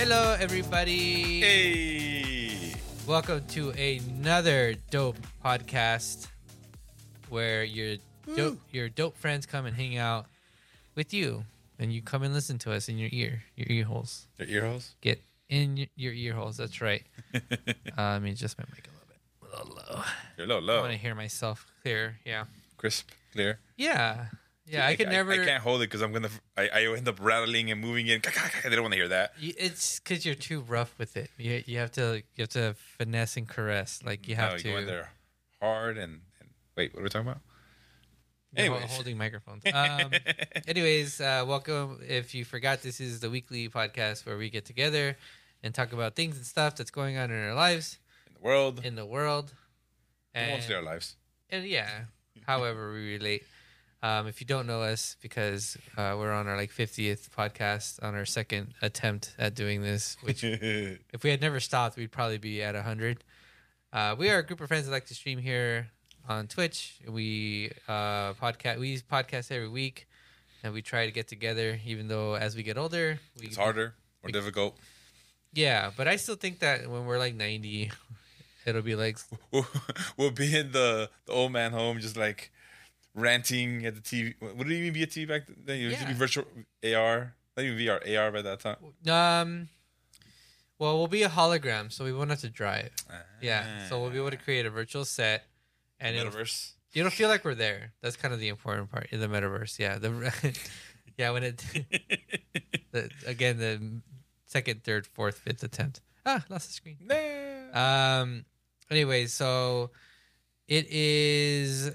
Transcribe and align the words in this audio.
Hello, 0.00 0.34
everybody. 0.40 1.40
Hey. 1.40 2.74
Welcome 3.06 3.44
to 3.48 3.68
another 3.72 4.74
dope 4.90 5.18
podcast 5.44 6.26
where 7.28 7.62
your 7.64 7.96
dope 8.34 8.58
your 8.72 8.88
dope 8.88 9.14
friends 9.18 9.44
come 9.44 9.66
and 9.66 9.76
hang 9.76 9.98
out 9.98 10.24
with 10.94 11.12
you, 11.12 11.44
and 11.78 11.92
you 11.92 12.00
come 12.00 12.22
and 12.22 12.32
listen 12.32 12.56
to 12.60 12.72
us 12.72 12.88
in 12.88 12.96
your 12.96 13.10
ear, 13.12 13.42
your 13.56 13.66
ear 13.68 13.84
holes. 13.84 14.26
Your 14.38 14.48
ear 14.48 14.66
holes? 14.70 14.94
Get 15.02 15.20
in 15.50 15.76
y- 15.76 15.90
your 15.96 16.14
ear 16.14 16.32
holes. 16.32 16.56
That's 16.56 16.80
right. 16.80 17.02
uh, 17.34 17.38
I 17.98 18.18
mean, 18.20 18.36
just 18.36 18.56
my 18.58 18.64
mic 18.74 18.88
a 18.88 18.90
little 18.90 19.06
bit, 19.06 19.18
a 19.52 19.68
little 19.68 19.96
low. 19.98 20.02
You're 20.38 20.46
low, 20.46 20.56
I 20.56 20.60
low. 20.60 20.80
want 20.80 20.92
to 20.92 20.98
hear 20.98 21.14
myself 21.14 21.66
clear. 21.82 22.16
Yeah, 22.24 22.44
Crisp, 22.78 23.10
clear. 23.32 23.58
yeah, 23.76 24.28
yeah. 24.70 24.86
I 24.86 24.96
could 24.96 25.08
never. 25.08 25.32
I, 25.32 25.44
can't 25.44 25.62
hold 25.62 25.80
it 25.82 25.86
because 25.86 26.02
I'm 26.02 26.12
gonna. 26.12 26.30
I, 26.56 26.68
I 26.68 26.82
end 26.96 27.08
up 27.08 27.18
rattling 27.20 27.70
and 27.70 27.80
moving 27.80 28.06
in. 28.06 28.20
I 28.64 28.68
don't 28.68 28.82
want 28.82 28.92
to 28.92 28.98
hear 28.98 29.08
that. 29.08 29.32
It's 29.40 29.98
because 30.00 30.24
you're 30.24 30.34
too 30.34 30.60
rough 30.60 30.94
with 30.98 31.16
it. 31.16 31.30
You 31.38 31.62
you 31.66 31.78
have 31.78 31.92
to 31.92 32.22
you 32.36 32.42
have 32.42 32.48
to 32.50 32.74
finesse 32.98 33.36
and 33.36 33.48
caress. 33.48 34.00
Like 34.04 34.28
you 34.28 34.36
have 34.36 34.52
No, 34.52 34.58
to. 34.58 34.64
go 34.64 34.76
in 34.78 34.86
there 34.86 35.10
hard 35.60 35.98
and, 35.98 36.20
and 36.40 36.50
wait. 36.76 36.94
What 36.94 37.00
are 37.00 37.04
we 37.04 37.08
talking 37.10 37.28
about? 37.28 37.40
You're 38.56 38.66
Anyways. 38.66 38.90
holding 38.90 39.16
microphones. 39.16 39.62
Um, 39.74 40.10
anyways, 40.66 41.20
uh, 41.20 41.44
welcome. 41.46 42.00
If 42.06 42.34
you 42.34 42.44
forgot, 42.44 42.82
this 42.82 43.00
is 43.00 43.20
the 43.20 43.30
weekly 43.30 43.68
podcast 43.68 44.26
where 44.26 44.36
we 44.36 44.50
get 44.50 44.64
together 44.64 45.16
and 45.62 45.72
talk 45.74 45.92
about 45.92 46.16
things 46.16 46.36
and 46.36 46.44
stuff 46.44 46.74
that's 46.76 46.90
going 46.90 47.16
on 47.16 47.30
in 47.30 47.36
our 47.48 47.54
lives, 47.54 47.98
In 48.26 48.34
the 48.34 48.40
world, 48.40 48.80
in 48.84 48.94
the 48.96 49.06
world, 49.06 49.52
and, 50.34 50.50
mostly 50.52 50.74
our 50.74 50.82
lives. 50.82 51.16
and 51.50 51.64
yeah, 51.64 51.90
however 52.46 52.92
we 52.92 53.12
relate. 53.12 53.44
Um, 54.02 54.26
if 54.26 54.40
you 54.40 54.46
don't 54.46 54.66
know 54.66 54.82
us, 54.82 55.16
because 55.20 55.76
uh, 55.96 56.16
we're 56.18 56.32
on 56.32 56.48
our 56.48 56.56
like 56.56 56.70
50th 56.70 57.28
podcast, 57.30 58.02
on 58.02 58.14
our 58.14 58.24
second 58.24 58.72
attempt 58.80 59.34
at 59.38 59.54
doing 59.54 59.82
this, 59.82 60.16
which 60.22 60.42
if 60.44 61.22
we 61.22 61.30
had 61.30 61.42
never 61.42 61.60
stopped, 61.60 61.96
we'd 61.96 62.10
probably 62.10 62.38
be 62.38 62.62
at 62.62 62.74
100. 62.74 63.22
Uh, 63.92 64.14
we 64.18 64.30
are 64.30 64.38
a 64.38 64.42
group 64.42 64.60
of 64.60 64.68
friends 64.68 64.86
that 64.86 64.92
like 64.92 65.06
to 65.06 65.14
stream 65.14 65.38
here 65.38 65.90
on 66.28 66.46
Twitch. 66.46 67.00
We 67.06 67.72
uh, 67.88 68.32
podcast. 68.34 68.78
We 68.78 68.96
podcast 69.00 69.50
every 69.50 69.68
week, 69.68 70.06
and 70.62 70.72
we 70.72 70.80
try 70.80 71.04
to 71.04 71.12
get 71.12 71.28
together. 71.28 71.78
Even 71.84 72.08
though 72.08 72.34
as 72.34 72.56
we 72.56 72.62
get 72.62 72.78
older, 72.78 73.18
we, 73.38 73.48
it's 73.48 73.56
harder, 73.56 73.94
more 74.22 74.30
difficult. 74.30 74.78
Yeah, 75.52 75.90
but 75.96 76.06
I 76.08 76.16
still 76.16 76.36
think 76.36 76.60
that 76.60 76.88
when 76.88 77.04
we're 77.04 77.18
like 77.18 77.34
90, 77.34 77.90
it'll 78.66 78.82
be 78.82 78.94
like 78.94 79.18
We'll, 79.50 79.66
we'll 80.16 80.30
be 80.30 80.56
in 80.56 80.72
the, 80.72 81.10
the 81.26 81.32
old 81.32 81.52
man 81.52 81.72
home, 81.72 82.00
just 82.00 82.16
like 82.16 82.52
ranting 83.14 83.84
at 83.86 83.94
the 83.94 84.00
TV. 84.00 84.34
Would 84.40 84.70
it 84.70 84.74
even 84.74 84.92
be 84.92 85.02
a 85.02 85.06
TV 85.06 85.26
back 85.28 85.42
then? 85.46 85.76
It 85.76 85.80
used 85.80 85.98
to 86.00 86.06
be 86.06 86.12
Yeah. 86.12 86.18
virtual 86.18 86.44
AR, 86.84 87.34
not 87.56 87.62
even 87.64 87.78
VR, 87.78 88.00
AR 88.18 88.30
by 88.32 88.42
that 88.42 88.60
time. 88.60 88.76
um. 89.08 89.68
Well, 90.78 90.96
we'll 90.96 91.08
be 91.08 91.22
a 91.24 91.28
hologram, 91.28 91.92
so 91.92 92.04
we 92.06 92.12
won't 92.14 92.30
have 92.30 92.40
to 92.40 92.48
drive. 92.48 92.90
Yeah, 93.42 93.86
so 93.88 94.00
we'll 94.00 94.08
be 94.10 94.16
able 94.16 94.30
to 94.30 94.38
create 94.38 94.64
a 94.64 94.70
virtual 94.70 95.04
set, 95.04 95.44
and 95.98 96.16
it'll 96.16 96.32
metaverse. 96.32 96.72
It'll 96.94 97.10
feel 97.10 97.28
like 97.28 97.44
we're 97.44 97.54
there. 97.54 97.92
That's 98.00 98.16
kind 98.16 98.32
of 98.32 98.40
the 98.40 98.48
important 98.48 98.90
part 98.90 99.08
in 99.10 99.20
the 99.20 99.26
metaverse. 99.28 99.78
Yeah, 99.78 99.98
the 99.98 100.32
yeah 101.18 101.30
when 101.32 101.44
it 101.44 101.58
the, 102.92 103.10
again 103.26 103.58
the 103.58 104.00
second, 104.46 104.82
third, 104.82 105.06
fourth, 105.06 105.38
fifth 105.38 105.62
attempt. 105.62 106.00
Ah, 106.24 106.42
lost 106.48 106.68
the 106.68 106.72
screen. 106.72 106.96
Nah. 107.02 108.20
Um. 108.22 108.46
Anyway, 108.90 109.26
so 109.26 109.90
it 110.66 110.86
is 110.90 111.90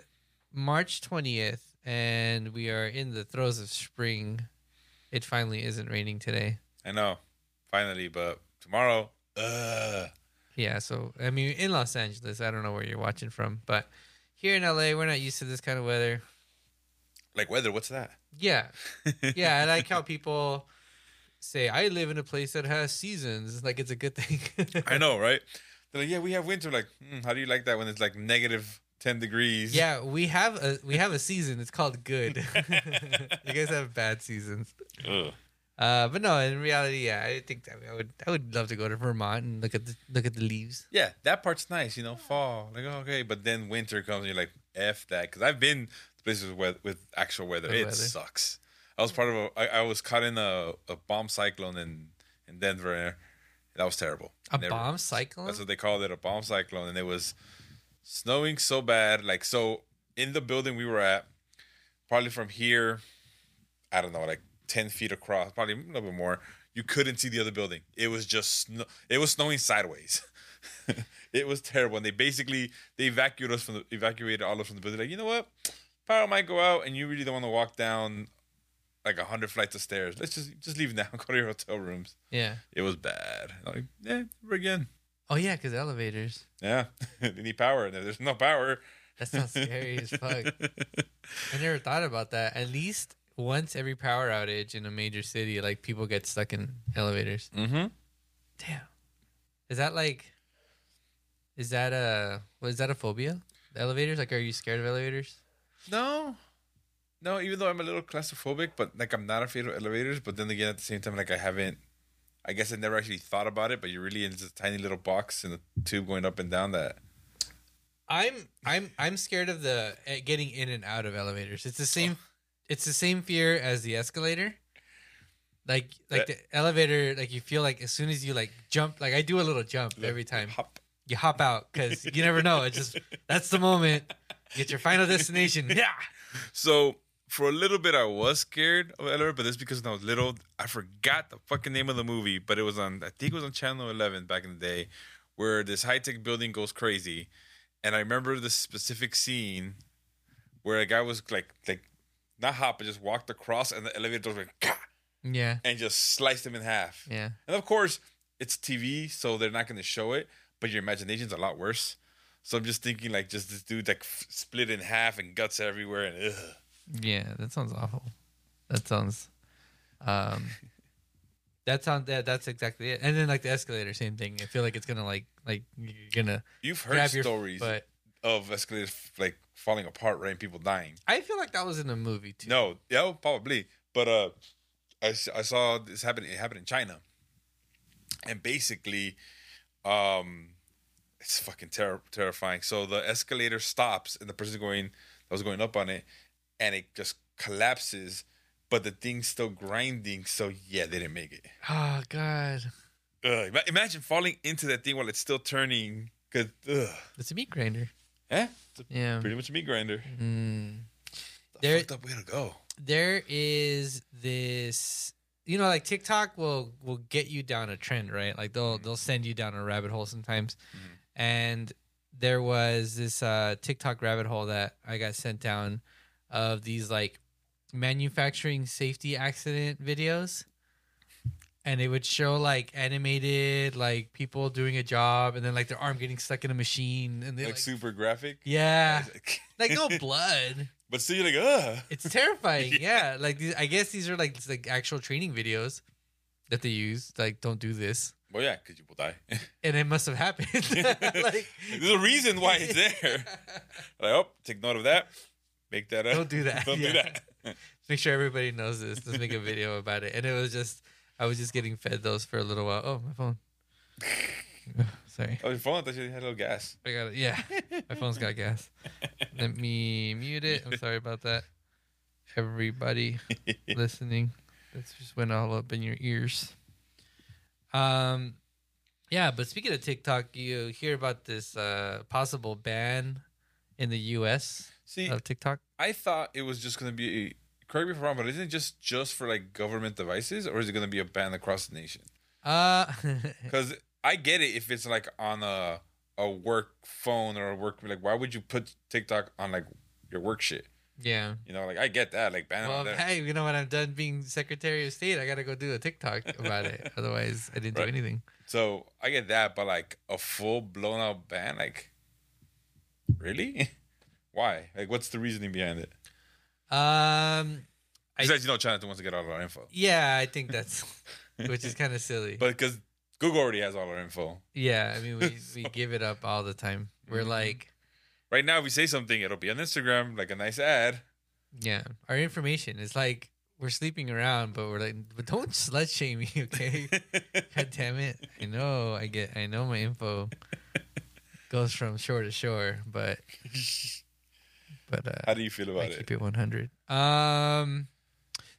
March 0.55 1.01
twentieth, 1.01 1.75
and 1.85 2.53
we 2.53 2.69
are 2.69 2.87
in 2.87 3.13
the 3.13 3.23
throes 3.23 3.59
of 3.59 3.69
spring. 3.69 4.41
It 5.11 5.23
finally 5.23 5.63
isn't 5.63 5.89
raining 5.89 6.19
today. 6.19 6.59
I 6.85 6.91
know, 6.91 7.17
finally, 7.71 8.07
but 8.07 8.39
tomorrow, 8.61 9.09
uh, 9.37 10.07
Yeah, 10.55 10.79
so 10.79 11.13
I 11.21 11.29
mean, 11.29 11.51
in 11.51 11.71
Los 11.71 11.95
Angeles, 11.95 12.41
I 12.41 12.51
don't 12.51 12.63
know 12.63 12.73
where 12.73 12.85
you're 12.85 12.97
watching 12.99 13.29
from, 13.29 13.61
but 13.65 13.87
here 14.33 14.55
in 14.55 14.63
LA, 14.63 14.93
we're 14.97 15.05
not 15.05 15.19
used 15.19 15.39
to 15.39 15.45
this 15.45 15.61
kind 15.61 15.77
of 15.79 15.85
weather. 15.85 16.21
like 17.35 17.49
weather. 17.49 17.71
What's 17.71 17.89
that? 17.89 18.11
Yeah, 18.37 18.67
yeah, 19.35 19.61
I 19.61 19.65
like 19.65 19.87
how 19.87 20.01
people 20.01 20.67
say 21.39 21.69
I 21.69 21.87
live 21.89 22.09
in 22.09 22.17
a 22.17 22.23
place 22.23 22.53
that 22.53 22.65
has 22.65 22.91
seasons. 22.93 23.63
Like 23.63 23.79
it's 23.79 23.91
a 23.91 23.95
good 23.95 24.15
thing. 24.15 24.39
I 24.87 24.97
know, 24.97 25.17
right? 25.27 25.41
They're 25.91 26.01
like, 26.01 26.09
yeah, 26.09 26.19
we 26.19 26.31
have 26.33 26.45
winter. 26.45 26.69
Like, 26.71 26.87
hmm, 26.99 27.19
how 27.25 27.33
do 27.33 27.39
you 27.39 27.45
like 27.45 27.65
that 27.65 27.77
when 27.77 27.87
it's 27.87 28.01
like 28.01 28.15
negative 28.15 28.81
ten 28.99 29.19
degrees? 29.19 29.75
yeah, 29.75 30.01
we 30.01 30.27
have 30.27 30.55
a 30.63 30.77
we 30.83 30.97
have 30.97 31.11
a 31.11 31.19
season. 31.19 31.59
It's 31.59 31.71
called 31.71 32.03
good. 32.03 32.37
you 33.45 33.53
guys 33.53 33.69
have 33.69 33.93
bad 33.93 34.21
seasons. 34.21 34.73
Ugh. 35.07 35.31
Uh, 35.77 36.07
but 36.07 36.21
no, 36.21 36.39
in 36.39 36.61
reality, 36.61 37.05
yeah, 37.05 37.21
I 37.27 37.41
think 37.41 37.65
that 37.65 37.75
I 37.89 37.93
would 37.93 38.13
I 38.25 38.31
would 38.31 38.55
love 38.55 38.69
to 38.69 38.77
go 38.77 38.87
to 38.87 38.95
Vermont 38.95 39.43
and 39.43 39.61
look 39.61 39.75
at 39.75 39.85
the 39.85 39.95
look 40.09 40.25
at 40.25 40.33
the 40.33 40.41
leaves. 40.41 40.87
Yeah, 40.89 41.09
that 41.23 41.43
part's 41.43 41.69
nice, 41.69 41.97
you 41.97 42.03
know, 42.03 42.15
fall. 42.15 42.71
Like, 42.73 42.85
oh, 42.85 42.99
okay, 42.99 43.23
but 43.23 43.43
then 43.43 43.67
winter 43.67 44.01
comes 44.01 44.19
and 44.19 44.27
you're 44.27 44.35
like, 44.37 44.51
f 44.73 45.05
that, 45.09 45.23
because 45.23 45.41
I've 45.41 45.59
been 45.59 45.87
to 46.17 46.23
places 46.23 46.53
with 46.53 46.77
with 46.83 47.05
actual 47.17 47.47
weather. 47.47 47.67
With 47.67 47.77
it 47.77 47.85
weather. 47.85 47.95
sucks. 47.95 48.59
I 48.97 49.01
was 49.01 49.11
part 49.11 49.27
of 49.27 49.35
a. 49.35 49.49
I, 49.59 49.79
I 49.79 49.81
was 49.81 50.01
caught 50.01 50.23
in 50.23 50.37
a, 50.37 50.71
a 50.87 50.95
bomb 50.95 51.27
cyclone 51.27 51.77
in 51.77 52.07
in 52.47 52.59
Denver. 52.59 53.17
That 53.75 53.83
was 53.83 53.97
terrible. 53.97 54.31
A 54.53 54.57
Never- 54.57 54.69
bomb 54.69 54.97
cyclone. 54.97 55.47
That's 55.47 55.59
what 55.59 55.67
they 55.67 55.75
called 55.75 56.03
it, 56.03 56.11
a 56.11 56.15
bomb 56.15 56.43
cyclone, 56.43 56.87
and 56.87 56.97
it 56.97 57.03
was 57.05 57.33
snowing 58.05 58.57
so 58.57 58.81
bad. 58.81 59.25
Like 59.25 59.43
so, 59.43 59.81
in 60.15 60.31
the 60.31 60.39
building 60.39 60.77
we 60.77 60.85
were 60.85 61.01
at, 61.01 61.25
probably 62.07 62.29
from 62.29 62.47
here, 62.47 63.01
I 63.91 63.99
don't 64.01 64.13
know, 64.13 64.23
like 64.23 64.41
ten 64.67 64.87
feet 64.87 65.11
across, 65.11 65.51
probably 65.51 65.73
a 65.73 65.77
little 65.77 66.03
bit 66.03 66.13
more. 66.13 66.39
You 66.73 66.83
couldn't 66.83 67.17
see 67.17 67.29
the 67.29 67.41
other 67.41 67.51
building. 67.51 67.81
It 67.97 68.07
was 68.07 68.25
just 68.25 68.61
snow. 68.61 68.85
It 69.09 69.17
was 69.17 69.31
snowing 69.31 69.57
sideways. 69.57 70.21
it 71.33 71.47
was 71.47 71.61
terrible, 71.61 71.97
and 71.97 72.05
they 72.05 72.11
basically 72.11 72.71
they 72.97 73.05
evacuated 73.05 73.55
us 73.55 73.63
from 73.63 73.75
the 73.75 73.85
evacuated 73.91 74.41
all 74.41 74.53
of 74.53 74.61
us 74.61 74.67
from 74.67 74.77
the 74.77 74.81
building. 74.81 74.99
Like 74.99 75.09
you 75.09 75.17
know 75.17 75.25
what, 75.25 75.47
power 76.07 76.27
might 76.27 76.47
go 76.47 76.59
out, 76.59 76.85
and 76.85 76.95
you 76.95 77.07
really 77.07 77.23
don't 77.23 77.33
want 77.33 77.45
to 77.45 77.49
walk 77.49 77.75
down 77.75 78.27
like 79.05 79.17
a 79.19 79.25
hundred 79.25 79.51
flights 79.51 79.75
of 79.75 79.81
stairs. 79.81 80.15
Let's 80.19 80.35
just 80.35 80.59
just 80.59 80.77
leave 80.77 80.93
now. 80.93 81.07
Go 81.11 81.25
to 81.25 81.35
your 81.35 81.47
hotel 81.47 81.77
rooms. 81.77 82.15
yeah. 82.31 82.55
It 82.73 82.81
was 82.81 82.95
bad. 82.95 83.53
Like 83.65 83.85
yeah, 84.01 84.23
never 84.43 84.55
again. 84.55 84.87
Oh 85.29 85.35
yeah, 85.35 85.55
because 85.55 85.73
elevators. 85.73 86.45
Yeah, 86.61 86.85
they 87.19 87.31
need 87.41 87.57
power, 87.57 87.85
and 87.85 87.95
if 87.95 88.03
there's 88.03 88.19
no 88.19 88.35
power, 88.35 88.79
That 89.17 89.27
sounds 89.29 89.51
scary 89.51 89.97
as 89.97 90.11
fuck. 90.11 90.53
I 91.53 91.57
never 91.61 91.79
thought 91.79 92.03
about 92.03 92.31
that. 92.31 92.55
At 92.55 92.69
least 92.69 93.15
once 93.37 93.75
every 93.75 93.95
power 93.95 94.29
outage 94.29 94.75
in 94.75 94.85
a 94.85 94.91
major 94.91 95.23
city, 95.23 95.61
like 95.61 95.81
people 95.81 96.05
get 96.05 96.25
stuck 96.27 96.53
in 96.53 96.71
elevators. 96.95 97.49
mm-hmm. 97.55 97.87
Damn. 98.57 98.81
Is 99.69 99.77
that 99.77 99.95
like? 99.95 100.25
Is 101.57 101.69
that 101.71 101.93
a? 101.93 102.41
Was 102.61 102.77
that 102.77 102.89
a 102.89 102.95
phobia? 102.95 103.41
The 103.73 103.81
elevators? 103.81 104.19
Like, 104.19 104.31
are 104.31 104.37
you 104.37 104.53
scared 104.53 104.79
of 104.79 104.85
elevators? 104.85 105.35
No, 105.91 106.35
no. 107.21 107.39
Even 107.39 107.59
though 107.59 107.69
I'm 107.69 107.79
a 107.79 107.83
little 107.83 108.01
claustrophobic, 108.01 108.71
but 108.75 108.91
like 108.97 109.13
I'm 109.13 109.25
not 109.25 109.43
afraid 109.43 109.65
of 109.67 109.75
elevators. 109.75 110.19
But 110.19 110.35
then 110.37 110.49
again, 110.51 110.69
at 110.69 110.77
the 110.77 110.83
same 110.83 111.01
time, 111.01 111.15
like 111.15 111.31
I 111.31 111.37
haven't. 111.37 111.77
I 112.47 112.53
guess 112.53 112.71
I 112.71 112.75
never 112.75 112.97
actually 112.97 113.17
thought 113.17 113.47
about 113.47 113.71
it, 113.71 113.81
but 113.81 113.89
you're 113.89 114.03
really 114.03 114.23
in 114.23 114.31
this 114.31 114.51
tiny 114.51 114.77
little 114.77 114.97
box 114.97 115.43
in 115.43 115.51
the 115.51 115.59
tube 115.83 116.07
going 116.07 116.25
up 116.25 116.39
and 116.39 116.51
down. 116.51 116.71
That 116.71 116.97
I'm 118.07 118.47
I'm 118.65 118.91
I'm 118.99 119.17
scared 119.17 119.49
of 119.49 119.61
the 119.61 119.95
eh, 120.05 120.19
getting 120.19 120.51
in 120.51 120.69
and 120.69 120.83
out 120.85 121.05
of 121.05 121.15
elevators. 121.15 121.65
It's 121.65 121.77
the 121.77 121.85
same. 121.85 122.17
It's 122.69 122.85
the 122.85 122.93
same 122.93 123.21
fear 123.21 123.55
as 123.55 123.81
the 123.81 123.95
escalator. 123.95 124.55
Like 125.67 125.89
like 126.11 126.27
the 126.27 126.37
elevator, 126.53 127.15
like 127.17 127.33
you 127.33 127.41
feel 127.41 127.63
like 127.63 127.81
as 127.81 127.91
soon 127.91 128.09
as 128.09 128.23
you 128.23 128.33
like 128.35 128.51
jump, 128.69 129.01
like 129.01 129.15
I 129.15 129.21
do 129.21 129.39
a 129.39 129.43
little 129.43 129.63
jump 129.63 129.93
every 130.03 130.23
time. 130.23 130.49
hop. 130.49 130.79
you 131.07 131.17
hop 131.17 131.41
out 131.41 131.71
because 131.71 132.05
you 132.05 132.23
never 132.23 132.43
know. 132.43 132.61
It's 132.63 132.77
just 132.77 132.99
that's 133.27 133.49
the 133.49 133.59
moment. 133.59 134.03
Get 134.55 134.69
your 134.69 134.79
final 134.79 135.07
destination. 135.07 135.69
Yeah. 135.75 135.87
So 136.53 136.97
for 137.35 137.49
a 137.49 137.51
little 137.51 137.77
bit, 137.77 137.93
I 137.95 138.05
was 138.05 138.39
scared 138.39 138.93
of 138.97 139.07
elevator, 139.07 139.33
but 139.33 139.43
that's 139.43 139.57
because 139.57 139.81
when 139.83 139.89
I 139.91 139.93
was 139.93 140.03
little, 140.03 140.35
I 140.57 140.67
forgot 140.67 141.29
the 141.29 141.37
fucking 141.45 141.73
name 141.73 141.89
of 141.89 141.97
the 141.97 142.03
movie, 142.03 142.39
but 142.39 142.57
it 142.57 142.63
was 142.63 142.79
on. 142.79 143.03
I 143.03 143.09
think 143.09 143.33
it 143.33 143.35
was 143.35 143.43
on 143.43 143.51
Channel 143.51 143.89
Eleven 143.89 144.25
back 144.25 144.45
in 144.45 144.57
the 144.57 144.65
day, 144.65 144.87
where 145.35 145.61
this 145.63 145.83
high 145.83 145.99
tech 145.99 146.23
building 146.23 146.53
goes 146.53 146.71
crazy, 146.71 147.27
and 147.83 147.93
I 147.93 147.99
remember 147.99 148.39
this 148.39 148.55
specific 148.55 149.15
scene 149.15 149.75
where 150.63 150.79
a 150.79 150.85
guy 150.85 151.01
was 151.01 151.21
like 151.29 151.47
like 151.67 151.83
not 152.41 152.53
hop, 152.55 152.77
but 152.77 152.87
just 152.87 153.01
walked 153.01 153.29
across, 153.29 153.71
and 153.73 153.85
the 153.85 153.95
elevator 153.95 154.33
went 154.33 154.49
"Gah!" 154.61 154.73
Yeah. 155.23 155.57
and 155.65 155.77
just 155.77 156.13
sliced 156.15 156.45
him 156.45 156.55
in 156.55 156.61
half. 156.61 157.05
Yeah. 157.11 157.29
And 157.47 157.55
of 157.57 157.65
course, 157.65 157.99
it's 158.39 158.55
TV, 158.55 159.11
so 159.11 159.37
they're 159.37 159.51
not 159.51 159.67
going 159.67 159.77
to 159.77 159.83
show 159.83 160.13
it, 160.13 160.29
but 160.61 160.69
your 160.69 160.81
imagination's 160.81 161.33
a 161.33 161.37
lot 161.37 161.57
worse. 161.57 161.97
So 162.43 162.57
I'm 162.57 162.63
just 162.63 162.81
thinking 162.83 163.11
like 163.11 163.27
just 163.27 163.49
this 163.49 163.63
dude 163.63 163.87
like 163.87 164.01
f- 164.01 164.25
split 164.29 164.69
in 164.69 164.79
half 164.79 165.17
and 165.19 165.35
guts 165.35 165.59
everywhere 165.59 166.05
and 166.05 166.31
ugh. 166.33 166.55
Yeah. 166.91 167.33
That 167.39 167.51
sounds 167.51 167.73
awful. 167.73 168.03
That 168.69 168.87
sounds. 168.87 169.29
Um. 170.05 170.45
That 171.65 171.83
sounds. 171.83 172.05
That, 172.05 172.27
that's 172.27 172.47
exactly 172.47 172.91
it. 172.91 172.99
And 173.01 173.17
then 173.17 173.27
like 173.27 173.41
the 173.41 173.49
escalator, 173.49 173.91
same 173.95 174.17
thing. 174.17 174.37
I 174.39 174.45
feel 174.45 174.61
like 174.61 174.75
it's 174.75 174.85
gonna 174.85 175.03
like 175.03 175.25
like 175.47 175.63
you're 175.75 175.93
gonna 176.13 176.43
You've 176.61 176.79
heard 176.79 176.93
grab 176.93 177.11
your 177.11 177.23
stories 177.23 177.59
But 177.59 177.87
of 178.23 178.51
escalators 178.51 178.95
like 179.17 179.35
falling 179.55 179.87
apart, 179.87 180.19
right? 180.19 180.29
And 180.29 180.39
people 180.39 180.59
dying. 180.59 180.93
I 181.07 181.21
feel 181.21 181.37
like 181.39 181.53
that 181.53 181.65
was 181.65 181.79
in 181.79 181.89
a 181.89 181.95
movie 181.95 182.33
too. 182.33 182.49
No, 182.49 182.75
yeah, 182.87 183.11
probably. 183.19 183.65
But 183.95 184.07
uh, 184.07 184.29
I, 185.01 185.07
I 185.07 185.41
saw 185.41 185.79
this 185.79 186.03
happen. 186.03 186.23
It 186.23 186.37
happened 186.37 186.59
in 186.59 186.65
China. 186.65 186.99
and 188.27 188.43
basically, 188.43 189.15
um, 189.83 190.49
it's 191.19 191.39
fucking 191.39 191.69
ter- 191.69 192.01
terrifying. 192.11 192.61
So 192.61 192.85
the 192.85 193.07
escalator 193.09 193.57
stops, 193.59 194.17
and 194.21 194.29
the 194.29 194.33
person 194.33 194.59
going 194.59 194.91
that 195.29 195.33
was 195.33 195.41
going 195.41 195.61
up 195.61 195.75
on 195.75 195.89
it, 195.89 196.03
and 196.59 196.75
it 196.75 196.93
just 196.95 197.15
collapses, 197.37 198.23
but 198.69 198.83
the 198.83 198.91
thing's 198.91 199.27
still 199.27 199.49
grinding. 199.49 200.25
So 200.25 200.51
yeah, 200.69 200.85
they 200.85 200.99
didn't 200.99 201.13
make 201.13 201.31
it. 201.33 201.45
Oh 201.69 202.01
God, 202.09 202.61
Ugh, 203.23 203.57
imagine 203.67 204.01
falling 204.01 204.37
into 204.43 204.67
that 204.67 204.83
thing 204.83 204.95
while 204.97 205.09
it's 205.09 205.19
still 205.19 205.39
turning. 205.39 206.11
Cause 206.31 206.47
ugh. 206.69 206.89
it's 207.17 207.31
a 207.31 207.35
meat 207.35 207.49
grinder. 207.49 207.89
Eh? 208.29 208.47
It's 208.71 208.81
a- 208.81 208.93
Yeah. 208.93 209.19
pretty 209.21 209.35
much 209.35 209.49
a 209.49 209.53
meat 209.53 209.65
grinder. 209.65 210.03
Mm. 210.19 210.79
The 211.53 211.59
There- 211.61 211.77
fucked 211.79 211.91
up 211.93 212.05
way 212.05 212.11
to 212.13 212.23
go. 212.25 212.55
There 212.77 213.23
is 213.29 214.01
this, 214.11 215.13
you 215.45 215.57
know, 215.57 215.67
like 215.67 215.85
TikTok 215.85 216.37
will 216.37 216.73
will 216.81 216.97
get 216.97 217.27
you 217.27 217.41
down 217.41 217.69
a 217.69 217.77
trend, 217.77 218.11
right? 218.11 218.37
Like 218.37 218.51
they'll 218.51 218.77
they'll 218.79 218.97
send 218.97 219.25
you 219.25 219.33
down 219.33 219.53
a 219.53 219.63
rabbit 219.63 219.91
hole 219.91 220.05
sometimes. 220.05 220.57
Mhm. 220.75 220.79
And 221.15 221.73
there 222.17 222.41
was 222.41 222.95
this 222.97 223.23
uh, 223.23 223.55
TikTok 223.61 224.01
rabbit 224.01 224.25
hole 224.25 224.47
that 224.47 224.75
I 224.85 224.97
got 224.97 225.15
sent 225.15 225.39
down 225.39 225.81
of 226.35 226.61
these 226.63 226.91
like 226.91 227.19
manufacturing 227.73 228.65
safety 228.65 229.15
accident 229.17 229.83
videos. 229.83 230.43
And 231.67 231.81
it 231.81 231.87
would 231.87 232.05
show 232.05 232.35
like 232.35 232.71
animated 232.75 233.75
like 233.75 234.13
people 234.13 234.51
doing 234.51 234.77
a 234.77 234.83
job 234.83 235.35
and 235.35 235.43
then 235.43 235.55
like 235.55 235.67
their 235.67 235.79
arm 235.79 235.97
getting 235.97 236.19
stuck 236.19 236.45
in 236.45 236.51
a 236.51 236.53
machine 236.53 237.23
and 237.25 237.37
they 237.37 237.45
Like, 237.45 237.53
like, 237.53 237.57
super 237.57 237.91
graphic. 237.91 238.37
yeah 238.43 239.03
like 239.59 239.71
no 239.71 239.89
blood 239.97 240.69
But 240.91 241.01
still, 241.01 241.15
you're 241.25 241.25
like, 241.25 241.35
ugh. 241.41 241.79
it's 241.89 242.07
terrifying 242.07 242.73
Yeah. 242.73 242.77
yeah, 242.81 243.17
like 243.19 243.39
these, 243.39 243.55
i 243.55 243.65
guess 243.65 243.89
these 243.89 244.07
are 244.11 244.15
like 244.15 244.37
like 244.47 244.67
actual 244.69 244.99
training 244.99 245.33
videos 245.33 245.81
that 246.49 246.61
they 246.61 246.69
use 246.69 247.11
like 247.17 247.41
don't 247.41 247.57
do 247.59 247.73
this 247.73 248.13
Well, 248.31 248.43
yeah, 248.43 248.57
because 248.61 248.77
you 248.77 248.85
will 248.87 248.95
die. 249.07 249.15
and 249.63 249.75
it 249.75 249.87
must 249.87 250.05
have 250.05 250.17
happened 250.17 250.49
like 250.53 251.47
There's 251.71 251.89
a 251.91 251.97
reason 251.97 252.39
why 252.41 252.57
it's 252.59 252.75
there. 252.75 253.25
Like, 253.99 254.11
oh, 254.11 254.27
take 254.43 254.61
note 254.61 254.75
of 254.75 254.83
that. 254.83 255.07
Make 255.75 255.89
that 255.89 256.07
up. 256.07 256.13
Don't 256.15 256.29
do 256.29 256.43
that. 256.43 256.65
Don't 256.65 256.79
Yeah. 256.79 256.87
do 256.87 256.93
that. 257.43 257.55
make 257.89 257.99
sure 257.99 258.13
everybody 258.13 258.51
knows 258.51 258.79
this 258.81 259.05
let's 259.05 259.19
make 259.19 259.31
a 259.33 259.39
video 259.39 259.77
about 259.77 260.03
it 260.03 260.15
and 260.15 260.25
it 260.25 260.31
was 260.33 260.51
just 260.51 260.81
i 261.19 261.27
was 261.27 261.37
just 261.37 261.53
getting 261.53 261.75
fed 261.77 262.01
those 262.01 262.25
for 262.25 262.39
a 262.39 262.43
little 262.43 262.65
while 262.65 262.81
oh 262.83 262.99
my 263.05 263.13
phone 263.13 263.37
sorry 265.05 265.37
Oh, 265.43 265.49
your 265.49 265.59
phone. 265.59 265.75
I 265.77 265.81
thought 265.81 265.93
you 265.93 266.09
had 266.09 266.23
a 266.23 266.25
little 266.25 266.33
gas. 266.33 266.75
i 266.83 266.91
got 266.91 267.05
it 267.09 267.13
yeah 267.13 267.39
my 267.87 267.93
phone's 267.93 268.17
got 268.17 268.35
gas 268.35 268.67
let 269.39 269.55
me 269.55 270.15
mute 270.15 270.43
it 270.43 270.63
i'm 270.65 270.75
sorry 270.79 270.95
about 270.95 271.21
that 271.21 271.43
everybody 272.35 273.19
listening. 273.67 274.31
That's 274.73 274.93
just 274.95 275.15
went 275.15 275.31
all 275.31 275.53
up 275.53 275.71
in 275.71 275.83
your 275.83 275.95
ears. 276.01 276.53
Um, 277.73 278.33
yeah, 279.09 279.31
but 279.31 279.47
speaking 279.47 279.71
of 279.71 279.79
TikTok, 279.81 280.35
you 280.35 280.67
hear 280.67 280.95
about 280.95 281.23
this 281.25 281.55
uh, 281.55 282.03
possible 282.09 282.55
ban 282.55 283.21
in 283.77 283.89
the 283.89 283.97
U.S. 284.19 284.71
See, 284.83 285.07
of 285.07 285.23
TikTok. 285.23 285.59
I 285.79 285.91
thought 285.91 286.29
it 286.33 286.43
was 286.43 286.59
just 286.59 286.79
going 286.79 286.91
to 286.91 286.95
be. 286.95 287.35
Correct 287.67 287.87
me 287.87 287.91
if 287.93 287.97
I'm 287.97 288.03
wrong, 288.03 288.17
but 288.17 288.27
isn't 288.27 288.43
it 288.43 288.47
just 288.47 288.79
just 288.81 289.13
for 289.15 289.27
like 289.27 289.51
government 289.53 289.95
devices, 289.95 290.47
or 290.47 290.59
is 290.59 290.69
it 290.69 290.73
going 290.73 290.85
to 290.85 290.89
be 290.91 290.99
a 290.99 291.05
ban 291.05 291.33
across 291.33 291.67
the 291.67 291.75
nation? 291.75 292.03
Uh, 292.43 292.85
Because 293.43 293.73
I 294.03 294.15
get 294.17 294.41
it 294.41 294.55
if 294.55 294.69
it's 294.71 294.85
like 294.85 295.07
on 295.17 295.41
a 295.43 295.81
a 296.17 296.29
work 296.29 296.69
phone 296.85 297.35
or 297.37 297.49
a 297.49 297.55
work 297.55 297.79
like 297.83 297.99
why 298.01 298.13
would 298.13 298.33
you 298.33 298.39
put 298.39 298.75
TikTok 298.89 299.31
on 299.39 299.51
like 299.51 299.65
your 300.11 300.21
work 300.21 300.41
shit? 300.41 300.67
yeah. 301.01 301.35
You 301.45 301.51
know, 301.53 301.65
like 301.65 301.77
I 301.77 301.87
get 301.89 302.11
that, 302.11 302.31
like 302.31 302.47
ban 302.47 302.69
Well, 302.69 302.85
hey, 302.85 303.19
you 303.21 303.33
know 303.33 303.43
when 303.43 303.55
I'm 303.55 303.65
done 303.67 303.91
being 303.93 304.21
Secretary 304.21 304.85
of 304.87 304.93
State, 304.93 305.19
I 305.19 305.25
gotta 305.25 305.43
go 305.43 305.55
do 305.55 305.73
a 305.73 305.79
TikTok 305.79 306.21
about 306.39 306.65
it. 306.65 306.93
Otherwise, 306.97 307.49
I 307.53 307.59
didn't 307.59 307.77
Right. 307.77 307.85
do 307.91 307.97
anything. 307.97 308.21
So 308.45 308.85
I 309.01 309.09
get 309.09 309.27
that, 309.29 309.55
but 309.55 309.65
like 309.67 309.97
a 310.07 310.17
full 310.19 310.61
blown 310.61 311.01
out 311.01 311.27
ban, 311.27 311.57
like 311.57 311.91
really? 313.17 313.71
Why? 314.35 314.69
Like, 314.77 314.89
what's 314.89 315.07
the 315.09 315.17
reasoning 315.19 315.51
behind 315.51 315.79
it? 315.79 315.91
Um, 316.71 316.77
I- 318.17 318.23
Besides, 318.23 318.43
you 318.43 318.47
know, 318.51 318.57
China 318.57 318.79
wants 318.85 318.97
to 318.97 319.03
get 319.03 319.13
all 319.13 319.25
our 319.31 319.41
info, 319.41 319.67
yeah, 319.71 320.17
I 320.21 320.25
think 320.27 320.51
that's 320.51 320.83
which 321.47 321.63
is 321.65 321.73
kind 321.73 321.93
of 321.93 322.01
silly. 322.01 322.37
but 322.37 322.49
because 322.49 322.77
Google 323.19 323.41
already 323.41 323.61
has 323.61 323.75
all 323.75 323.87
our 323.89 323.99
info. 323.99 324.39
yeah, 324.53 324.93
I 324.95 325.01
mean, 325.01 325.17
we 325.19 325.37
we 325.55 325.63
give 325.63 325.93
it 325.93 326.03
up 326.03 326.19
all 326.23 326.43
the 326.43 326.53
time. 326.53 326.89
We're 327.09 327.23
Mhm. 327.23 327.27
like. 327.27 327.67
Right 328.31 328.43
now, 328.45 328.57
if 328.57 328.63
we 328.65 328.69
say 328.69 328.85
something, 328.87 329.21
it'll 329.21 329.37
be 329.37 329.49
on 329.49 329.57
Instagram, 329.57 330.17
like 330.17 330.29
a 330.31 330.35
nice 330.35 330.59
ad. 330.59 331.01
Yeah, 331.61 331.83
our 332.09 332.17
information 332.17 332.79
is 332.79 332.95
like 332.95 333.29
we're 333.59 333.69
sleeping 333.69 334.09
around, 334.11 334.53
but 334.53 334.67
we're 334.67 334.79
like, 334.79 334.95
but 335.15 335.25
don't 335.27 335.51
slut 335.51 335.89
shame 335.95 336.19
me, 336.19 336.29
okay? 336.37 336.89
God 337.55 337.69
damn 337.71 337.97
it! 337.99 338.17
I 338.41 338.45
know 338.45 338.93
I 338.95 339.07
get, 339.07 339.37
I 339.37 339.45
know 339.45 339.65
my 339.65 339.77
info 339.77 340.29
goes 341.49 341.71
from 341.73 341.95
shore 341.97 342.23
to 342.23 342.31
shore, 342.31 342.79
but 342.85 343.19
but 344.89 345.07
uh, 345.07 345.11
How 345.25 345.33
do 345.33 345.41
you 345.43 345.49
feel 345.49 345.69
about 345.69 345.83
I 345.83 345.85
about 345.85 345.97
keep 345.97 346.11
it? 346.11 346.15
it 346.15 346.21
one 346.21 346.33
hundred. 346.33 346.69
Um, 346.89 347.87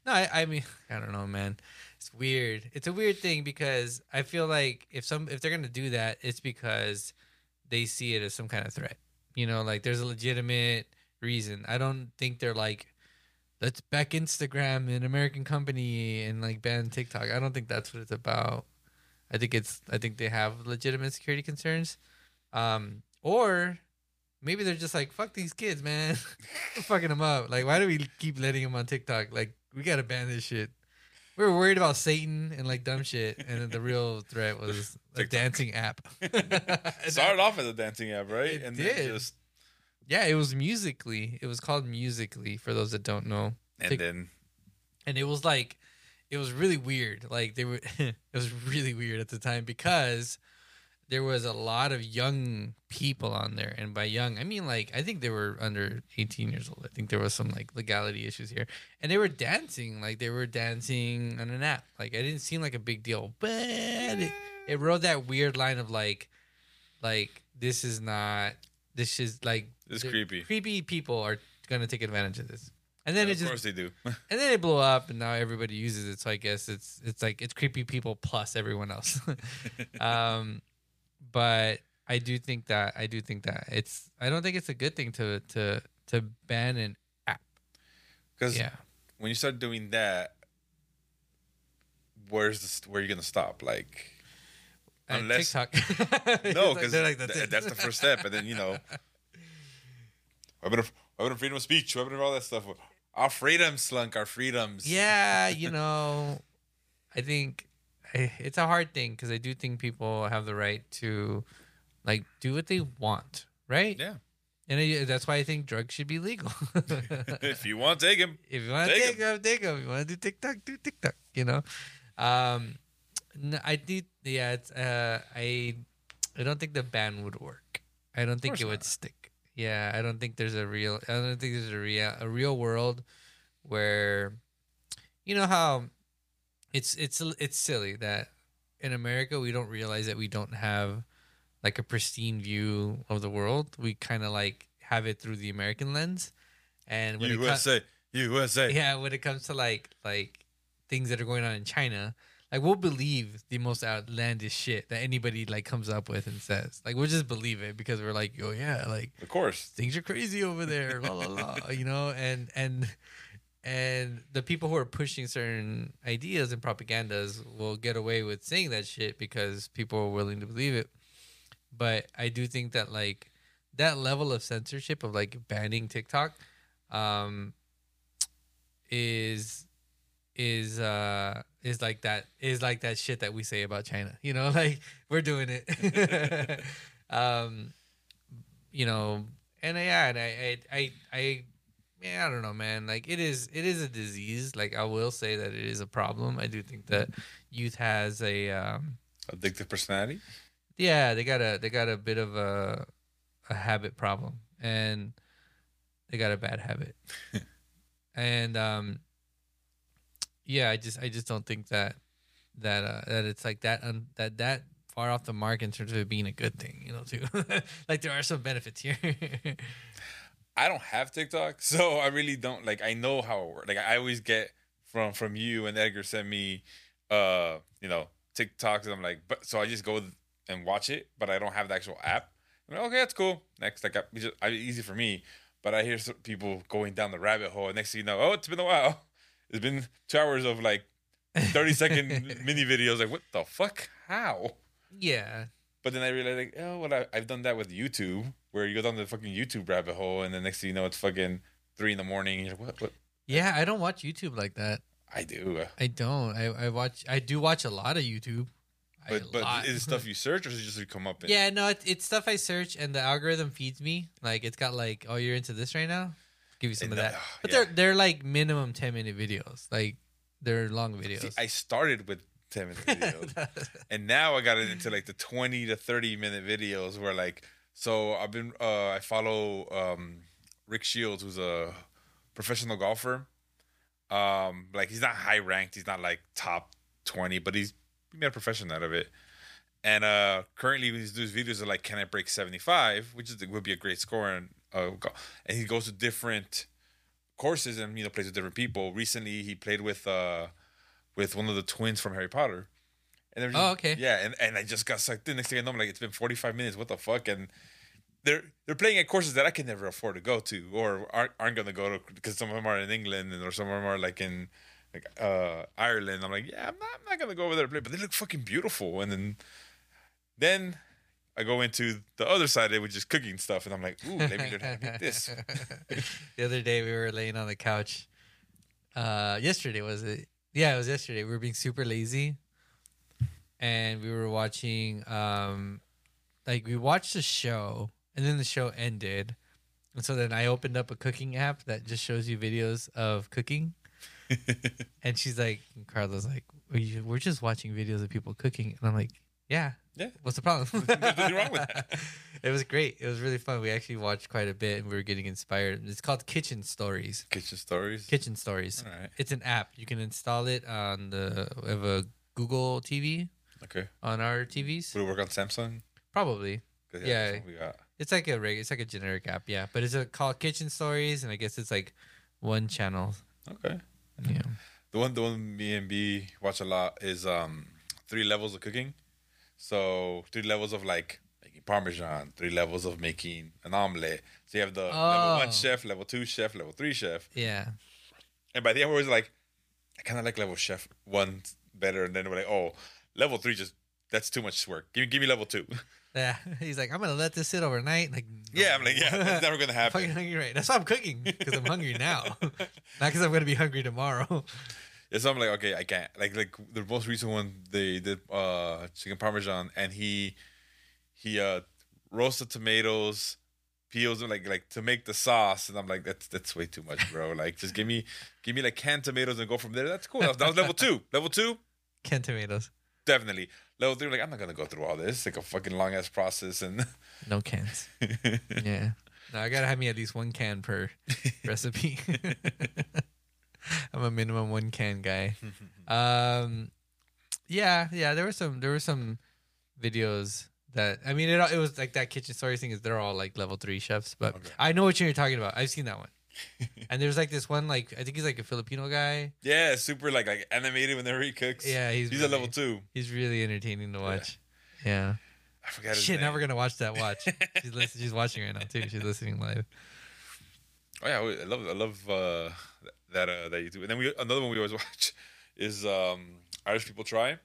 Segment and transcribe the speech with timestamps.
[0.05, 1.57] no, I, I mean, I don't know, man.
[1.97, 2.71] It's weird.
[2.73, 6.19] It's a weird thing because I feel like if some if they're gonna do that,
[6.21, 7.13] it's because
[7.69, 8.99] they see it as some kind of threat.
[9.35, 10.87] You know, like there's a legitimate
[11.21, 11.65] reason.
[11.69, 12.87] I don't think they're like,
[13.61, 17.31] let's back Instagram, an American company, and like ban TikTok.
[17.31, 18.67] I don't think that's what it's about.
[19.31, 21.99] I think it's I think they have legitimate security concerns.
[22.53, 23.79] Um, or
[24.43, 26.17] maybe they're just like, fuck these kids, man.
[26.77, 27.51] We're fucking them up.
[27.51, 29.29] Like, why do we keep letting them on TikTok?
[29.33, 30.71] Like, we gotta ban this shit.
[31.37, 34.97] We were worried about Satan and like dumb shit, and then the real threat was
[35.15, 35.31] a TikTok.
[35.31, 36.01] dancing app.
[36.23, 38.53] It started off as a dancing app, right?
[38.55, 38.97] It and did.
[38.97, 39.35] then just
[40.09, 41.39] yeah, it was Musical.ly.
[41.43, 43.53] It was called Musical.ly for those that don't know.
[43.81, 44.31] and Tik- then
[45.07, 45.77] and it was like
[46.31, 50.39] it was really weird like they were it was really weird at the time because
[51.09, 53.75] there was a lot of young people on there.
[53.79, 56.85] And by young i mean like i think they were under 18 years old.
[56.85, 58.67] I think there was some like legality issues here.
[59.01, 61.85] And they were dancing like they were dancing on an app.
[61.99, 64.33] Like i didn't seem like a big deal but it,
[64.67, 66.29] it rode that weird line of like
[67.03, 68.53] like this is not
[68.95, 70.43] this is like this creepy.
[70.43, 72.71] creepy people are gonna take advantage of this.
[73.05, 73.91] And then And it just, of course they do.
[74.05, 76.19] and then it blew up and now everybody uses it.
[76.19, 79.21] So i guess it's it's like it's creepy people plus everyone else.
[80.01, 80.63] Um
[81.37, 84.79] but i do think that i do think that it's i don't think it's a
[84.83, 86.17] good thing to to to
[86.49, 87.43] ban an app
[88.33, 88.71] Because yeah
[89.21, 90.33] when you start doing that,
[92.29, 93.63] where's the where are you gonna stop?
[93.63, 94.13] Like,
[95.09, 95.73] At Unless- tiktok
[96.59, 98.77] no, because they're like, that's, th- that's the first step, and then you know,
[100.63, 102.65] weapon of weapon of freedom of speech, weapon of all that stuff.
[103.15, 104.17] Our freedoms, slunk.
[104.17, 104.85] Our freedoms.
[104.91, 106.41] yeah you know
[107.15, 107.67] i think
[108.39, 111.45] it's a hard thing because i do think people have the right to
[112.05, 114.15] like do what they want right yeah.
[114.69, 116.53] and I, that's why i think drugs should be legal
[117.43, 118.39] if you want, take them.
[118.49, 119.79] If you want to Take them, take them.
[119.79, 121.15] If you want to do TikTok, do TikTok.
[121.35, 121.63] You know,
[122.19, 122.77] um,
[123.41, 124.07] no, I did.
[124.25, 124.71] Yeah, it's.
[124.71, 125.77] Uh, I,
[126.39, 127.83] I don't think the ban would work.
[128.17, 128.85] I don't think it would not.
[128.85, 129.33] stick.
[129.55, 131.01] Yeah, I don't think there's a real.
[131.09, 133.03] I don't think there's a real a real world
[133.63, 134.35] where,
[135.25, 135.85] you know how,
[136.77, 138.29] it's it's it's silly that
[138.81, 141.03] in America we don't realize that we don't have
[141.65, 143.67] like a pristine view of the world.
[143.79, 146.33] We kind of like have it through the American lens,
[146.87, 147.81] and when it co- USA,
[148.13, 148.71] USA.
[148.73, 150.33] yeah, when it comes to like like
[150.89, 152.15] things that are going on in China,
[152.53, 156.81] like we'll believe the most outlandish shit that anybody like comes up with and says.
[156.85, 159.65] Like we'll just believe it because we're like, oh yeah, like Of course.
[159.75, 162.87] things are crazy over there, la la la, you know, and and
[163.67, 168.71] and the people who are pushing certain ideas and propagandas will get away with saying
[168.71, 170.89] that shit because people are willing to believe it.
[171.77, 173.33] But I do think that like
[173.77, 176.35] that level of censorship of like banning TikTok
[176.93, 177.53] um
[178.89, 179.67] is
[180.37, 184.17] is uh is like that is like that shit that we say about China.
[184.23, 184.79] You know, like
[185.11, 186.63] we're doing it.
[187.11, 187.75] um
[188.71, 189.25] you know,
[189.61, 191.45] and yeah, and I I I, I
[192.07, 192.87] yeah, I don't know, man.
[192.87, 194.55] Like it is it is a disease.
[194.55, 196.39] Like I will say that it is a problem.
[196.39, 197.09] I do think that
[197.51, 198.99] youth has a um
[199.33, 200.21] Addictive personality.
[200.77, 202.87] yeah, they got a they got a bit of a
[203.51, 205.13] a habit problem and
[206.11, 206.95] they got a bad habit.
[208.15, 209.01] and um
[210.45, 211.97] yeah, I just I just don't think that
[212.59, 214.63] that uh that it's like that un, that that
[214.95, 217.21] far off the mark in terms of it being a good thing, you know, too.
[217.89, 218.97] like there are some benefits here.
[220.57, 222.83] I don't have TikTok, so I really don't like.
[222.83, 223.69] I know how it works.
[223.69, 224.51] Like I always get
[224.87, 226.63] from from you and Edgar send me,
[227.11, 230.01] uh, you know, TikToks, and I'm like, but so I just go
[230.49, 232.31] and watch it, but I don't have the actual app.
[232.69, 233.43] I'm like, okay, that's cool.
[233.61, 235.23] Next, like, I, it's just, I, easy for me.
[235.63, 237.67] But I hear people going down the rabbit hole.
[237.67, 239.03] And next thing you know, oh, it's been a while.
[239.49, 240.83] It's been two hours of like
[241.37, 242.09] 30 second
[242.45, 242.99] mini videos.
[242.99, 243.89] Like, what the fuck?
[244.09, 244.51] How?
[244.99, 245.45] yeah.
[245.85, 248.75] But then I realized, like, oh, well, I, I've done that with YouTube, where you
[248.75, 251.41] go down the fucking YouTube rabbit hole, and the next thing you know, it's fucking
[251.77, 252.41] three in the morning.
[252.41, 252.81] You're like, what?
[252.81, 252.93] What?
[253.27, 254.81] Yeah, I don't watch YouTube like that.
[255.15, 255.63] I do.
[255.79, 256.37] I don't.
[256.37, 258.47] I, I watch I do watch a lot of YouTube.
[259.09, 259.67] But but lot.
[259.67, 261.23] is it stuff you search, or is it just you come up?
[261.23, 264.09] And, Yeah, no, it, it's stuff I search and the algorithm feeds me.
[264.23, 266.13] Like it's got like, oh, you're into this right now.
[266.59, 267.21] Give you some And of that- that.
[267.23, 267.57] oh, But yeah.
[267.65, 269.67] they're they're like minimum ten minute videos.
[269.71, 269.97] Like
[270.43, 271.21] they're long videos.
[271.21, 272.21] See, I started with
[272.51, 276.47] 10 minute videos, and now I got it into like the 20 to 30 minute
[276.47, 277.43] videos where like,
[277.79, 280.23] so I've been, uh, I follow um,
[280.67, 281.75] Rick Shiels, who's a
[282.35, 283.27] professional golfer.
[284.11, 286.71] Um, like he's not high ranked, he's not like top
[287.05, 287.75] 20, but he's
[288.13, 289.09] he made a profession out of it.
[289.85, 293.73] And uh, currently, these videos are like, "Can I break 75?" Which is would be
[293.73, 294.93] a great score, and uh,
[295.45, 296.67] and he goes to different
[297.37, 298.95] courses and you know plays with different people.
[298.95, 300.47] Recently, he played with uh
[301.15, 302.69] with one of the twins from Harry Potter.
[303.37, 303.95] And they're just, Oh, okay.
[303.99, 305.37] Yeah, and, and I just got sucked in.
[305.37, 306.77] Next thing I know, I'm like, it's been 45 minutes.
[306.77, 307.29] What the fuck?
[307.29, 307.49] And
[308.25, 311.33] they're they're playing at courses that I can never afford to go to, or aren't,
[311.39, 313.69] aren't going to go to because some of them are in England, and or some
[313.69, 314.49] of them are like in
[314.93, 316.25] like uh Ireland.
[316.25, 317.93] I'm like, yeah, I'm not, I'm not going to go over there to play, but
[317.93, 319.01] they look fucking beautiful.
[319.01, 319.37] And then
[320.39, 320.77] then
[321.37, 323.99] I go into the other side of it, which is cooking stuff, and I'm like,
[324.09, 325.27] ooh, let me learn how to make this.
[326.37, 328.09] the other day we were laying on the couch.
[328.95, 330.27] Uh, yesterday was it?
[330.55, 331.23] Yeah, it was yesterday.
[331.25, 332.37] We were being super lazy,
[333.61, 335.03] and we were watching.
[335.09, 335.81] Um,
[336.47, 339.35] like we watched the show, and then the show ended,
[339.95, 343.31] and so then I opened up a cooking app that just shows you videos of
[343.31, 343.75] cooking.
[345.03, 348.95] and she's like, Carla's like, "We- we're just watching videos of people cooking, and I'm
[348.95, 349.11] like,
[349.49, 350.11] yeah, Yeah.
[350.23, 350.69] What's the problem?
[350.89, 351.99] Nothing wrong with that.
[352.43, 352.99] It was great.
[353.01, 353.61] It was really fun.
[353.61, 355.83] We actually watched quite a bit, and we were getting inspired.
[355.89, 357.25] It's called Kitchen Stories.
[357.31, 358.07] Kitchen stories.
[358.07, 358.85] Kitchen Stories.
[358.87, 359.09] All right.
[359.17, 359.71] It's an app.
[359.77, 361.49] You can install it on the.
[361.63, 362.05] We have a
[362.37, 363.29] Google TV
[363.65, 363.89] Okay.
[364.03, 364.95] on our TVs.
[364.95, 365.81] Would it work on Samsung?
[366.13, 366.63] Probably.
[366.95, 367.33] Yeah.
[367.33, 367.77] what we got.
[367.99, 368.59] It's like a reg.
[368.59, 369.45] It's like a generic app.
[369.47, 371.95] Yeah, but it's a, called Kitchen Stories, and I guess it's like
[372.41, 373.15] one channel.
[373.51, 373.79] Okay.
[374.29, 374.43] Yeah.
[374.93, 377.67] The one, the one me and B watch a lot is um
[378.09, 378.95] three levels of cooking.
[379.57, 384.23] So three levels of like making parmesan, three levels of making an omelet.
[384.47, 385.39] So you have the level Oh.
[385.39, 387.69] one chef, level two chef, level three chef, Yeah.
[388.55, 389.31] and by the end we're always like,
[389.99, 391.43] I kind of like level chef one
[391.75, 392.73] better, and then we're like, oh,
[393.17, 393.75] level three just
[394.11, 394.87] that's too much work.
[394.93, 395.67] Give me, give me level two.
[396.15, 396.37] Yeah.
[396.61, 398.11] He's like, I'm gonna let this sit overnight.
[398.11, 398.25] Like.
[398.55, 400.11] yeah, I'm like, yeah, that's never gonna I'm happen.
[400.11, 400.55] hungry right.
[400.55, 402.53] That's why I'm cooking because I'm hungry now, not
[403.01, 404.43] because I'm gonna be hungry tomorrow.
[405.11, 406.11] Yeah, so I'm like, okay, I can't.
[406.19, 410.37] Like, like the most recent one, they did uh chicken parmesan, and he
[411.13, 411.61] he uh
[412.11, 413.37] roasted tomatoes,
[413.91, 416.83] peels them like like to make the sauce, and I'm like, that's that's way too
[416.83, 417.33] much, bro.
[417.33, 418.07] Like, just give me
[418.43, 419.87] give me like canned tomatoes and go from there.
[419.87, 420.23] That's cool.
[420.23, 421.03] That was, that was level two.
[421.13, 421.59] Level two,
[422.05, 422.71] Canned tomatoes,
[423.07, 423.49] definitely.
[423.81, 425.09] Level three, like I'm not gonna go through all this.
[425.09, 426.85] It's like a fucking long ass process, and
[427.29, 427.89] no cans.
[428.65, 428.91] Yeah.
[429.33, 430.91] No, I gotta have me at least one can per
[431.47, 431.99] recipe.
[433.93, 435.37] I'm a minimum one can guy.
[435.89, 436.71] Um,
[437.49, 438.15] Yeah, yeah.
[438.15, 438.61] There were some.
[438.61, 439.19] There were some
[439.81, 442.71] videos that I mean, it it was like that kitchen story thing.
[442.71, 444.51] Is they're all like level three chefs, but Okay.
[444.59, 445.57] I know what you're talking about.
[445.57, 446.09] I've seen that one.
[446.91, 449.33] and there's like this one, like I think he's like a Filipino guy.
[449.43, 451.67] Yeah, super like like animated whenever he cooks.
[451.67, 452.81] Yeah, he's he's really, a level two.
[452.95, 454.39] He's really entertaining to watch.
[454.85, 455.15] Yeah.
[455.67, 456.27] I forgot his Shit, name.
[456.27, 457.25] now we're gonna watch that watch.
[457.63, 458.89] she's listening, she's watching right now too.
[458.89, 459.65] She's listening live.
[461.03, 462.51] Oh yeah, I love I love uh,
[463.13, 463.83] that uh, that YouTube.
[463.83, 465.13] And then we another one we always watch
[465.57, 466.21] is um,
[466.65, 467.39] Irish People Try.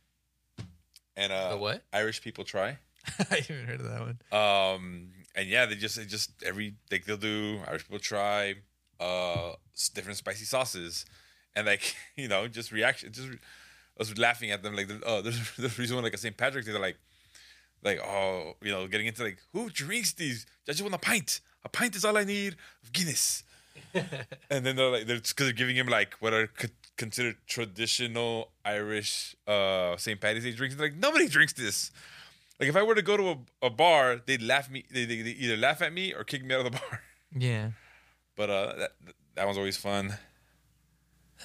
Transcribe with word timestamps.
And 1.18 1.34
uh, 1.34 1.52
The 1.52 1.58
what? 1.58 1.84
Irish 1.92 2.22
People 2.22 2.44
Try. 2.44 2.78
I 3.20 3.36
haven't 3.36 3.66
heard 3.66 3.80
of 3.82 3.90
that 3.90 4.00
one. 4.02 4.20
Um, 4.32 5.10
and 5.36 5.50
yeah, 5.50 5.66
they 5.66 5.76
just 5.76 5.96
they 5.96 6.06
just 6.06 6.32
every 6.44 6.76
like 6.92 7.06
they'll 7.06 7.18
do 7.18 7.60
Irish 7.68 7.84
People 7.84 8.00
Try, 8.00 8.56
uh, 9.02 9.54
different 9.94 10.18
spicy 10.18 10.46
sauces, 10.46 11.06
and 11.56 11.66
like 11.68 11.96
you 12.16 12.28
know 12.28 12.48
just 12.48 12.72
reaction. 12.72 13.12
Just 13.12 13.30
I 13.30 13.36
was 13.98 14.18
laughing 14.18 14.52
at 14.52 14.64
them 14.64 14.76
like 14.76 14.90
oh 15.06 15.22
there's 15.22 15.40
there's 15.58 15.78
reason 15.80 15.96
why 15.96 16.04
like 16.04 16.14
a 16.14 16.18
St. 16.18 16.36
Patrick's 16.36 16.66
Day 16.66 16.74
they're 16.74 16.82
like 16.82 16.98
like 17.84 18.00
oh 18.00 18.56
you 18.62 18.72
know 18.72 18.88
getting 18.88 19.08
into 19.08 19.24
like 19.24 19.40
who 19.54 19.70
drinks 19.70 20.14
these? 20.14 20.46
I 20.68 20.72
just 20.72 20.84
want 20.84 20.96
a 20.96 21.00
pint. 21.00 21.42
A 21.64 21.70
pint 21.70 21.96
is 21.96 22.06
all 22.06 22.18
I 22.18 22.24
need 22.24 22.56
of 22.84 22.92
Guinness. 22.94 23.44
and 24.50 24.66
then 24.66 24.76
they're 24.76 24.90
like 24.90 25.08
they're 25.08 25.18
because 25.18 25.48
they're 25.48 25.54
giving 25.54 25.76
him 25.76 25.88
like 25.88 26.14
what 26.20 26.34
are 26.34 26.48
co- 26.48 26.68
considered 26.98 27.38
traditional 27.48 28.52
Irish 28.64 29.36
uh 29.48 29.98
St. 29.98 30.20
Patty's 30.20 30.44
Day 30.44 30.52
drinks. 30.52 30.76
They're 30.76 30.88
like 30.88 30.98
nobody 30.98 31.28
drinks 31.28 31.54
this. 31.54 31.92
Like 32.60 32.70
if 32.70 32.76
I 32.76 32.84
were 32.84 32.94
to 32.94 33.02
go 33.02 33.18
to 33.18 33.30
a, 33.30 33.38
a 33.68 33.70
bar, 33.70 34.22
they'd 34.24 34.42
laugh 34.42 34.70
me. 34.70 34.86
They 34.92 35.06
they 35.06 35.22
they 35.22 35.32
either 35.32 35.58
laugh 35.58 35.82
at 35.82 35.94
me 35.94 36.14
or 36.14 36.24
kick 36.24 36.46
me 36.46 36.54
out 36.54 36.66
of 36.66 36.72
the 36.72 36.78
bar. 36.80 37.02
Yeah, 37.36 37.72
But 38.36 38.50
uh, 38.50 38.74
that 38.78 38.92
that 39.36 39.46
one's 39.46 39.58
always 39.58 39.78
fun. 39.78 40.14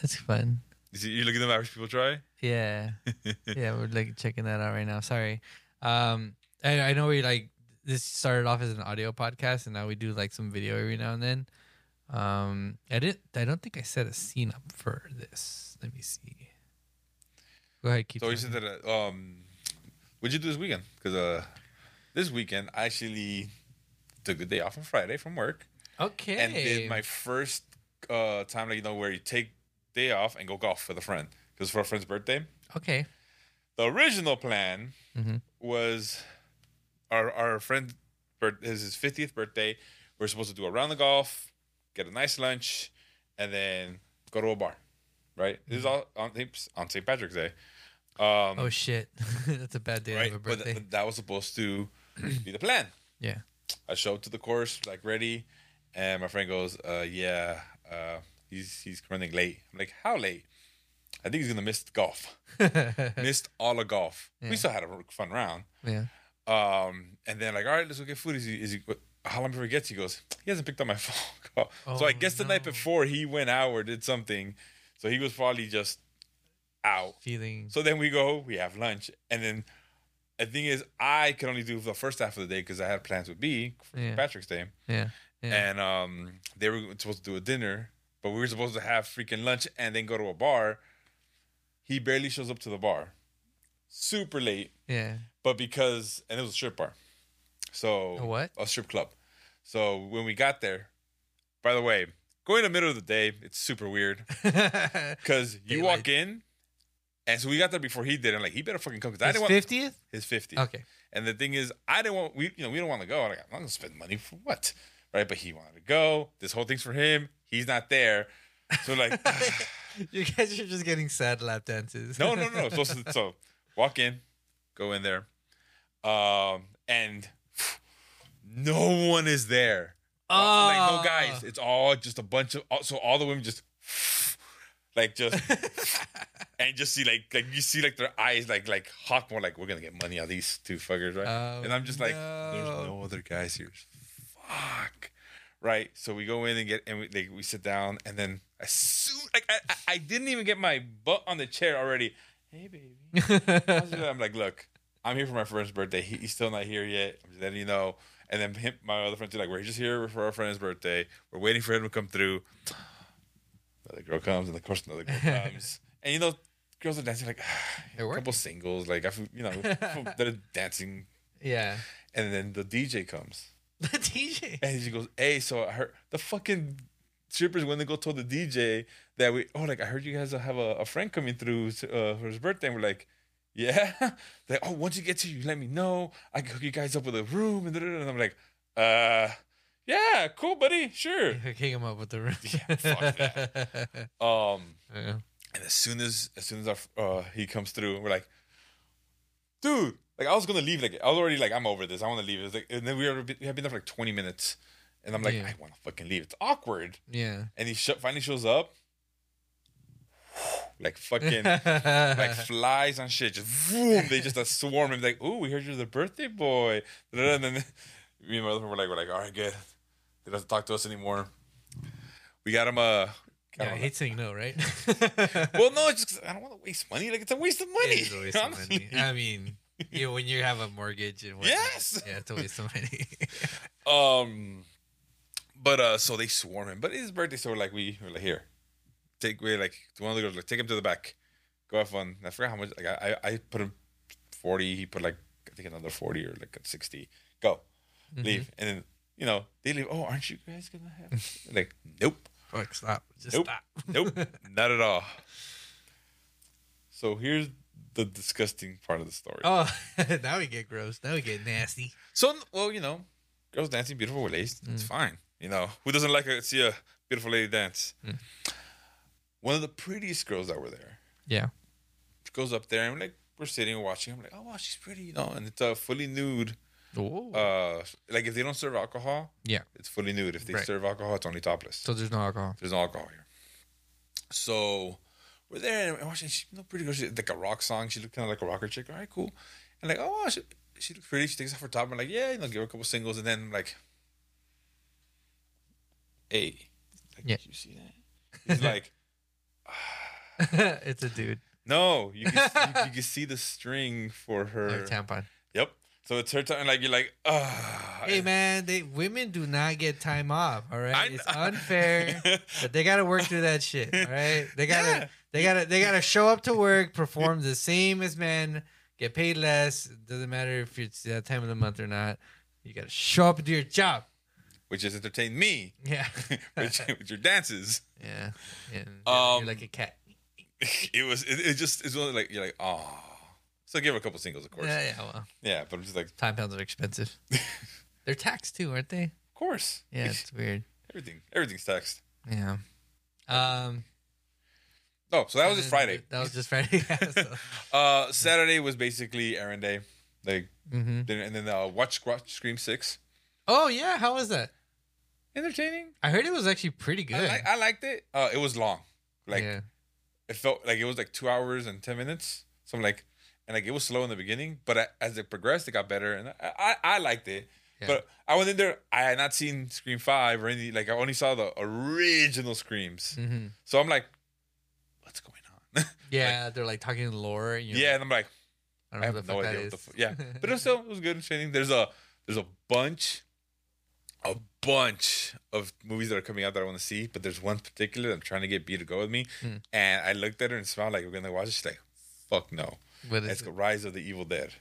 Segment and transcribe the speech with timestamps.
[0.00, 0.60] that's fun.
[0.92, 2.20] You see, you look at them Irish people try.
[2.40, 2.90] Yeah,
[3.46, 5.00] yeah, we're like checking that out right now.
[5.00, 5.40] Sorry,
[5.82, 7.50] um, I, I know we like
[7.84, 10.96] this started off as an audio podcast, and now we do like some video every
[10.96, 11.46] now and then.
[12.10, 13.20] Um, I didn't.
[13.34, 15.76] I don't think I set a scene up for this.
[15.82, 16.50] Let me see.
[17.82, 18.22] Go ahead, keep.
[18.22, 18.84] So you said that.
[18.84, 19.36] Uh, um,
[20.20, 20.82] what'd you do this weekend?
[20.96, 21.44] Because uh,
[22.14, 23.48] this weekend I actually
[24.24, 25.66] took the day off on Friday from work
[26.00, 27.64] okay, and did my first
[28.10, 29.50] uh time like you know where you take
[29.94, 32.44] day off and go golf with a friend because for a friend's birthday.
[32.76, 33.06] okay.
[33.76, 35.40] The original plan Mhm.
[35.60, 36.22] was
[37.10, 37.94] our our friend
[38.40, 39.76] birth his his fiftieth birthday.
[40.18, 41.52] We're supposed to do a round of golf,
[41.94, 42.90] get a nice lunch,
[43.38, 44.00] and then
[44.30, 44.76] go to a bar.
[45.36, 45.58] Right?
[45.68, 46.30] This is all on
[46.76, 47.04] on St.
[47.04, 47.52] Patrick's Day.
[48.18, 49.10] Um, Oh shit,
[49.46, 50.32] that's a bad day right?
[50.32, 50.72] have a But birthday.
[50.74, 51.88] th- that was supposed to
[52.44, 52.86] be the plan.
[53.20, 53.38] yeah.
[53.88, 55.44] I show up to the course like ready,
[55.96, 60.44] and my friend goes, uh, "Yeah, uh, he's he's running late." I'm like, "How late?"
[61.24, 62.38] I think he's gonna miss golf.
[63.16, 64.30] Missed all of golf.
[64.40, 64.50] Yeah.
[64.50, 65.64] We still had a fun round.
[65.84, 66.04] yeah.
[66.46, 68.36] Um, and then like, all right, let's go get food.
[68.36, 68.54] Is he?
[68.54, 68.80] Is he?
[69.24, 69.88] How long before he gets?
[69.88, 71.50] He goes, he hasn't picked up my phone.
[71.56, 71.72] call.
[71.86, 74.54] Oh, so I Oh, guess the night before he went out or did something,
[74.98, 75.98] so he was probably just
[76.84, 77.14] out.
[77.22, 77.66] Feeling.
[77.70, 79.64] So then we go, we have lunch, and then
[80.38, 82.86] the thing is, I could only do the first half of the day because I
[82.86, 84.14] had plans with B for Yeah.
[84.14, 85.08] Patrick's Day, Yeah.
[85.48, 85.70] Yeah.
[85.70, 87.90] and um, they were supposed to do a dinner,
[88.22, 90.78] but we were supposed to have freaking lunch and then go to a bar.
[91.84, 93.12] He barely shows up to the bar,
[93.88, 95.18] super late yeah.
[95.42, 96.92] but because and it was a strip bar
[97.72, 98.50] so A what?
[98.58, 99.08] a strip club
[99.62, 100.88] so when we got there
[101.62, 102.06] by the way
[102.44, 106.42] going in the middle of the day it's super weird because you walk in
[107.26, 109.22] and so we got there before he did and like he better fucking come because
[109.28, 109.98] i didn't want fiftieth.
[110.10, 110.84] his 50 Okay.
[111.12, 113.22] and the thing is i didn't want we you know we don't want to go
[113.22, 114.72] I'm, like, I'm not gonna spend money for what
[115.16, 118.26] right but he wanted to go this whole thing's for him he's not there
[118.84, 119.18] so like
[120.10, 122.18] You guys are just getting sad lap dances.
[122.18, 122.68] No, no, no.
[122.68, 123.34] So, so, so
[123.76, 124.20] walk in,
[124.74, 125.26] go in there,
[126.04, 127.28] um, and
[128.46, 129.94] no one is there.
[130.28, 131.44] Oh, Like no guys.
[131.44, 132.62] It's all just a bunch of.
[132.82, 133.62] So all the women just
[134.96, 135.40] like just
[136.58, 139.56] and just see like like you see like their eyes like like hawk more like
[139.56, 141.26] we're gonna get money out of these two fuckers right.
[141.26, 142.86] Oh, and I'm just like there's no.
[142.86, 143.70] no other guys here.
[144.48, 145.10] Fuck.
[145.60, 145.90] Right.
[145.94, 148.70] So we go in and get and we like, we sit down and then as
[148.70, 152.14] soon like I, I I didn't even get my butt on the chair already.
[152.52, 152.96] Hey baby.
[154.04, 154.68] I'm like, look,
[155.04, 156.00] I'm here for my friend's birthday.
[156.02, 157.18] He, he's still not here yet.
[157.24, 157.96] I'm just letting you know.
[158.28, 161.06] And then him, my other friends are like, we're just here for our friend's birthday.
[161.32, 162.42] We're waiting for him to come through.
[163.88, 165.80] Another girl comes, and of course another girl comes.
[166.02, 166.34] and you know,
[166.80, 167.40] girls are dancing like
[167.96, 171.06] They're a couple singles, like I, feel- you know, that are dancing.
[171.40, 171.76] yeah.
[172.14, 174.58] And then the DJ comes, The DJ.
[174.62, 176.80] and she goes, "Hey, so I heard the fucking
[177.28, 178.86] strippers when they go told the DJ
[179.18, 182.16] that we, oh, like I heard you guys have a, a friend coming through uh,
[182.16, 183.06] for his birthday." And we're like,
[183.54, 183.92] "Yeah."
[184.48, 186.12] like, oh, once you get to you, let me know.
[186.32, 188.34] I can hook you guys up with a room, and, and I'm like,
[188.76, 189.28] "Uh,
[189.86, 192.36] yeah, cool, buddy, sure." Hooking him up with the room.
[192.42, 194.08] Yeah, fuck that.
[194.20, 195.18] Um, yeah.
[195.54, 198.26] and as soon as as soon as our, uh, he comes through, we're like,
[199.60, 200.82] "Dude." Like I was gonna leave.
[200.82, 202.02] Like I was already like I'm over this.
[202.02, 202.40] I want to leave.
[202.40, 204.56] It was like, and then we were we had been there for like 20 minutes,
[205.04, 205.46] and I'm like Yeah.
[205.46, 206.22] I want to fucking leave.
[206.22, 206.98] It's awkward.
[207.10, 207.44] Yeah.
[207.56, 208.74] and he sh- finally shows up,
[210.80, 213.34] like fucking like flies on shit.
[213.34, 215.00] Just boom, they just uh, swarm him.
[215.02, 216.82] Like, ooh, we heard you're the birthday boy.
[217.12, 217.64] And then
[218.26, 219.54] me and my other friend were like, we're like, all right, good.
[220.24, 221.28] They doesn't talk to us anymore.
[222.44, 223.08] We got him a I
[223.58, 224.54] Yeah, I don't hate saying no, right?
[225.54, 227.10] well, no, it's just 'cause I don't want to waste money.
[227.10, 227.92] Like it's a waste of money.
[227.92, 228.88] It is a waste of money.
[228.96, 229.56] I mean,
[229.92, 232.02] you know, when you have a mortgage and whatnot, Yes.
[232.06, 233.06] yeah, it's a waste of money.
[233.86, 234.64] Um,
[235.62, 236.80] but uh, so they swarm him.
[236.80, 238.42] But it's his birthday, so we're like, we were like, here,
[239.20, 241.14] take we like one of the girls like take him to the back,
[241.70, 242.16] go have fun.
[242.24, 242.72] I forgot how much.
[242.76, 243.72] Like I, I I put him
[244.40, 244.76] forty.
[244.76, 245.16] He put like
[245.50, 247.08] I think another forty or like sixty.
[247.42, 247.60] Go,
[248.16, 248.84] leave, and then
[249.16, 249.86] you know they leave.
[249.90, 251.36] Oh, aren't you guys gonna have?
[251.54, 253.02] like, nope, Fuck, stop.
[253.20, 253.62] Just nope, stop.
[253.88, 255.04] nope, not at all.
[256.90, 257.48] So here's
[257.96, 259.40] the disgusting part of the story.
[259.44, 259.68] Oh,
[260.22, 261.00] now we get gross.
[261.02, 261.92] Now we get nasty.
[262.14, 263.00] So, well, you know,
[263.52, 264.60] girls dancing beautiful with lace.
[264.72, 265.18] It's fine.
[265.40, 266.72] You know, who doesn't like to see a
[267.08, 267.94] beautiful lady dance?
[269.40, 271.48] One of the prettiest girls that were there Yeah.
[272.32, 274.14] goes up there and like we're sitting and watching.
[274.14, 276.56] I'm like, oh wow, she's pretty, you know, and it's uh, fully nude.
[276.98, 277.30] Oh.
[277.32, 279.62] Uh, like if they don't serve alcohol, yeah.
[279.74, 280.34] it's fully nude.
[280.36, 280.64] If they Right.
[280.64, 281.76] serve alcohol, it's only topless.
[281.76, 282.56] So there's no alcohol.
[282.58, 283.26] There's no alcohol here.
[284.32, 284.98] So
[285.50, 286.28] we're there and watching.
[286.28, 286.90] She, know, pretty.
[286.92, 287.88] She like a rock song.
[287.88, 288.86] She looked kind of like a rocker chick.
[288.90, 289.30] All right, cool.
[289.82, 290.42] And like, oh, she,
[290.78, 291.26] she looks pretty.
[291.26, 291.90] She takes off her top.
[291.90, 293.76] I'm like, yeah, you know, give her a couple singles, and then like,
[296.30, 296.56] hey,
[297.16, 297.36] like, Yeah.
[297.36, 298.52] did you see that?
[298.52, 298.92] He's like,
[300.86, 301.40] it's a dude.
[301.64, 304.84] no, you can, you, you can see the string for her.
[304.88, 305.24] Tampon.
[305.54, 305.70] Yep.
[306.04, 306.66] So it's her time.
[306.68, 308.02] Like you're like, ah.
[308.06, 310.64] Hey man, they women do not get time off.
[310.70, 312.20] All right, I it's unfair,
[312.62, 313.92] but they got to work through that shit.
[313.92, 315.08] All right, they gotta, Yeah.
[315.32, 318.62] They gotta, they gotta show up to work, perform the same as men,
[318.98, 319.84] get paid less.
[319.84, 322.18] Doesn't matter if it's that time of the month or not.
[322.62, 324.04] You gotta show up and do your job.
[324.68, 326.06] Which has entertained me Yeah,
[326.56, 327.82] with, with your dances.
[328.02, 328.30] yeah.
[328.74, 329.96] And Um, you're like a cat.
[330.92, 331.22] It was.
[331.22, 331.84] It, it just.
[331.84, 332.98] It's only like you're like, oh.
[333.66, 334.66] So give her a couple singles, of course.
[334.68, 334.94] Yeah, yeah.
[334.98, 337.14] Well, Yeah, but I'm just like, time pounds are expensive.
[338.06, 339.02] They're taxed too, aren't they?
[339.04, 339.82] of course.
[339.92, 340.64] Yeah, it's weird.
[340.90, 342.00] everything, everything's taxed.
[342.30, 342.56] Yeah.
[343.28, 343.84] Um.
[345.12, 346.02] Oh, so that was just Friday.
[346.10, 346.82] That was just Friday.
[346.90, 347.34] Yeah, so.
[347.72, 349.80] Uh, Saturday was basically errand day.
[350.24, 352.98] Like, hmm then- and then uh, watch, watch Scream Six.
[353.46, 354.50] Oh yeah, how was that?
[355.36, 355.92] Entertaining.
[356.02, 357.20] I heard it was actually pretty good.
[357.20, 358.04] li- I liked it.
[358.14, 358.80] Uh, it was long.
[359.26, 359.60] Like yeah.
[360.28, 362.44] it felt like it was like two hours and ten minutes.
[362.64, 363.04] So I'm like,
[363.46, 365.88] and like it was slow in the beginning, but I, as it progressed, it got
[365.88, 367.48] better, and I I, I liked it.
[367.80, 367.86] Yeah.
[367.88, 368.78] But I went in there.
[368.90, 370.72] I had not seen Scream Five or any.
[370.72, 373.14] Like I only saw the original Screams.
[373.16, 374.06] hmm So I'm like,
[375.06, 375.34] what's going
[375.76, 375.84] on?
[376.10, 377.54] Yeah, they're like talking lore.
[377.54, 378.26] And yeah, like, and I'm like,
[378.92, 379.94] I I don't know have what no idea what the fuck.
[379.94, 381.52] fu- yeah, but it was still it was good entertaining.
[381.52, 381.88] There's a
[382.26, 383.22] there's a bunch,
[384.24, 387.42] a bunch of movies that are coming out that I want to see, but there's
[387.42, 389.56] one particular I'm trying to get B to go with me, Hmm.
[389.72, 391.52] and I looked at her and smiled like we're gonna watch it.
[391.54, 391.80] She's like,
[392.30, 393.44] "Fuck no!" What is It's it?
[393.44, 394.54] the Rise of the Evil Dead.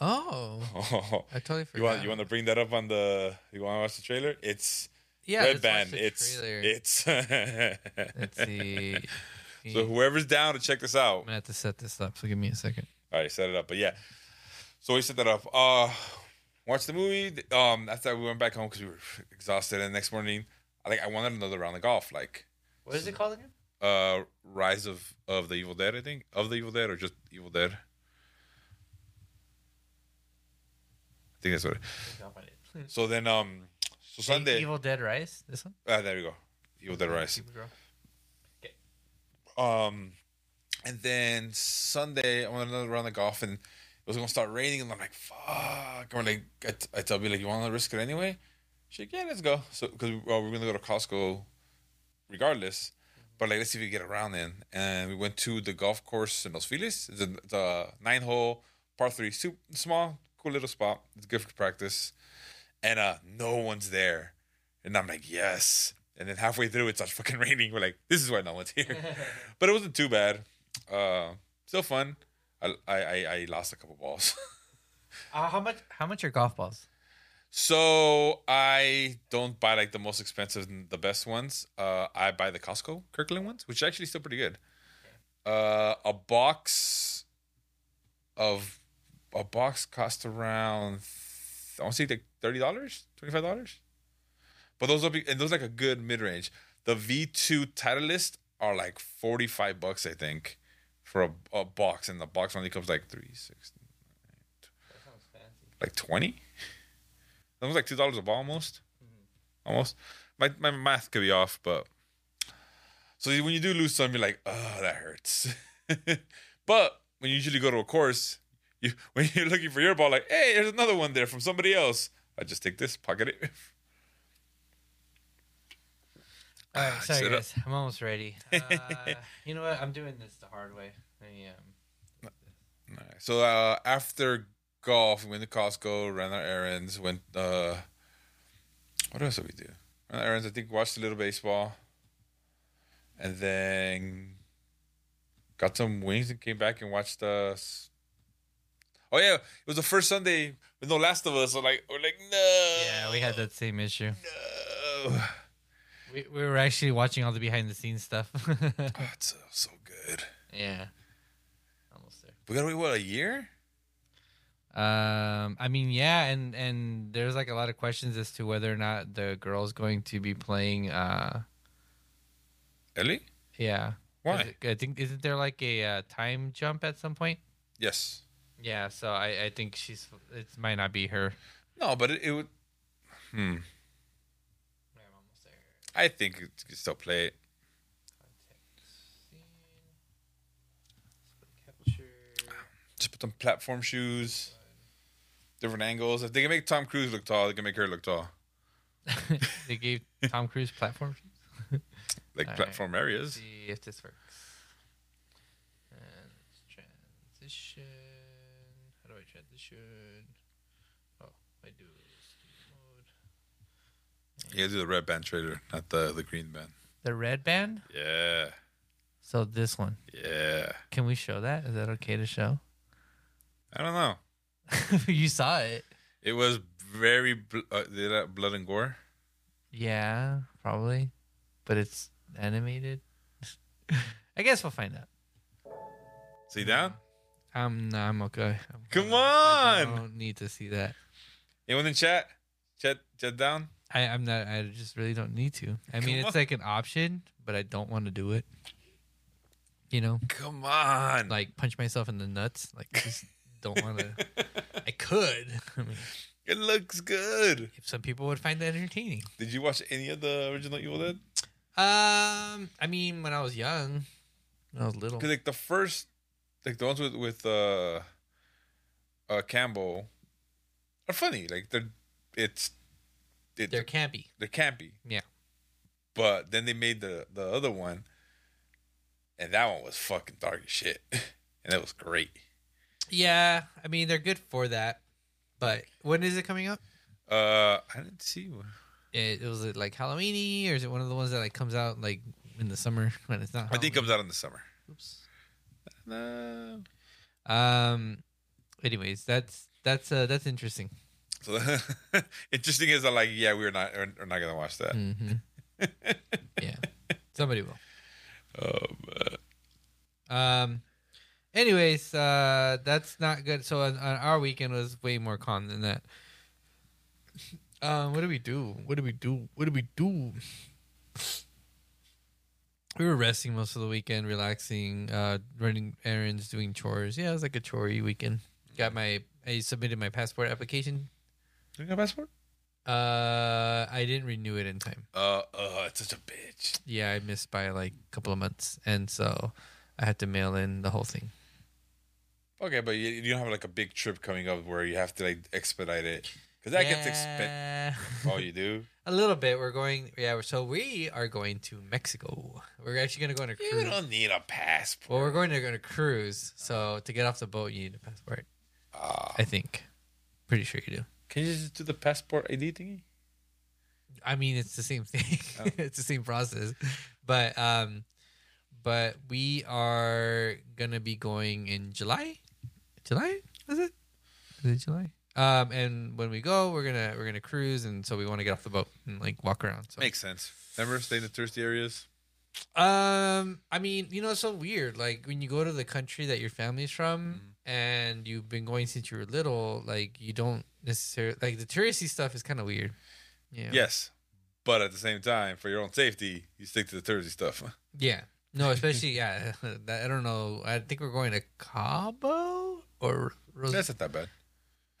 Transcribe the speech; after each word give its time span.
Oh, 0.00 0.62
Oh, 0.74 1.24
I 1.34 1.40
totally 1.40 1.64
forgot. 1.64 1.76
you 1.78 1.82
want 1.84 2.02
you 2.04 2.08
want 2.08 2.20
to 2.20 2.26
bring 2.26 2.44
that 2.46 2.58
up 2.58 2.72
on 2.72 2.88
the 2.88 3.36
you 3.52 3.62
want 3.62 3.76
to 3.76 3.80
watch 3.82 3.96
the 3.96 4.02
trailer? 4.02 4.36
It's 4.42 4.88
yeah, 5.26 5.42
Red 5.44 5.60
Band. 5.62 5.94
It's 5.94 6.38
trailer. 6.38 6.60
it's. 6.62 7.06
Let's 8.18 8.36
see. 8.38 8.96
So 9.72 9.86
whoever's 9.86 10.26
down 10.26 10.54
to 10.54 10.60
check 10.60 10.80
this 10.80 10.96
out, 10.96 11.18
I'm 11.20 11.24
gonna 11.24 11.34
have 11.34 11.44
to 11.44 11.52
set 11.52 11.78
this 11.78 12.00
up. 12.00 12.16
So 12.18 12.26
give 12.28 12.38
me 12.38 12.48
a 12.48 12.54
second. 12.54 12.86
All 13.12 13.20
right, 13.20 13.30
set 13.30 13.50
it 13.50 13.56
up. 13.56 13.68
But 13.68 13.76
yeah, 13.76 13.92
so 14.80 14.94
we 14.94 15.02
set 15.02 15.16
that 15.16 15.26
up. 15.26 15.46
Uh, 15.52 15.90
watched 16.66 16.86
the 16.86 16.92
movie. 16.92 17.42
Um, 17.52 17.88
after 17.88 18.16
we 18.16 18.24
went 18.24 18.38
back 18.38 18.54
home 18.54 18.68
because 18.68 18.82
we 18.82 18.88
were 18.88 18.98
exhausted, 19.32 19.80
and 19.80 19.92
the 19.94 19.98
next 19.98 20.12
morning, 20.12 20.44
I 20.84 20.90
like 20.90 21.02
I 21.02 21.08
wanted 21.08 21.32
another 21.32 21.58
round 21.58 21.76
of 21.76 21.82
golf, 21.82 22.12
like 22.12 22.46
What 22.84 22.96
is 22.96 23.06
it 23.06 23.14
called 23.14 23.34
again? 23.34 23.50
uh, 23.82 24.24
Rise 24.44 24.86
of 24.86 25.14
of 25.26 25.48
the 25.48 25.56
Evil 25.56 25.74
Dead. 25.74 25.94
I 25.96 26.00
think 26.00 26.24
of 26.32 26.50
the 26.50 26.56
Evil 26.56 26.70
Dead 26.70 26.90
or 26.90 26.96
just 26.96 27.14
Evil 27.30 27.50
Dead. 27.50 27.72
I 27.72 27.76
think 31.42 31.54
that's 31.54 31.64
what. 31.64 31.74
It, 31.74 31.80
so 32.90 33.06
then, 33.06 33.26
um, 33.26 33.62
so 34.02 34.22
Sunday. 34.22 34.60
Evil 34.60 34.78
Dead 34.78 35.00
Rise. 35.00 35.42
This 35.48 35.64
one. 35.64 35.74
Ah, 35.88 36.00
there 36.02 36.16
we 36.16 36.22
go. 36.22 36.34
Evil 36.82 36.96
Dead 36.96 37.10
Rise. 37.10 37.40
Going. 39.60 39.86
Um, 39.86 40.12
and 40.84 40.98
then 41.02 41.50
Sunday, 41.52 42.46
I 42.46 42.48
went 42.48 42.70
another 42.70 42.88
round 42.88 43.06
of 43.06 43.14
golf, 43.14 43.42
and 43.42 43.54
it 43.54 44.06
was 44.06 44.16
gonna 44.16 44.28
start 44.28 44.50
raining, 44.50 44.80
and 44.80 44.92
I'm 44.92 44.98
like, 44.98 45.14
"Fuck!" 45.14 46.14
I'm 46.14 46.24
like, 46.24 46.44
I, 46.66 46.70
t- 46.70 46.88
I 46.94 47.02
tell 47.02 47.18
me 47.18 47.28
like, 47.28 47.40
"You 47.40 47.48
want 47.48 47.66
to 47.66 47.72
risk 47.72 47.92
it 47.94 47.98
anyway?" 48.00 48.38
She's 48.88 49.06
like, 49.06 49.12
"Yeah, 49.12 49.24
let's 49.28 49.40
go." 49.40 49.62
So 49.70 49.88
because 49.88 50.10
well, 50.26 50.42
we're 50.42 50.52
gonna 50.52 50.66
go 50.66 50.72
to 50.72 50.78
Costco, 50.78 51.44
regardless. 52.28 52.92
But 53.38 53.48
like, 53.48 53.58
let's 53.58 53.70
see 53.70 53.78
if 53.78 53.84
we 53.84 53.90
get 53.90 54.02
around 54.02 54.34
in. 54.34 54.52
And 54.72 55.08
we 55.08 55.16
went 55.16 55.36
to 55.38 55.60
the 55.62 55.72
golf 55.72 56.04
course 56.04 56.44
in 56.44 56.52
Los 56.52 56.66
Feliz. 56.66 57.10
A 57.52 57.86
nine 58.02 58.22
hole 58.22 58.64
par 58.98 59.10
three, 59.10 59.30
super 59.30 59.56
small, 59.72 60.18
cool 60.38 60.52
little 60.52 60.68
spot. 60.68 61.00
It's 61.16 61.26
good 61.26 61.40
for 61.40 61.52
practice. 61.54 62.12
And 62.82 62.98
uh, 62.98 63.16
no 63.24 63.56
one's 63.56 63.90
there. 63.90 64.34
And 64.84 64.96
I'm 64.96 65.06
like, 65.06 65.30
yes. 65.30 65.94
And 66.20 66.28
then 66.28 66.36
halfway 66.36 66.68
through, 66.68 66.86
it 66.88 66.96
starts 66.96 67.12
fucking 67.18 67.38
raining. 67.38 67.72
We're 67.72 67.80
like, 67.80 67.98
this 68.08 68.22
is 68.22 68.30
why 68.30 68.42
no 68.42 68.52
one's 68.54 68.70
here. 68.70 68.94
but 69.58 69.68
it 69.68 69.72
wasn't 69.72 69.94
too 69.96 70.08
bad. 70.08 70.44
Uh, 70.92 71.30
still 71.66 71.82
fun. 71.82 72.16
I, 72.62 72.74
I, 72.86 73.24
I- 73.24 73.46
lost 73.48 73.72
a 73.72 73.76
couple 73.76 73.96
balls. 73.96 74.36
Uh, 75.34 75.48
how 75.48 75.58
much? 75.58 75.76
How 75.88 76.06
much 76.06 76.22
are 76.22 76.30
golf 76.30 76.54
balls? 76.56 76.86
so 77.50 78.42
I 78.46 79.18
don't 79.28 79.58
buy 79.58 79.74
like 79.74 79.90
the 79.90 79.98
most 79.98 80.20
expensive 80.20 80.68
and 80.68 80.88
the 80.88 80.98
best 80.98 81.26
ones. 81.26 81.66
Uh, 81.76 82.06
I 82.14 82.30
buy 82.30 82.50
the 82.52 82.60
Costco 82.60 83.02
Kirkland 83.10 83.44
ones, 83.44 83.66
which 83.66 83.82
are 83.82 83.86
actually 83.86 84.06
still 84.06 84.20
pretty 84.20 84.36
good. 84.36 84.56
Uh, 85.44 85.94
a 86.04 86.12
box 86.12 87.24
of 88.36 88.78
a 89.34 89.42
box 89.42 89.84
costs 89.84 90.24
around 90.24 91.00
I 91.80 91.82
want 91.82 91.96
to 91.96 92.06
say 92.06 92.06
like 92.08 92.24
thirty 92.40 92.60
dollars, 92.60 93.04
twenty 93.16 93.32
five 93.32 93.42
dollars. 93.42 93.80
But 94.80 94.86
those 94.86 95.08
be 95.10 95.22
and 95.28 95.38
those 95.38 95.52
are 95.52 95.56
like 95.56 95.62
a 95.62 95.68
good 95.68 96.02
mid 96.02 96.20
range. 96.20 96.50
The 96.84 96.96
V 96.96 97.26
two 97.26 97.66
Titleist 97.66 98.38
are 98.58 98.74
like 98.74 98.98
forty 98.98 99.46
five 99.46 99.78
bucks, 99.78 100.06
I 100.06 100.14
think, 100.14 100.58
for 101.04 101.22
a, 101.22 101.30
a 101.52 101.64
box, 101.64 102.08
and 102.08 102.20
the 102.20 102.26
box 102.26 102.56
only 102.56 102.70
comes 102.70 102.88
like 102.88 103.08
three 103.08 103.30
six, 103.34 103.72
like 105.80 105.94
twenty. 105.94 106.36
That 107.60 107.66
was 107.66 107.76
like 107.76 107.86
two 107.86 107.94
dollars 107.96 108.16
a 108.16 108.22
ball 108.22 108.36
almost, 108.36 108.80
almost. 109.66 109.94
My 110.38 110.50
my 110.58 110.70
math 110.70 111.10
could 111.10 111.20
be 111.20 111.30
off, 111.30 111.60
but 111.62 111.86
so 113.20 113.30
when 113.44 113.52
you 113.52 113.60
do 113.60 113.74
lose 113.74 113.94
some, 113.94 114.12
you're 114.12 114.22
like, 114.22 114.40
oh, 114.46 114.78
that 114.80 114.94
hurts. 114.96 115.54
but 116.66 117.00
when 117.18 117.30
you 117.30 117.36
usually 117.36 117.58
go 117.58 117.70
to 117.70 117.76
a 117.76 117.84
course, 117.84 118.38
you 118.80 118.92
when 119.12 119.28
you're 119.34 119.44
looking 119.44 119.68
for 119.68 119.82
your 119.82 119.94
ball, 119.94 120.10
like, 120.10 120.24
hey, 120.30 120.52
there's 120.54 120.72
another 120.72 120.96
one 120.96 121.12
there 121.12 121.26
from 121.26 121.40
somebody 121.40 121.74
else. 121.74 122.08
I 122.38 122.44
just 122.44 122.62
take 122.62 122.78
this, 122.78 122.96
pocket 122.96 123.28
it. 123.28 123.50
All 126.74 126.82
right, 126.82 126.92
Ah, 126.96 127.00
sorry 127.00 127.18
shut 127.20 127.32
up. 127.32 127.38
guys, 127.38 127.54
I'm 127.66 127.72
almost 127.72 128.00
ready. 128.02 128.36
Uh, 128.52 129.14
you 129.44 129.54
know 129.54 129.62
what? 129.62 129.80
I'm 129.80 129.92
doing 129.92 130.14
this 130.18 130.34
the 130.36 130.46
hard 130.46 130.74
way. 130.76 130.92
I 131.22 131.48
um, 131.50 132.30
Alright, 132.92 133.14
So 133.22 133.42
uh, 133.42 133.76
after 133.84 134.46
golf, 134.82 135.24
we 135.24 135.30
went 135.30 135.42
to 135.42 135.48
Costco, 135.48 136.14
ran 136.14 136.32
our 136.32 136.40
errands, 136.42 136.98
went. 137.00 137.20
Uh, 137.34 137.74
what 139.12 139.22
else 139.22 139.36
did 139.36 139.46
we 139.46 139.52
do? 139.64 139.70
Ran 140.12 140.20
our 140.22 140.26
errands. 140.28 140.46
I 140.46 140.50
think 140.50 140.70
watched 140.72 140.96
a 140.96 141.00
little 141.00 141.16
baseball, 141.18 141.72
and 143.18 143.36
then 143.38 144.34
got 145.58 145.76
some 145.76 146.00
wings 146.00 146.30
and 146.30 146.40
came 146.40 146.58
back 146.58 146.80
and 146.82 146.90
watched 146.90 147.22
us. 147.22 147.90
Oh 149.12 149.18
yeah, 149.18 149.34
it 149.34 149.42
was 149.66 149.76
the 149.76 149.82
first 149.82 150.08
Sunday 150.08 150.56
with 150.80 150.88
no 150.88 150.96
Last 150.96 151.26
of 151.26 151.34
Us. 151.34 151.52
So 151.52 151.60
like 151.60 151.82
we're 151.90 152.00
like 152.00 152.14
no. 152.30 152.76
yeah, 152.86 153.10
we 153.10 153.18
had 153.20 153.34
that 153.36 153.52
same 153.52 153.80
issue. 153.80 154.12
No. 155.04 155.18
We, 156.12 156.24
we 156.34 156.42
were 156.42 156.56
actually 156.56 156.92
watching 156.92 157.24
all 157.24 157.32
the 157.32 157.40
behind 157.40 157.68
the 157.70 157.74
scenes 157.74 158.02
stuff. 158.02 158.30
Oh, 158.48 158.56
it's 159.14 159.28
so, 159.28 159.36
so 159.50 159.70
good. 159.84 160.24
yeah, 160.52 160.86
almost 161.94 162.22
there. 162.22 162.32
We 162.48 162.54
gotta 162.54 162.66
wait 162.66 162.74
what 162.74 162.92
a 162.94 163.00
year? 163.00 163.48
Um, 164.74 165.56
I 165.58 165.68
mean, 165.68 165.90
yeah, 165.90 166.24
and 166.26 166.54
and 166.54 167.12
there's 167.12 167.34
like 167.34 167.48
a 167.48 167.54
lot 167.54 167.68
of 167.68 167.76
questions 167.76 168.16
as 168.16 168.30
to 168.32 168.46
whether 168.46 168.72
or 168.72 168.76
not 168.76 169.14
the 169.14 169.36
girl's 169.40 169.72
going 169.72 170.02
to 170.02 170.20
be 170.20 170.34
playing. 170.34 170.90
Uh, 170.90 171.42
Ellie? 172.96 173.20
yeah. 173.58 173.92
Why? 174.22 174.54
It- 174.60 174.68
I 174.68 174.74
think 174.74 175.00
isn't 175.00 175.22
there 175.22 175.36
like 175.36 175.62
a 175.62 175.84
uh, 175.84 176.02
time 176.08 176.50
jump 176.52 176.84
at 176.84 176.98
some 176.98 177.14
point? 177.14 177.38
Yes. 177.78 178.22
Yeah, 178.62 178.88
so 178.88 179.08
I 179.10 179.44
I 179.44 179.50
think 179.50 179.74
she's 179.76 180.08
it 180.34 180.46
might 180.58 180.74
not 180.76 180.92
be 180.92 181.06
her. 181.08 181.32
No, 181.80 181.96
but 181.96 182.10
it, 182.10 182.20
it 182.22 182.32
would. 182.32 182.48
Hmm. 183.32 183.56
I'm 185.94 185.98
almost 185.98 185.98
there. 185.98 186.04
I 186.04 186.08
think 186.08 186.40
you 186.40 186.48
can 186.66 186.76
still 186.76 186.94
play 186.94 187.26
it. 187.26 187.34
Just 192.98 193.12
put 193.12 193.20
some 193.22 193.32
platform 193.38 193.80
shoes, 193.80 194.50
different 195.58 195.82
angles. 195.82 196.22
If 196.22 196.34
they 196.34 196.42
can 196.42 196.50
make 196.50 196.66
Tom 196.66 196.84
Cruise 196.84 197.12
look 197.12 197.24
tall, 197.24 197.46
they 197.46 197.54
can 197.54 197.64
make 197.64 197.76
her 197.76 197.86
look 197.88 198.02
tall. 198.02 198.28
they 199.68 199.76
gave 199.76 200.02
Tom 200.28 200.48
Cruise 200.48 200.70
platform. 200.70 201.14
Shoes? 201.14 201.80
like 202.36 202.46
Alright. 202.48 202.56
platform 202.56 202.94
areas. 202.94 203.34
see 203.34 203.66
if 203.68 203.80
this 203.80 204.04
works. 204.04 204.16
And 205.92 206.30
transition. 206.68 207.82
How 209.02 209.14
do 209.14 209.18
I 209.18 209.24
transition? 209.30 209.78
Oh, 211.22 211.30
I 211.64 211.68
do 211.68 211.86
sleep 212.36 212.68
mode. 214.39 214.39
You 214.52 214.58
gotta 214.58 214.68
do 214.72 214.78
the 214.78 214.86
red 214.86 215.06
band 215.06 215.24
trader, 215.24 215.60
not 215.72 215.88
the 215.90 216.12
the 216.12 216.22
green 216.22 216.50
band. 216.52 216.68
The 217.02 217.14
red 217.14 217.42
band. 217.44 217.82
Yeah, 217.94 218.46
So 219.22 219.44
this 219.44 219.78
one. 219.78 219.96
yeah. 220.12 220.72
Can 220.90 221.06
we 221.06 221.14
show 221.14 221.40
that? 221.40 221.64
Is 221.64 221.74
that 221.74 221.88
okay 221.90 222.16
to 222.16 222.26
show? 222.26 222.58
I 223.72 223.82
don't 223.82 223.94
know. 223.94 224.14
you 225.12 225.28
saw 225.28 225.58
it. 225.60 225.84
It 226.22 226.32
was 226.32 226.58
very 226.92 227.34
bl- 227.34 227.60
uh, 227.70 227.84
did 227.84 228.10
that 228.10 228.34
blood 228.34 228.52
and 228.54 228.66
gore. 228.66 228.96
Yeah, 229.70 230.40
probably. 230.62 231.10
But 231.64 231.76
it's 231.78 232.10
animated. 232.36 233.00
I 234.36 234.42
guess 234.42 234.62
we'll 234.64 234.70
find 234.72 234.96
out. 234.96 235.08
See 236.48 236.64
down? 236.64 236.94
Um, 237.54 237.88
no, 237.88 237.98
I'm 237.98 238.22
okay. 238.22 238.58
I'm 238.74 238.80
Come 238.90 239.04
fine. 239.10 239.12
I 239.12 239.84
on. 239.84 239.96
don't 239.96 240.16
need 240.16 240.36
to 240.38 240.48
see 240.48 240.68
that. 240.68 240.94
Anyone 241.68 241.86
in 241.86 241.94
chat? 241.94 242.26
Chat, 242.80 242.98
chat 243.18 243.36
down. 243.36 243.68
I, 243.92 244.06
I'm 244.06 244.24
not. 244.24 244.46
I 244.46 244.62
just 244.74 244.96
really 244.96 245.12
don't 245.14 245.34
need 245.34 245.52
to. 245.54 245.76
I 245.92 246.00
mean, 246.00 246.16
Come 246.16 246.26
it's 246.26 246.36
on. 246.36 246.40
like 246.40 246.50
an 246.50 246.62
option, 246.64 247.22
but 247.44 247.54
I 247.54 247.62
don't 247.62 247.90
want 247.90 248.06
to 248.06 248.10
do 248.10 248.32
it. 248.32 248.44
You 249.90 250.00
know, 250.00 250.20
Come 250.28 250.64
on. 250.64 251.28
like 251.28 251.56
punch 251.56 251.76
myself 251.76 252.08
in 252.08 252.18
the 252.18 252.26
nuts. 252.26 252.72
Like, 252.76 252.86
I 252.94 253.00
just 253.00 253.24
don't 253.60 253.82
want 253.82 253.98
to. 253.98 254.14
I 254.86 254.92
could. 254.92 255.60
I 255.76 255.82
mean, 255.82 255.96
it 256.46 256.56
looks 256.56 257.00
good. 257.00 257.70
if 257.76 257.86
some 257.86 258.00
people 258.00 258.26
would 258.28 258.38
find 258.38 258.60
that 258.60 258.74
entertaining. 258.74 259.22
Did 259.38 259.52
you 259.52 259.60
watch 259.60 259.82
any 259.90 260.08
of 260.08 260.20
the 260.20 260.50
original 260.52 260.78
Evil 260.78 260.98
Dead? 260.98 261.18
Um, 261.76 262.70
I 262.80 262.86
mean, 262.88 263.22
when 263.22 263.32
I 263.32 263.40
was 263.40 263.56
young, 263.56 264.04
when 264.72 264.82
I 264.82 264.86
was 264.86 264.96
little. 264.96 265.18
Because 265.18 265.30
like 265.30 265.44
the 265.44 265.52
first, 265.52 266.06
like 266.64 266.78
the 266.78 266.86
ones 266.86 267.00
with 267.00 267.14
with 267.14 267.44
uh, 267.44 268.00
uh 269.28 269.42
Campbell, 269.42 270.06
are 271.08 271.14
funny. 271.14 271.46
Like 271.48 271.68
they're 271.70 271.88
it's 272.40 272.70
it, 273.56 273.70
They're 273.70 273.84
campy. 273.84 274.26
they're 274.38 274.48
campy. 274.48 274.92
Yeah. 275.06 275.20
But 276.14 276.50
then 276.50 276.64
they 276.64 276.72
made 276.72 277.00
the 277.00 277.26
the 277.32 277.46
other 277.48 277.70
one, 277.70 278.04
and 279.38 279.52
that 279.52 279.66
one 279.66 279.84
was 279.84 279.96
fucking 279.96 280.36
dark 280.40 280.62
as 280.64 280.70
shit, 280.70 281.00
and 281.12 281.72
that 281.72 281.80
was 281.80 281.92
great. 281.92 282.30
Yeah, 283.10 283.62
I 283.84 283.88
mean, 283.88 284.08
they're 284.08 284.18
good 284.18 284.38
for 284.38 284.68
that. 284.68 285.00
But 285.58 285.82
when 286.02 286.22
is 286.22 286.36
it 286.36 286.42
coming 286.44 286.68
up? 286.68 286.80
Uh, 287.30 287.78
I 287.94 287.98
didn't 288.02 288.22
see 288.22 288.48
one. 288.48 288.66
It, 289.12 289.42
was 289.42 289.64
it 289.64 289.76
like 289.76 289.94
Halloweeny, 289.94 290.70
or 290.70 290.74
is 290.74 290.84
it 290.84 290.90
one 290.90 291.00
of 291.00 291.08
the 291.08 291.14
ones 291.14 291.30
that 291.32 291.38
like 291.40 291.52
comes 291.52 291.74
out 291.74 292.00
like 292.00 292.22
in 292.58 292.68
the 292.68 292.76
summer 292.76 293.12
when 293.26 293.40
it's 293.42 293.52
not? 293.54 293.66
I 293.70 293.78
think 293.78 293.94
it 293.94 293.96
comes 293.96 294.10
out 294.10 294.20
in 294.20 294.28
the 294.28 294.34
summer. 294.34 294.62
Oops. 294.90 295.26
No. 296.06 296.82
Um. 297.46 298.18
Anyways, 298.82 299.24
that's 299.24 299.68
that's 299.84 300.10
uh 300.10 300.26
that's 300.26 300.46
interesting. 300.46 300.90
So 301.42 301.58
interesting 302.52 302.90
is 302.90 303.02
that 303.02 303.12
like 303.12 303.30
yeah 303.32 303.54
we're 303.54 303.70
not 303.70 303.92
we're, 303.94 304.26
not 304.26 304.40
gonna 304.40 304.56
watch 304.56 304.78
that. 304.78 304.92
hmm 304.94 305.32
yeah, 306.60 306.76
somebody 307.32 307.62
will. 307.62 307.78
Um, 308.58 308.96
uh, 310.30 310.34
Um. 310.34 310.82
Anyways, 311.52 312.14
uh, 312.14 312.78
that's 312.84 313.18
not 313.18 313.44
good. 313.44 313.64
So 313.64 313.80
on, 313.80 313.96
on 313.96 314.16
our 314.18 314.38
weekend 314.38 314.72
was 314.72 315.02
way 315.02 315.18
more 315.18 315.38
calm 315.38 315.68
than 315.68 315.80
that. 315.82 316.02
Um, 317.82 318.12
what 318.12 318.20
did 318.20 318.28
we 318.28 318.38
do? 318.38 318.76
What 318.84 318.96
did 318.96 319.04
we 319.04 319.12
do? 319.12 319.48
What 319.54 319.64
did 319.64 319.74
we 319.74 319.86
do? 319.96 320.34
We 322.98 323.06
were 323.06 323.16
resting 323.16 323.54
most 323.54 323.74
of 323.74 323.80
the 323.80 323.88
weekend, 323.88 324.26
relaxing, 324.26 325.10
uh, 325.10 325.38
running 325.58 325.96
errands, 326.04 326.48
doing 326.50 326.74
chores. 326.74 327.16
Yeah, 327.16 327.30
it 327.30 327.32
was 327.32 327.42
like 327.42 327.56
a 327.56 327.60
chorey 327.60 328.02
weekend. 328.02 328.40
Got 328.76 328.92
my, 328.92 329.22
I 329.46 329.60
submitted 329.60 329.98
my 329.98 330.10
passport 330.10 330.50
application. 330.50 331.08
You 331.80 331.88
got 331.88 331.94
a 331.94 331.96
passport? 331.96 332.28
Uh, 332.86 333.86
I 333.90 334.04
didn't 334.06 334.26
renew 334.26 334.56
it 334.56 334.66
in 334.66 334.78
time. 334.78 335.04
Uh, 335.14 335.42
uh, 335.54 335.84
it's 335.86 336.00
such 336.00 336.12
a 336.12 336.20
bitch. 336.22 336.80
Yeah, 336.86 337.12
I 337.12 337.20
missed 337.20 337.50
by 337.50 337.70
like 337.70 337.92
a 337.92 338.10
couple 338.10 338.32
of 338.32 338.38
months, 338.38 338.80
and 338.86 339.10
so 339.10 339.52
I 339.98 340.06
had 340.06 340.18
to 340.20 340.26
mail 340.26 340.54
in 340.54 340.82
the 340.82 340.90
whole 340.90 341.04
thing. 341.04 341.30
Okay, 342.62 342.80
but 342.80 342.92
you, 342.92 343.08
you 343.08 343.30
don't 343.30 343.38
have 343.38 343.48
like 343.48 343.64
a 343.64 343.68
big 343.68 343.94
trip 343.94 344.20
coming 344.20 344.48
up 344.48 344.64
where 344.66 344.84
you 344.84 344.96
have 344.96 345.14
to 345.16 345.24
like 345.24 345.38
expedite 345.52 346.04
it 346.04 346.30
because 346.60 346.72
that 346.72 346.84
gets 346.84 347.06
expensive. 347.06 348.30
Oh, 348.30 348.38
you 348.38 348.52
do? 348.52 348.84
A 349.06 349.12
little 349.12 349.36
bit. 349.36 349.58
We're 349.58 349.70
going. 349.72 350.10
Yeah. 350.18 350.40
So 350.42 350.62
we 350.62 351.08
are 351.10 351.26
going 351.26 351.58
to 351.60 351.80
Mexico. 351.90 352.62
We're 352.84 352.98
actually 352.98 353.20
going 353.20 353.34
to 353.34 353.36
go 353.36 353.42
on 353.44 353.50
a 353.50 353.56
cruise. 353.56 353.84
You 353.84 353.90
don't 353.90 354.10
need 354.10 354.30
a 354.30 354.40
passport. 354.46 355.10
Well, 355.10 355.20
we're 355.20 355.32
going 355.32 355.50
to 355.50 355.60
go 355.60 355.68
on 355.68 355.74
a 355.74 355.78
cruise. 355.78 356.52
So 356.56 357.00
to 357.02 357.12
get 357.12 357.24
off 357.26 357.40
the 357.40 357.46
boat, 357.46 357.72
you 357.72 357.84
need 357.84 357.94
a 357.94 357.98
passport. 357.98 358.44
Ah. 358.94 359.34
I 359.38 359.44
think. 359.44 359.82
Pretty 360.48 360.64
sure 360.64 360.80
you 360.86 360.98
do. 360.98 361.04
Can 361.30 361.46
you 361.46 361.52
just 361.54 361.74
do 361.74 361.84
the 361.84 361.94
passport 361.94 362.46
ID 362.50 362.72
thingy? 362.72 363.02
I 364.26 364.36
mean, 364.36 364.56
it's 364.56 364.76
the 364.76 364.82
same 364.82 365.04
thing. 365.04 365.38
Oh. 365.60 365.70
it's 365.82 365.96
the 365.96 366.02
same 366.02 366.24
process. 366.24 366.74
But 367.24 367.56
um, 367.56 368.04
but 368.82 369.16
we 369.28 369.64
are 369.66 370.56
gonna 370.76 371.00
be 371.00 371.16
going 371.16 371.68
in 371.68 371.92
July. 371.92 372.40
July 373.04 373.40
is 373.68 373.78
it? 373.78 373.92
Is 374.62 374.72
it 374.72 374.76
July? 374.84 375.10
Um, 375.36 375.70
and 375.70 376.18
when 376.18 376.30
we 376.30 376.40
go, 376.40 376.72
we're 376.72 376.84
gonna 376.84 377.14
we're 377.16 377.24
gonna 377.24 377.40
cruise, 377.40 377.84
and 377.84 378.04
so 378.04 378.16
we 378.16 378.26
want 378.26 378.40
to 378.40 378.44
get 378.44 378.52
off 378.52 378.64
the 378.64 378.70
boat 378.70 378.88
and 379.06 379.20
like 379.20 379.42
walk 379.44 379.64
around. 379.64 379.86
So 379.90 380.00
Makes 380.00 380.20
sense. 380.20 380.52
Never 380.76 380.98
stay 381.00 381.16
in 381.18 381.22
the 381.22 381.28
touristy 381.28 381.62
areas. 381.62 382.06
Um, 382.74 383.60
I 383.70 383.78
mean, 383.80 384.08
you 384.10 384.22
know, 384.22 384.30
it's 384.30 384.40
so 384.40 384.52
weird. 384.52 384.96
Like 384.96 385.24
when 385.26 385.40
you 385.40 385.48
go 385.48 385.62
to 385.62 385.72
the 385.72 385.84
country 385.84 386.26
that 386.26 386.40
your 386.40 386.50
family's 386.50 386.90
from, 386.90 387.40
and 387.70 388.26
you've 388.26 388.48
been 388.48 388.64
going 388.64 388.86
since 388.86 389.10
you 389.10 389.18
were 389.18 389.24
little, 389.26 389.82
like 389.86 390.20
you 390.20 390.32
don't 390.32 390.64
necessarily 390.84 391.36
like 391.40 391.58
the 391.58 391.66
touristy 391.66 392.08
stuff 392.08 392.34
is 392.34 392.42
kind 392.42 392.58
of 392.60 392.66
weird. 392.66 392.92
Yeah. 393.52 393.70
Yes, 393.72 394.10
but 394.64 394.80
at 394.82 394.90
the 394.92 394.98
same 394.98 395.20
time, 395.20 395.56
for 395.56 395.68
your 395.68 395.80
own 395.80 395.92
safety, 395.92 396.46
you 396.58 396.66
stick 396.66 396.88
to 396.88 397.00
the 397.00 397.02
touristy 397.12 397.30
stuff. 397.30 397.62
Yeah. 397.98 398.20
No, 398.54 398.70
especially 398.70 399.10
yeah. 399.10 399.52
I 399.62 400.06
don't 400.08 400.22
know. 400.24 400.62
I 400.64 400.78
think 400.80 401.00
we're 401.00 401.12
going 401.12 401.32
to 401.32 401.42
Cabo 401.58 402.82
or 403.00 403.32
Ros- 403.54 403.72
That's 403.72 403.88
not 403.90 403.98
that 403.98 404.12
bad. 404.12 404.28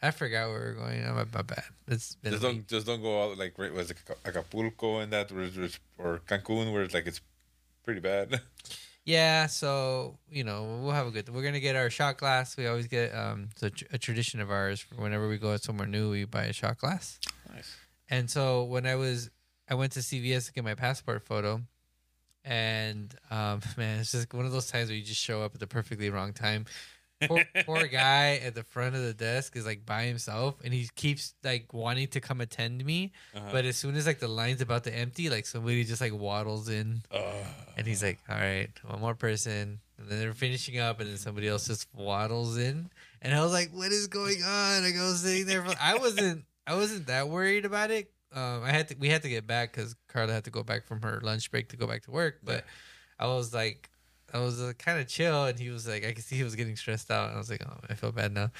I 0.02 0.10
forgot 0.12 0.48
where 0.50 0.60
we're 0.60 0.74
going. 0.74 1.04
I'm 1.04 1.14
my 1.16 1.42
bad. 1.42 1.64
It's 1.88 2.14
been 2.16 2.32
Just 2.32 2.42
don't 2.42 2.56
week. 2.56 2.66
just 2.68 2.86
don't 2.86 3.02
go 3.02 3.22
out 3.24 3.38
like 3.38 3.58
right 3.58 3.72
was 3.72 3.90
it 3.90 3.98
Acapulco 4.24 4.98
and 5.00 5.12
that 5.12 5.30
it's- 5.32 5.78
or 5.98 6.20
Cancun 6.28 6.72
where 6.72 6.82
it's 6.84 6.94
like 6.94 7.06
it's 7.06 7.20
pretty 7.84 8.00
bad. 8.00 8.40
Yeah, 9.10 9.46
so 9.46 10.18
you 10.30 10.44
know 10.44 10.78
we'll 10.82 10.92
have 10.92 11.08
a 11.08 11.10
good. 11.10 11.28
We're 11.28 11.42
gonna 11.42 11.58
get 11.58 11.74
our 11.74 11.90
shot 11.90 12.16
glass. 12.16 12.56
We 12.56 12.68
always 12.68 12.86
get 12.86 13.12
um. 13.12 13.48
It's 13.50 13.62
a, 13.64 13.70
tr- 13.70 13.84
a 13.92 13.98
tradition 13.98 14.40
of 14.40 14.52
ours. 14.52 14.86
Whenever 14.96 15.28
we 15.28 15.36
go 15.36 15.56
somewhere 15.56 15.88
new, 15.88 16.10
we 16.10 16.26
buy 16.26 16.44
a 16.44 16.52
shot 16.52 16.78
glass. 16.78 17.18
Nice. 17.52 17.76
And 18.08 18.30
so 18.30 18.62
when 18.62 18.86
I 18.86 18.94
was 18.94 19.28
I 19.68 19.74
went 19.74 19.90
to 19.92 19.98
CVS 19.98 20.46
to 20.46 20.52
get 20.52 20.62
my 20.62 20.76
passport 20.76 21.24
photo, 21.24 21.60
and 22.44 23.12
um, 23.32 23.60
man, 23.76 23.98
it's 23.98 24.12
just 24.12 24.32
one 24.32 24.46
of 24.46 24.52
those 24.52 24.70
times 24.70 24.90
where 24.90 24.96
you 24.96 25.02
just 25.02 25.20
show 25.20 25.42
up 25.42 25.54
at 25.54 25.60
the 25.60 25.66
perfectly 25.66 26.08
wrong 26.08 26.32
time. 26.32 26.66
Poor, 27.28 27.44
poor 27.66 27.86
guy 27.86 28.40
at 28.44 28.54
the 28.54 28.62
front 28.62 28.94
of 28.96 29.02
the 29.02 29.12
desk 29.14 29.56
is 29.56 29.66
like 29.66 29.84
by 29.84 30.04
himself, 30.04 30.56
and 30.64 30.72
he 30.72 30.88
keeps 30.94 31.34
like 31.44 31.72
wanting 31.72 32.08
to 32.08 32.20
come 32.20 32.40
attend 32.40 32.84
me, 32.84 33.12
Uh-huh. 33.34 33.48
but 33.52 33.64
as 33.64 33.76
soon 33.76 33.94
as 33.96 34.06
like 34.06 34.18
the 34.20 34.28
line's 34.28 34.60
about 34.60 34.84
to 34.84 34.94
empty, 34.94 35.28
like 35.30 35.46
somebody 35.46 35.84
just 35.84 36.00
like 36.00 36.12
waddles 36.14 36.68
in, 36.68 37.02
Ugh. 37.12 37.22
and 37.76 37.86
he's 37.86 38.02
like, 38.02 38.18
"All 38.28 38.36
right, 38.36 38.70
one 38.86 39.00
more 39.00 39.14
person," 39.14 39.80
and 39.98 40.08
then 40.08 40.18
they're 40.18 40.32
finishing 40.32 40.78
up, 40.78 41.00
and 41.00 41.10
then 41.10 41.18
somebody 41.18 41.48
else 41.48 41.66
just 41.66 41.86
waddles 41.94 42.56
in, 42.56 42.90
and 43.20 43.34
I 43.34 43.42
was 43.42 43.52
like, 43.52 43.70
"What 43.72 43.92
is 43.92 44.06
going 44.06 44.42
on?" 44.42 44.84
I 44.84 44.92
was 45.02 45.20
sitting 45.20 45.46
there, 45.46 45.62
for, 45.64 45.74
I 45.80 45.96
wasn't, 45.98 46.44
I 46.66 46.74
wasn't 46.74 47.06
that 47.08 47.28
worried 47.28 47.64
about 47.66 47.90
it. 47.90 48.10
Um, 48.32 48.62
I 48.62 48.70
had 48.70 48.88
to, 48.88 48.96
we 48.96 49.08
had 49.10 49.22
to 49.22 49.28
get 49.28 49.46
back 49.46 49.72
because 49.72 49.94
Carla 50.08 50.32
had 50.32 50.44
to 50.44 50.50
go 50.50 50.62
back 50.62 50.86
from 50.86 51.02
her 51.02 51.20
lunch 51.22 51.50
break 51.50 51.68
to 51.70 51.76
go 51.76 51.86
back 51.86 52.02
to 52.04 52.12
work, 52.12 52.38
but 52.44 52.64
I 53.18 53.26
was 53.26 53.52
like, 53.52 53.89
I 54.32 54.38
was 54.38 54.60
uh, 54.60 54.72
kind 54.78 55.00
of 55.00 55.08
chill, 55.08 55.44
and 55.44 55.58
he 55.58 55.70
was 55.70 55.88
like, 55.88 56.04
I 56.04 56.12
could 56.12 56.24
see 56.24 56.36
he 56.36 56.44
was 56.44 56.56
getting 56.56 56.76
stressed 56.76 57.10
out, 57.10 57.28
and 57.28 57.34
I 57.34 57.38
was 57.38 57.50
like, 57.50 57.62
"Oh, 57.66 57.78
I 57.88 57.94
feel 57.94 58.12
bad 58.12 58.32
now." 58.32 58.50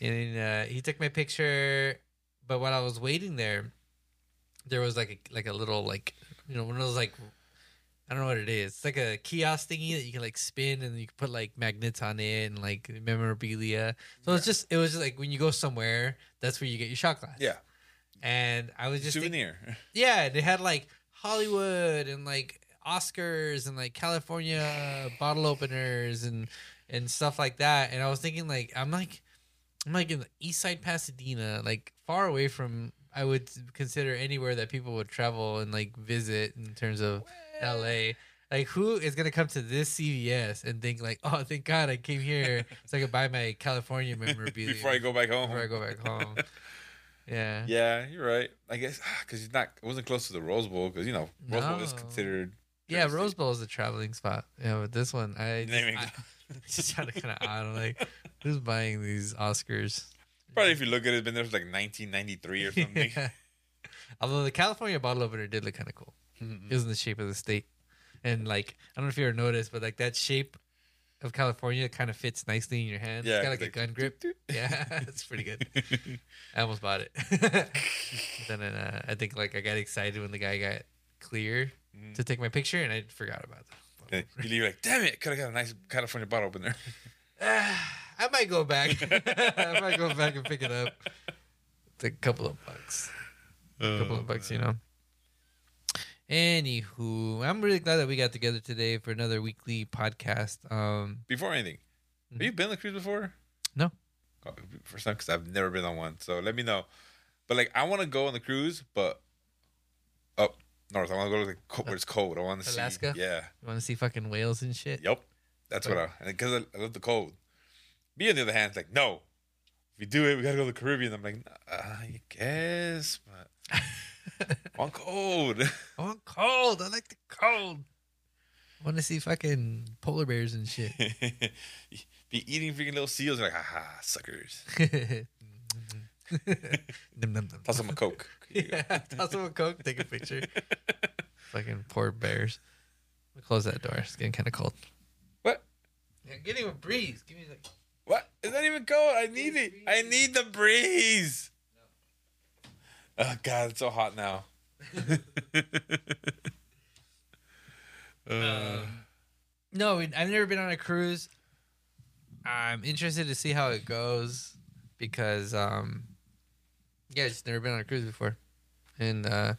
And 0.00 0.38
uh, 0.38 0.62
he 0.64 0.80
took 0.80 1.00
my 1.00 1.08
picture, 1.08 1.98
but 2.46 2.60
while 2.60 2.72
I 2.72 2.80
was 2.80 3.00
waiting 3.00 3.36
there, 3.36 3.72
there 4.66 4.80
was 4.80 4.96
like 4.96 5.10
a 5.10 5.34
like 5.34 5.46
a 5.46 5.52
little 5.52 5.84
like 5.84 6.14
you 6.48 6.56
know 6.56 6.64
one 6.64 6.76
of 6.76 6.82
those 6.82 6.96
like 6.96 7.12
I 8.10 8.14
don't 8.14 8.22
know 8.22 8.28
what 8.28 8.38
it 8.38 8.48
is. 8.48 8.72
It's 8.72 8.84
like 8.84 8.96
a 8.96 9.18
kiosk 9.18 9.68
thingy 9.68 9.92
that 9.92 10.04
you 10.04 10.12
can 10.12 10.22
like 10.22 10.38
spin 10.38 10.80
and 10.82 10.98
you 10.98 11.06
can 11.06 11.14
put 11.18 11.30
like 11.30 11.52
magnets 11.58 12.00
on 12.00 12.18
it 12.18 12.46
and 12.46 12.60
like 12.60 12.90
memorabilia. 13.04 13.96
So 14.24 14.32
it's 14.32 14.46
just 14.46 14.66
it 14.70 14.78
was 14.78 14.92
just 14.92 15.02
like 15.02 15.18
when 15.18 15.30
you 15.30 15.38
go 15.38 15.50
somewhere, 15.50 16.16
that's 16.40 16.60
where 16.60 16.68
you 16.68 16.78
get 16.78 16.88
your 16.88 16.96
shot 16.96 17.20
glass. 17.20 17.36
Yeah. 17.38 17.56
And 18.22 18.70
I 18.78 18.88
was 18.88 19.02
just 19.02 19.14
Souvenir. 19.14 19.76
yeah, 19.94 20.28
they 20.30 20.40
had 20.40 20.60
like 20.60 20.88
Hollywood 21.12 22.08
and 22.08 22.24
like 22.24 22.57
Oscars 22.88 23.68
and 23.68 23.76
like 23.76 23.94
California 23.94 25.10
bottle 25.18 25.46
openers 25.46 26.24
and 26.24 26.48
and 26.88 27.10
stuff 27.10 27.38
like 27.38 27.58
that. 27.58 27.92
And 27.92 28.02
I 28.02 28.08
was 28.08 28.20
thinking 28.20 28.48
like 28.48 28.72
I'm 28.74 28.90
like 28.90 29.20
I'm 29.86 29.92
like 29.92 30.10
in 30.10 30.20
the 30.20 30.26
East 30.40 30.60
Side 30.60 30.82
Pasadena, 30.82 31.62
like 31.64 31.92
far 32.06 32.26
away 32.26 32.48
from 32.48 32.92
I 33.14 33.24
would 33.24 33.50
consider 33.72 34.14
anywhere 34.14 34.54
that 34.54 34.68
people 34.68 34.94
would 34.94 35.08
travel 35.08 35.58
and 35.58 35.72
like 35.72 35.96
visit 35.96 36.54
in 36.56 36.74
terms 36.74 37.00
of 37.00 37.24
LA. 37.62 38.12
Like 38.50 38.66
who 38.68 38.96
is 38.96 39.14
gonna 39.14 39.30
come 39.30 39.48
to 39.48 39.60
this 39.60 39.98
CVS 39.98 40.64
and 40.64 40.80
think 40.80 41.02
like, 41.02 41.18
oh, 41.22 41.42
thank 41.42 41.64
God 41.64 41.90
I 41.90 41.98
came 41.98 42.20
here 42.20 42.64
so 42.86 42.96
I 42.96 43.00
could 43.00 43.12
buy 43.12 43.28
my 43.28 43.54
California 43.58 44.16
memorabilia 44.16 44.68
Before 44.74 44.90
I 44.90 44.98
go 44.98 45.12
back 45.12 45.28
home. 45.28 45.48
before 45.48 45.62
I 45.62 45.66
go 45.66 45.80
back 45.80 46.06
home. 46.06 46.34
Yeah. 47.26 47.64
Yeah, 47.66 48.06
you're 48.10 48.26
right. 48.26 48.50
I 48.70 48.78
guess 48.78 49.00
because 49.20 49.40
he's 49.40 49.52
not. 49.52 49.68
It 49.82 49.86
wasn't 49.86 50.06
close 50.06 50.28
to 50.28 50.32
the 50.32 50.40
Rose 50.40 50.66
Bowl 50.66 50.88
because 50.88 51.06
you 51.06 51.12
know 51.12 51.28
Rose 51.50 51.64
Bowl 51.64 51.80
is 51.80 51.92
considered. 51.92 52.54
Yeah. 52.88 53.06
Rose 53.10 53.34
Bowl 53.34 53.50
is 53.50 53.60
a 53.62 53.66
traveling 53.66 54.14
spot. 54.14 54.44
Yeah, 54.62 54.80
but 54.80 54.92
this 54.92 55.12
one, 55.12 55.34
I 55.38 55.64
just, 55.68 55.84
I, 55.84 56.12
just 56.66 56.96
kind 56.96 57.08
of 57.08 57.14
kind 57.14 57.36
of 57.40 57.48
odd. 57.48 57.66
I'm 57.66 57.74
like, 57.74 58.08
who's 58.42 58.58
buying 58.58 59.02
these 59.02 59.34
Oscars? 59.34 60.06
Probably 60.54 60.72
if 60.72 60.80
you 60.80 60.86
look 60.86 61.02
at 61.02 61.12
it, 61.12 61.18
it's 61.18 61.24
been 61.24 61.34
there 61.34 61.44
since 61.44 61.52
like 61.52 61.62
1993 61.62 62.64
or 62.64 62.72
something. 62.72 63.10
Yeah. 63.16 63.28
Although 64.20 64.42
the 64.42 64.50
California 64.50 64.98
bottle 64.98 65.22
opener 65.22 65.46
did 65.46 65.64
look 65.64 65.74
kind 65.74 65.88
of 65.88 65.94
cool. 65.94 66.14
It 66.40 66.72
was 66.72 66.84
in 66.84 66.88
the 66.88 66.94
shape 66.94 67.18
of 67.18 67.26
the 67.26 67.34
state, 67.34 67.66
and 68.22 68.46
like 68.46 68.76
I 68.96 69.00
don't 69.00 69.06
know 69.06 69.08
if 69.08 69.18
you 69.18 69.26
ever 69.26 69.36
noticed, 69.36 69.72
but 69.72 69.82
like 69.82 69.96
that 69.96 70.14
shape 70.14 70.56
of 71.20 71.32
California 71.32 71.88
kind 71.88 72.10
of 72.10 72.16
fits 72.16 72.46
nicely 72.46 72.80
in 72.82 72.86
your 72.86 73.00
hand. 73.00 73.26
Yeah, 73.26 73.38
it's 73.38 73.44
got 73.44 73.50
like 73.50 73.62
a 73.62 73.68
gun 73.70 73.92
grip. 73.92 74.22
Yeah, 74.50 75.00
it's 75.06 75.24
pretty 75.24 75.42
good. 75.42 75.66
I 76.56 76.62
almost 76.62 76.80
bought 76.80 77.02
it. 77.02 77.12
then 78.48 78.62
uh, 78.62 79.02
I 79.06 79.14
think 79.14 79.36
like 79.36 79.54
I 79.54 79.60
got 79.60 79.76
excited 79.76 80.22
when 80.22 80.30
the 80.30 80.38
guy 80.38 80.58
got 80.58 80.82
clear 81.20 81.70
Mhm. 81.96 82.14
to 82.14 82.24
take 82.24 82.38
my 82.40 82.48
picture, 82.48 82.82
and 82.82 82.92
I 82.92 83.02
forgot 83.08 83.44
about 83.44 83.64
that. 84.10 84.26
you 84.42 84.48
leave 84.48 84.62
like, 84.62 84.82
damn 84.82 85.02
it, 85.02 85.20
could 85.20 85.30
have 85.30 85.38
got 85.38 85.48
a 85.50 85.52
nice 85.52 85.74
California 85.88 86.26
bottle 86.26 86.48
opener. 86.48 86.74
I 87.40 88.28
might 88.32 88.48
go 88.48 88.64
back. 88.64 88.90
I 89.02 89.80
might 89.80 89.96
go 89.98 90.12
back 90.14 90.34
and 90.36 90.44
pick 90.44 90.62
it 90.62 90.72
up. 90.72 90.94
It's 91.94 92.04
a 92.04 92.10
couple 92.10 92.46
of 92.46 92.64
bucks. 92.66 93.10
A 93.80 93.98
couple 93.98 94.16
of 94.16 94.26
bucks, 94.26 94.50
you 94.50 94.58
know. 94.58 94.74
Anywho, 96.30 97.46
I'm 97.46 97.60
really 97.62 97.78
glad 97.78 97.96
that 97.96 98.08
we 98.08 98.16
got 98.16 98.32
together 98.32 98.60
today 98.60 98.98
for 98.98 99.12
another 99.12 99.40
weekly 99.40 99.86
podcast. 99.86 100.58
Um, 100.70 101.20
Before 101.26 101.52
anything, 101.54 101.78
have 102.32 102.42
you 102.42 102.52
been 102.52 102.66
on 102.66 102.72
a 102.72 102.76
cruise 102.76 102.92
before? 102.92 103.32
No. 103.74 103.90
Oh, 104.44 104.52
First 104.84 105.04
time 105.04 105.14
because 105.14 105.28
I've 105.30 105.46
never 105.50 105.70
been 105.70 105.84
on 105.84 105.96
one. 105.96 106.16
So 106.20 106.38
let 106.40 106.54
me 106.54 106.62
know. 106.62 106.84
But 107.46 107.56
like, 107.56 107.70
I 107.74 107.84
want 107.84 108.02
to 108.02 108.06
go 108.06 108.26
on 108.26 108.34
the 108.34 108.40
cruise, 108.40 108.82
but 108.94 109.22
up 110.36 110.56
north. 110.92 111.10
I 111.10 111.16
want 111.16 111.30
to 111.30 111.36
go 111.36 111.40
to 111.44 111.46
the 111.50 111.56
co- 111.68 111.82
where 111.84 111.94
it's 111.94 112.04
cold. 112.04 112.38
I 112.38 112.42
want 112.42 112.62
to 112.62 112.68
see 112.68 112.78
Alaska? 112.78 113.14
Yeah. 113.16 113.40
you 113.60 113.66
want 113.68 113.78
to 113.78 113.84
see 113.84 113.94
fucking 113.94 114.30
whales 114.30 114.62
and 114.62 114.74
shit? 114.74 115.02
Yep. 115.02 115.20
That's 115.70 115.86
what 115.88 115.98
I. 115.98 116.08
Because 116.24 116.52
I, 116.52 116.78
I 116.78 116.80
love 116.82 116.92
the 116.92 117.00
cold. 117.00 117.32
Me 118.16 118.30
on 118.30 118.36
the 118.36 118.42
other 118.42 118.52
hand, 118.52 118.74
like 118.74 118.92
no. 118.92 119.20
If 119.94 120.00
we 120.00 120.06
do 120.06 120.26
it, 120.26 120.36
we 120.36 120.42
gotta 120.42 120.56
go 120.56 120.64
to 120.66 120.72
the 120.72 120.78
Caribbean. 120.78 121.12
I'm 121.12 121.22
like, 121.22 121.46
uh, 121.70 121.76
I 121.76 122.20
guess, 122.28 123.20
but 123.26 123.80
I 124.40 124.54
want 124.78 124.92
cold. 124.92 125.62
I 125.98 126.02
want 126.02 126.24
cold. 126.24 126.82
I 126.82 126.88
like 126.88 127.08
the 127.08 127.16
cold. 127.28 127.78
I 128.80 128.84
want 128.84 128.96
to 128.96 129.02
see 129.02 129.18
fucking 129.18 129.88
polar 130.00 130.24
bears 130.24 130.54
and 130.54 130.66
shit. 130.68 130.92
Be 132.30 132.54
eating 132.54 132.74
freaking 132.74 132.92
little 132.92 133.06
seals. 133.06 133.40
Like, 133.40 133.52
haha, 133.52 133.82
suckers. 134.02 134.64
Num, 136.30 137.32
num, 137.32 137.48
num. 137.50 137.60
Toss 137.64 137.78
them 137.78 137.88
a 137.90 137.94
coke. 137.94 138.28
yeah, 138.50 138.82
toss 139.16 139.30
them 139.30 139.44
a 139.44 139.50
coke, 139.50 139.82
take 139.82 139.98
a 140.00 140.04
picture. 140.04 140.42
fucking 141.36 141.84
poor 141.88 142.12
bears. 142.12 142.60
Close 143.46 143.64
that 143.64 143.82
door. 143.82 143.94
It's 143.98 144.16
getting 144.16 144.32
kind 144.32 144.46
of 144.46 144.52
cold. 144.52 144.74
What? 145.42 145.62
Yeah, 146.26 146.36
get 146.44 146.56
him 146.56 146.68
a 146.68 146.72
breeze. 146.72 147.22
Give 147.26 147.36
me 147.36 147.44
like. 147.48 147.60
What? 148.04 148.28
It's 148.42 148.52
not 148.52 148.64
even 148.64 148.84
cold. 148.84 149.12
I 149.16 149.26
need 149.26 149.54
it. 149.56 149.72
I 149.86 150.02
need 150.02 150.34
the 150.34 150.42
breeze. 150.44 151.50
Oh 153.16 153.34
God, 153.42 153.70
it's 153.70 153.80
so 153.80 153.90
hot 153.90 154.16
now. 154.16 154.44
uh, 158.30 158.78
No, 159.72 159.98
I've 159.98 160.30
never 160.30 160.46
been 160.46 160.58
on 160.58 160.70
a 160.70 160.76
cruise. 160.76 161.28
I'm 162.46 162.84
interested 162.84 163.26
to 163.26 163.34
see 163.34 163.52
how 163.52 163.68
it 163.70 163.84
goes 163.84 164.56
because, 164.96 165.52
um, 165.52 166.04
yeah, 167.14 167.24
I've 167.24 167.30
just 167.30 167.46
never 167.46 167.60
been 167.60 167.72
on 167.72 167.80
a 167.80 167.84
cruise 167.84 168.04
before, 168.04 168.36
and 168.98 169.26
uh, 169.26 169.54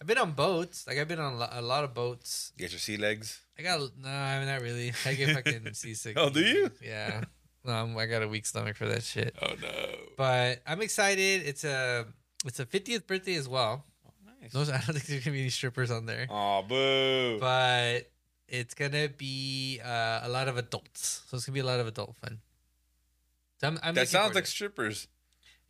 I've 0.00 0.06
been 0.06 0.18
on 0.18 0.32
boats. 0.32 0.86
Like 0.86 0.98
I've 0.98 1.08
been 1.08 1.20
on 1.20 1.34
a 1.52 1.60
lot 1.62 1.84
of 1.84 1.94
boats. 1.94 2.52
get 2.56 2.70
your 2.72 2.78
sea 2.78 2.96
legs. 2.96 3.40
I 3.58 3.62
got 3.62 3.80
no, 3.98 4.08
I 4.08 4.38
mean 4.38 4.48
not 4.48 4.62
really. 4.62 4.92
I 5.04 5.14
get 5.14 5.34
fucking 5.34 5.68
seasick. 5.74 6.16
Oh, 6.18 6.30
do 6.30 6.40
you? 6.40 6.70
Yeah. 6.82 7.24
No, 7.64 7.72
I'm, 7.72 7.96
I 7.98 8.06
got 8.06 8.22
a 8.22 8.28
weak 8.28 8.46
stomach 8.46 8.76
for 8.76 8.86
that 8.86 9.02
shit. 9.02 9.36
Oh 9.42 9.52
no. 9.60 9.68
But 10.16 10.62
I'm 10.66 10.80
excited. 10.80 11.42
It's 11.44 11.64
a 11.64 12.06
it's 12.46 12.58
a 12.58 12.64
50th 12.64 13.06
birthday 13.06 13.34
as 13.34 13.48
well. 13.48 13.84
Nice. 14.40 14.54
No, 14.54 14.60
I 14.62 14.64
don't 14.78 14.80
think 14.94 15.04
there's 15.04 15.24
gonna 15.24 15.34
be 15.34 15.40
any 15.40 15.50
strippers 15.50 15.90
on 15.90 16.06
there. 16.06 16.26
Oh 16.30 16.62
boo. 16.66 17.38
but 17.38 18.10
it's 18.48 18.72
gonna 18.72 19.08
be 19.08 19.80
uh, 19.84 20.20
a 20.22 20.28
lot 20.30 20.48
of 20.48 20.56
adults. 20.56 21.22
So 21.28 21.36
it's 21.36 21.44
gonna 21.44 21.54
be 21.54 21.60
a 21.60 21.64
lot 21.64 21.80
of 21.80 21.86
adult 21.86 22.16
fun. 22.16 22.38
So 23.60 23.68
I'm, 23.68 23.78
I'm 23.82 23.94
that 23.94 24.08
sounds 24.08 24.34
like 24.34 24.46
strippers. 24.46 25.06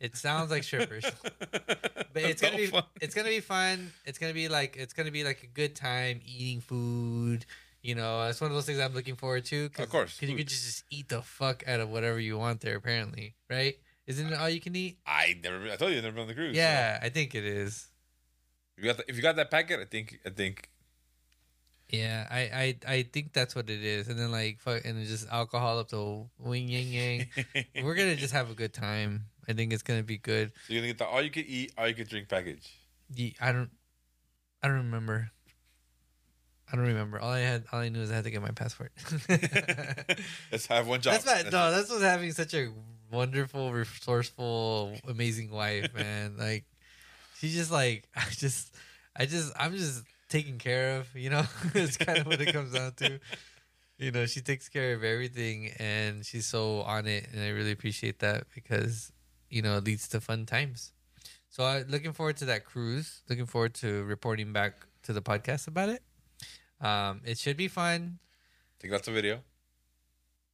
It. 0.01 0.15
Sounds 0.17 0.51
like 0.51 0.63
strippers, 0.63 1.05
but 1.51 2.09
it's 2.15 2.41
gonna 2.41 2.57
be 2.57 2.71
it's 2.99 3.15
gonna 3.15 3.29
be 3.29 3.39
fun. 3.39 3.93
It's 4.05 4.17
gonna 4.17 4.33
be 4.33 4.49
like 4.49 4.75
it's 4.77 4.93
gonna 4.93 5.11
be 5.11 5.23
like 5.23 5.43
a 5.43 5.47
good 5.47 5.75
time 5.75 6.21
eating 6.25 6.61
food. 6.61 7.45
You 7.81 7.95
know, 7.95 8.27
it's 8.27 8.39
one 8.39 8.51
of 8.51 8.55
those 8.55 8.65
things 8.65 8.79
I'm 8.79 8.93
looking 8.93 9.15
forward 9.15 9.45
to. 9.45 9.69
Of 9.79 9.89
course, 9.89 10.15
because 10.15 10.29
you 10.29 10.37
could 10.37 10.47
just, 10.47 10.65
just 10.65 10.83
eat 10.89 11.09
the 11.09 11.21
fuck 11.21 11.63
out 11.67 11.79
of 11.79 11.89
whatever 11.89 12.19
you 12.19 12.37
want 12.37 12.61
there. 12.61 12.75
Apparently, 12.75 13.35
right? 13.49 13.75
Isn't 14.07 14.27
it 14.27 14.33
all 14.33 14.49
you 14.49 14.59
can 14.59 14.75
eat? 14.75 14.97
I 15.05 15.39
never. 15.41 15.63
I 15.71 15.75
told 15.77 15.91
you 15.91 15.99
I 15.99 16.01
never 16.01 16.13
been 16.13 16.23
on 16.23 16.27
the 16.27 16.33
cruise. 16.33 16.55
Yeah, 16.55 16.99
I 17.01 17.09
think 17.09 17.33
it 17.33 17.45
is. 17.45 17.87
If 18.77 18.83
you 18.83 18.89
got 18.89 18.97
the, 18.97 19.09
if 19.09 19.15
you 19.15 19.21
got 19.21 19.35
that 19.35 19.51
packet, 19.51 19.79
I 19.79 19.85
think 19.85 20.19
I 20.25 20.29
think 20.29 20.69
Yeah, 21.89 22.27
I, 22.29 22.39
I 22.39 22.93
I 22.93 23.03
think 23.03 23.33
that's 23.33 23.55
what 23.55 23.69
it 23.69 23.83
is. 23.83 24.07
And 24.07 24.17
then 24.19 24.31
like 24.31 24.59
fuck, 24.59 24.85
and 24.85 25.05
just 25.05 25.27
alcohol 25.29 25.79
up 25.79 25.89
to 25.89 26.29
wing 26.39 26.67
yang 26.67 26.87
yang. 26.87 27.27
We're 27.83 27.95
gonna 27.95 28.15
just 28.15 28.33
have 28.33 28.49
a 28.49 28.53
good 28.53 28.73
time. 28.73 29.25
I 29.47 29.53
think 29.53 29.73
it's 29.73 29.83
gonna 29.83 30.03
be 30.03 30.17
good. 30.17 30.51
So 30.67 30.73
you're 30.73 30.81
gonna 30.81 30.93
get 30.93 30.97
the 30.99 31.07
all 31.07 31.21
you 31.21 31.31
can 31.31 31.45
eat, 31.47 31.73
all 31.77 31.87
you 31.87 31.95
can 31.95 32.07
drink 32.07 32.29
package. 32.29 32.69
Ye- 33.13 33.35
I 33.41 33.51
don't, 33.51 33.69
I 34.63 34.67
don't 34.67 34.77
remember. 34.77 35.31
I 36.71 36.77
don't 36.77 36.85
remember. 36.87 37.19
All 37.19 37.29
I 37.31 37.39
had, 37.39 37.65
all 37.73 37.79
I 37.79 37.89
knew 37.89 37.99
is 38.01 38.11
I 38.11 38.15
had 38.15 38.23
to 38.23 38.31
get 38.31 38.41
my 38.41 38.51
passport. 38.51 38.93
Let's 40.51 40.67
have 40.67 40.87
one 40.87 41.01
job. 41.01 41.13
that's 41.13 41.25
what, 41.25 41.51
no, 41.51 41.71
that's 41.71 41.89
what 41.89 42.01
having 42.01 42.31
such 42.31 42.53
a 42.53 42.69
wonderful, 43.11 43.73
resourceful, 43.73 44.95
amazing 45.07 45.51
wife, 45.51 45.93
man. 45.95 46.37
Like, 46.37 46.63
she's 47.37 47.53
just 47.53 47.71
like, 47.71 48.07
I 48.15 48.23
just, 48.31 48.73
I 49.15 49.25
just, 49.25 49.51
I'm 49.59 49.75
just 49.75 50.03
taken 50.29 50.57
care 50.59 50.97
of. 50.99 51.13
You 51.13 51.31
know, 51.31 51.43
it's 51.73 51.97
kind 51.97 52.19
of 52.19 52.27
what 52.27 52.39
it 52.39 52.53
comes 52.53 52.71
down 52.71 52.93
to. 52.97 53.19
You 53.97 54.11
know, 54.11 54.25
she 54.25 54.39
takes 54.41 54.69
care 54.69 54.93
of 54.93 55.03
everything, 55.03 55.71
and 55.77 56.25
she's 56.25 56.45
so 56.47 56.81
on 56.81 57.05
it, 57.05 57.27
and 57.33 57.41
I 57.43 57.49
really 57.49 57.71
appreciate 57.71 58.19
that 58.19 58.45
because, 58.55 59.11
you 59.51 59.61
know, 59.61 59.77
it 59.77 59.83
leads 59.83 60.07
to 60.09 60.21
fun 60.21 60.45
times. 60.45 60.93
So 61.49 61.65
I'm 61.65 61.87
looking 61.89 62.13
forward 62.13 62.37
to 62.37 62.45
that 62.45 62.65
cruise. 62.65 63.21
Looking 63.29 63.45
forward 63.45 63.73
to 63.75 64.03
reporting 64.05 64.53
back 64.53 64.85
to 65.03 65.13
the 65.13 65.21
podcast 65.21 65.67
about 65.67 65.89
it. 65.89 66.01
Um, 66.79 67.21
it 67.25 67.37
should 67.37 67.57
be 67.57 67.67
fun. 67.67 68.19
Take 68.79 68.91
lots 68.91 69.07
of 69.07 69.13
video. 69.13 69.41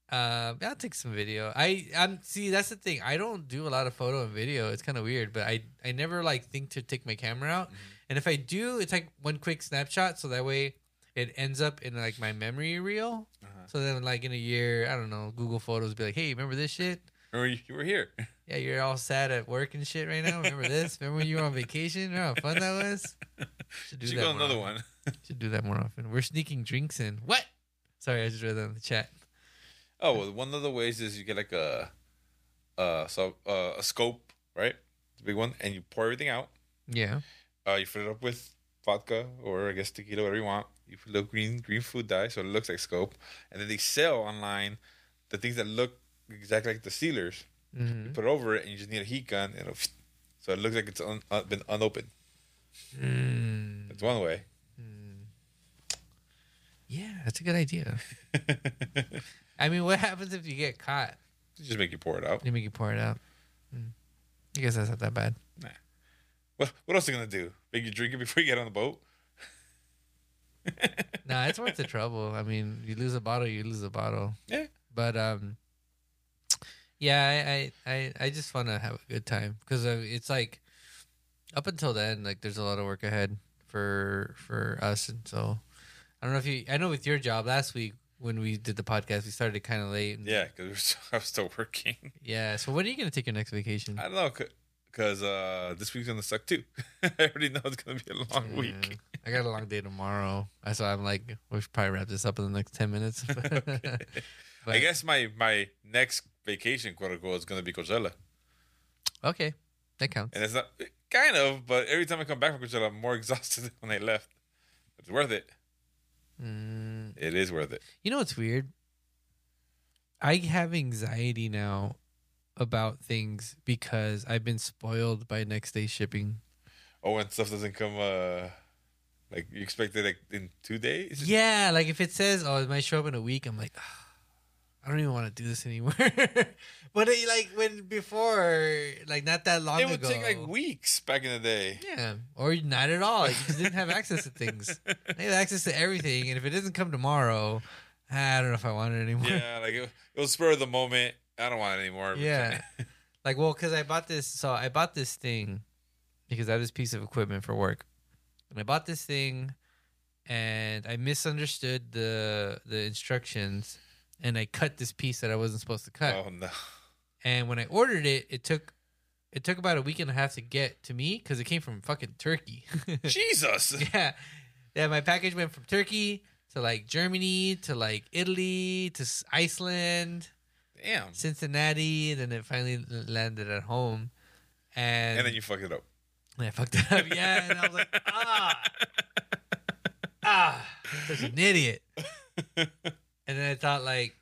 Um, 0.10 0.58
I'll 0.62 0.76
take 0.78 0.96
some 0.96 1.14
video. 1.14 1.52
I 1.56 1.88
I'm 1.96 2.20
see 2.24 2.50
that's 2.50 2.70
the 2.70 2.78
thing. 2.78 3.02
I 3.04 3.18
don't 3.18 3.48
do 3.48 3.68
a 3.68 3.70
lot 3.70 3.88
of 3.88 3.94
photo 3.94 4.24
and 4.24 4.32
video. 4.32 4.72
It's 4.72 4.82
kind 4.82 4.98
of 4.98 5.04
weird, 5.04 5.34
but 5.34 5.44
I 5.44 5.64
I 5.84 5.92
never 5.92 6.24
like 6.24 6.46
think 6.46 6.72
to 6.72 6.82
take 6.82 7.06
my 7.06 7.16
camera 7.16 7.50
out. 7.50 7.72
And 8.10 8.18
if 8.18 8.26
I 8.26 8.38
do, 8.38 8.80
it's 8.80 8.94
like 8.94 9.10
one 9.22 9.38
quick 9.38 9.62
snapshot, 9.62 10.18
so 10.18 10.30
that 10.30 10.46
way 10.46 10.76
it 11.14 11.34
ends 11.36 11.62
up 11.62 11.82
in 11.82 11.96
like 11.96 12.20
my 12.20 12.32
memory 12.32 12.80
reel. 12.80 13.28
Uh-huh. 13.44 13.68
So 13.68 13.80
then, 13.82 14.02
like 14.02 14.24
in 14.24 14.32
a 14.32 14.38
year, 14.38 14.88
I 14.90 14.96
don't 14.96 15.10
know, 15.10 15.34
Google 15.36 15.60
Photos 15.60 15.94
be 15.94 16.06
like, 16.06 16.16
"Hey, 16.16 16.30
remember 16.30 16.56
this 16.56 16.72
shit? 16.72 17.02
Remember 17.32 17.48
you, 17.68 17.76
were 17.76 17.84
here. 17.84 18.10
Yeah, 18.48 18.56
you're 18.56 18.82
all 18.82 18.96
sad 18.96 19.30
at 19.32 19.46
work 19.46 19.74
and 19.74 19.86
shit 19.86 20.08
right 20.08 20.24
now. 20.24 20.38
Remember 20.38 20.70
this? 20.70 20.98
Remember 21.02 21.18
when 21.18 21.28
you 21.28 21.36
were 21.36 21.44
on 21.44 21.52
vacation? 21.54 22.04
Remember 22.14 22.40
how 22.42 22.50
fun 22.50 22.60
that 22.62 22.82
was? 22.82 23.16
Should 23.90 24.02
You 24.02 24.16
that 24.16 24.16
go 24.16 24.34
more 24.34 24.36
another 24.38 24.54
often. 24.62 24.76
one. 25.06 25.16
Should 25.28 25.40
do 25.40 25.50
that 25.50 25.66
more 25.66 25.78
often. 25.78 26.10
We're 26.10 26.22
sneaking 26.22 26.64
drinks 26.64 27.02
in. 27.02 27.20
What? 27.26 27.46
Sorry, 28.00 28.24
I 28.24 28.30
just 28.30 28.42
read 28.42 28.54
that 28.56 28.64
in 28.64 28.74
the 28.74 28.80
chat. 28.80 29.10
Oh, 30.00 30.14
well, 30.14 30.32
one 30.32 30.54
of 30.54 30.62
the 30.62 30.72
ways 30.72 31.02
is 31.02 31.18
you 31.18 31.26
get 31.26 31.36
like 31.36 31.52
a, 31.52 31.92
uh, 32.78 33.08
so 33.08 33.36
uh, 33.46 33.74
a 33.78 33.84
scope, 33.84 34.32
right? 34.56 34.76
The 35.18 35.24
big 35.26 35.36
one, 35.36 35.54
and 35.60 35.74
you 35.74 35.82
pour 35.82 36.06
everything 36.06 36.30
out. 36.30 36.48
Yeah. 36.88 37.20
Uh, 37.68 37.74
you 37.76 37.86
fill 37.86 38.04
it 38.04 38.10
up 38.12 38.22
with 38.22 38.50
vodka 38.86 39.26
or 39.44 39.68
I 39.68 39.74
guess 39.74 39.92
tequila, 39.92 40.22
whatever 40.22 40.38
you 40.38 40.46
want. 40.46 40.68
You 40.88 40.96
put 40.96 41.10
a 41.10 41.12
little 41.12 41.28
green 41.30 41.58
green 41.60 41.82
food 41.82 42.08
dye, 42.08 42.30
so 42.30 42.40
it 42.40 42.46
looks 42.48 42.70
like 42.70 42.80
scope. 42.80 43.14
And 43.52 43.60
then 43.60 43.68
they 43.68 43.76
sell 43.76 44.20
online 44.20 44.78
the 45.32 45.38
things 45.38 45.58
that 45.58 45.68
look 45.68 46.00
exactly 46.30 46.74
like 46.74 46.84
the 46.84 46.92
sealers. 46.92 47.46
hmm 47.76 48.06
You 48.06 48.10
put 48.14 48.26
it 48.26 48.28
over 48.28 48.56
it, 48.56 48.64
and 48.64 48.72
you 48.72 48.78
just 48.78 48.90
need 48.90 49.02
a 49.02 49.06
heat 49.06 49.28
gun, 49.28 49.54
and 49.58 49.68
so 50.40 50.52
it 50.54 50.60
looks 50.60 50.76
like 50.76 50.88
it's 50.88 51.02
un, 51.02 51.22
uh, 51.32 51.44
been 51.44 51.64
unopened. 51.68 52.10
Mm. 53.00 53.90
That's 53.90 54.02
one 54.04 54.22
way. 54.22 54.44
Yeah, 56.88 57.12
that's 57.26 57.42
a 57.42 57.44
good 57.44 57.56
idea. 57.56 57.98
I 59.60 59.68
mean, 59.70 59.84
what 59.84 60.00
happens 60.00 60.34
if 60.34 60.48
you 60.48 60.56
get 60.56 60.80
caught? 60.80 61.16
just 61.62 61.78
make 61.78 61.92
you 61.92 61.98
pour 61.98 62.18
it 62.18 62.24
out. 62.24 62.44
They 62.44 62.52
make 62.52 62.64
you 62.64 62.70
pour 62.70 62.94
it 62.94 63.00
out. 63.00 63.18
Mm. 63.76 63.90
I 64.58 64.62
guess 64.62 64.76
that's 64.76 64.90
not 64.90 65.00
that 65.00 65.14
bad. 65.14 65.36
Nah. 65.62 65.70
What 66.58 66.72
what 66.86 66.96
else 66.96 67.10
are 67.10 67.12
you 67.12 67.18
gonna 67.18 67.30
do? 67.30 67.52
Make 67.74 67.84
you 67.84 67.92
drink 67.92 68.14
it 68.14 68.18
before 68.18 68.42
you 68.42 68.48
get 68.48 68.58
on 68.58 68.66
the 68.66 68.72
boat? 68.72 69.02
nah, 71.28 71.46
it's 71.46 71.60
worth 71.60 71.76
the 71.76 71.84
trouble. 71.84 72.32
I 72.34 72.44
mean, 72.44 72.84
you 72.86 72.96
lose 72.96 73.16
a 73.16 73.22
bottle, 73.22 73.48
you 73.48 73.64
lose 73.64 73.84
a 73.84 73.90
bottle. 73.90 74.34
Yeah. 74.48 74.68
But 74.94 75.16
um, 75.16 75.58
yeah, 77.00 77.22
I 77.46 77.72
I 77.88 77.94
I, 77.94 78.14
I 78.26 78.30
just 78.30 78.54
want 78.54 78.68
to 78.68 78.80
have 78.80 78.96
a 78.96 79.14
good 79.14 79.26
time 79.26 79.58
because 79.62 79.86
it's 79.86 80.30
like 80.30 80.62
up 81.56 81.68
until 81.68 81.94
then, 81.94 82.24
like 82.24 82.42
there's 82.42 82.58
a 82.58 82.64
lot 82.64 82.80
of 82.80 82.86
work 82.86 83.04
ahead 83.04 83.38
for 83.68 84.36
for 84.38 84.78
us, 84.82 85.10
and 85.10 85.28
so 85.28 85.60
I 86.22 86.26
don't 86.26 86.34
know 86.34 86.40
if 86.40 86.46
you. 86.46 86.66
I 86.70 86.78
know 86.78 86.90
with 86.90 87.06
your 87.06 87.20
job 87.20 87.46
last 87.46 87.74
week 87.74 87.94
when 88.20 88.40
we 88.40 88.58
did 88.58 88.76
the 88.76 88.84
podcast, 88.84 89.26
we 89.26 89.32
started 89.32 89.60
kind 89.62 89.82
of 89.84 89.90
late. 89.90 90.18
and- 90.18 90.28
Yeah, 90.28 90.46
because 90.56 90.96
I'm 91.14 91.20
still 91.34 91.52
working. 91.58 91.96
Yeah. 92.24 92.56
So 92.56 92.72
when 92.72 92.86
are 92.86 92.90
you 92.90 92.98
gonna 92.98 93.12
take 93.12 93.28
your 93.28 93.34
next 93.36 93.52
vacation? 93.52 94.00
I 94.00 94.04
don't 94.10 94.16
know, 94.16 94.32
because 94.92 95.22
uh, 95.22 95.76
this 95.78 95.94
week's 95.94 96.08
gonna 96.08 96.24
suck 96.24 96.46
too. 96.48 96.64
I 97.04 97.12
already 97.20 97.50
know 97.50 97.62
it's 97.66 97.76
gonna 97.84 98.00
be 98.00 98.12
a 98.12 98.16
long 98.34 98.50
Yeah. 98.54 98.60
week. 98.60 98.98
I 99.26 99.32
got 99.32 99.46
a 99.46 99.50
long 99.50 99.66
day 99.68 99.82
tomorrow. 99.82 100.48
Why 100.64 100.92
I'm 100.94 101.04
like, 101.04 101.22
we 101.52 101.62
should 101.62 101.72
probably 101.74 101.92
wrap 101.92 102.08
this 102.08 102.26
up 102.26 102.40
in 102.40 102.46
the 102.46 102.52
next 102.58 102.74
ten 102.74 102.90
minutes. 102.92 103.24
I 104.66 104.80
guess 104.80 105.04
my 105.04 105.30
my 105.38 105.68
next 105.84 106.22
vacation, 106.48 106.96
quote 106.96 107.12
unquote, 107.12 107.38
is 107.38 107.46
gonna 107.46 107.62
be 107.62 107.74
Coachella, 107.74 108.12
okay, 109.24 109.54
that 110.00 110.10
counts. 110.10 110.34
and 110.36 110.44
it's 110.44 110.54
not 110.56 110.68
kind 111.12 111.36
of, 111.38 111.66
but 111.68 111.86
every 111.88 112.06
time 112.08 112.20
I 112.20 112.24
come 112.24 112.40
back 112.40 112.54
from 112.54 112.62
Coachella, 112.68 112.88
I'm 112.88 113.00
more 113.00 113.14
exhausted 113.22 113.66
than 113.66 113.72
when 113.82 113.92
I 113.92 114.00
left. 114.04 114.30
It's 115.00 115.12
worth 115.12 115.32
it. 115.32 115.50
Mm, 116.44 117.14
It 117.18 117.34
is 117.36 117.52
worth 117.52 117.72
it. 117.74 117.82
you 118.04 118.10
know 118.12 118.18
what's 118.18 118.36
weird? 118.38 118.72
I 120.22 120.38
have 120.38 120.74
anxiety 120.74 121.48
now 121.50 121.96
about 122.56 123.00
things 123.00 123.56
because 123.66 124.26
I've 124.28 124.44
been 124.44 124.58
spoiled 124.60 125.28
by 125.28 125.44
next 125.44 125.74
day 125.74 125.86
shipping. 125.88 126.42
Oh, 127.04 127.12
when 127.14 127.30
stuff 127.30 127.52
doesn't 127.52 127.74
come, 127.76 127.96
uh, 128.00 128.50
like 129.32 129.48
you 129.52 129.62
expect 129.62 129.96
it 129.96 130.04
like 130.06 130.18
in 130.32 130.50
two 130.64 130.80
days. 130.80 131.28
Yeah, 131.30 131.70
like 131.74 131.88
if 131.88 132.02
it 132.02 132.12
says, 132.12 132.44
"Oh, 132.44 132.58
it 132.58 132.68
might 132.70 132.84
show 132.84 133.00
up 133.00 133.06
in 133.08 133.14
a 133.14 133.22
week," 133.22 133.46
I'm 133.46 133.58
like, 133.58 133.74
"Ah, 133.78 134.07
I 134.88 134.90
don't 134.90 135.02
even 135.02 135.14
want 135.14 135.36
to 135.36 135.44
do 135.44 135.50
this 135.50 135.66
anymore. 135.66 135.94
but 136.94 137.10
it, 137.10 137.28
like 137.28 137.50
when 137.56 137.82
before, 137.90 138.72
like 139.06 139.26
not 139.26 139.44
that 139.44 139.62
long 139.62 139.82
it 139.82 139.86
would 139.86 139.96
ago, 139.96 140.08
take 140.08 140.24
like 140.24 140.48
weeks 140.48 141.02
back 141.02 141.26
in 141.26 141.32
the 141.34 141.40
day. 141.40 141.78
Yeah, 141.86 142.14
or 142.38 142.56
not 142.56 142.90
at 142.90 143.04
all. 143.04 143.24
Like, 143.24 143.38
you 143.38 143.46
just 143.48 143.58
didn't 143.58 143.74
have 143.74 143.90
access 143.90 144.24
to 144.24 144.30
things. 144.30 144.80
I 144.88 145.22
have 145.24 145.34
access 145.34 145.66
to 145.66 145.78
everything, 145.78 146.30
and 146.30 146.38
if 146.38 146.46
it 146.46 146.52
doesn't 146.52 146.72
come 146.72 146.90
tomorrow, 146.90 147.62
I 148.10 148.40
don't 148.40 148.52
know 148.52 148.56
if 148.56 148.64
I 148.64 148.72
want 148.72 148.94
it 148.94 149.02
anymore. 149.02 149.30
Yeah, 149.30 149.60
like 149.62 149.74
it, 149.74 149.90
it 150.16 150.22
was 150.22 150.32
spur 150.32 150.52
of 150.52 150.60
the 150.60 150.68
moment. 150.68 151.16
I 151.38 151.50
don't 151.50 151.60
want 151.60 151.82
it 151.82 151.84
anymore. 151.84 152.16
Yeah. 152.18 152.62
like, 153.26 153.38
well, 153.38 153.52
because 153.52 153.74
I 153.74 153.84
bought 153.84 154.08
this. 154.08 154.26
So 154.26 154.52
I 154.52 154.70
bought 154.70 154.96
this 154.96 155.18
thing 155.18 155.64
because 156.30 156.48
I 156.48 156.54
have 156.54 156.62
this 156.62 156.72
piece 156.72 156.94
of 156.94 157.04
equipment 157.04 157.44
for 157.44 157.56
work, 157.56 157.86
and 158.50 158.58
I 158.58 158.64
bought 158.64 158.86
this 158.86 159.04
thing, 159.04 159.54
and 160.28 160.88
I 160.88 160.96
misunderstood 160.96 161.92
the 161.92 162.62
the 162.66 162.84
instructions, 162.84 163.80
and 164.22 164.38
I 164.38 164.46
cut 164.46 164.78
this 164.78 164.92
piece 164.92 165.22
that 165.22 165.32
I 165.32 165.36
wasn't 165.36 165.62
supposed 165.62 165.86
to 165.86 165.92
cut. 165.92 166.16
oh 166.16 166.30
no. 166.30 166.50
And 167.24 167.48
when 167.50 167.60
I 167.60 167.66
ordered 167.66 168.06
it, 168.06 168.28
it 168.30 168.44
took 168.44 168.74
it 169.32 169.44
took 169.44 169.58
about 169.58 169.78
a 169.78 169.82
week 169.82 170.00
and 170.00 170.10
a 170.10 170.14
half 170.14 170.34
to 170.36 170.42
get 170.42 170.82
to 170.84 170.94
me 170.94 171.18
because 171.22 171.40
it 171.40 171.44
came 171.44 171.62
from 171.62 171.82
fucking 171.82 172.16
Turkey. 172.18 172.66
Jesus. 173.06 173.76
yeah, 173.94 174.14
yeah. 174.76 174.88
My 174.88 175.02
package 175.02 175.36
went 175.36 175.52
from 175.52 175.64
Turkey 175.66 176.24
to 176.54 176.62
like 176.62 176.88
Germany 176.88 177.56
to 177.64 177.76
like 177.76 178.06
Italy 178.12 178.90
to 178.94 179.06
Iceland, 179.34 180.30
Damn. 180.82 181.14
Cincinnati. 181.14 182.14
Then 182.14 182.32
it 182.32 182.46
finally 182.46 182.78
landed 182.88 183.50
at 183.50 183.64
home, 183.64 184.12
and, 184.76 185.18
And 185.20 185.28
then 185.28 185.34
you 185.34 185.42
fucked 185.42 185.64
it 185.64 185.74
up. 185.74 185.84
and 186.38 186.48
I 186.48 186.52
fucked 186.52 186.76
it 186.76 186.92
up. 186.92 187.06
Yeah, 187.14 187.50
and 187.50 187.60
I 187.60 187.68
was 187.68 187.74
like, 187.76 188.02
ah, 188.08 188.62
ah, 190.24 190.68
such 191.08 191.24
an 191.24 191.38
idiot. 191.38 191.82
And 193.28 193.38
then 193.38 193.52
I 193.52 193.56
thought 193.56 193.84
like, 193.84 194.16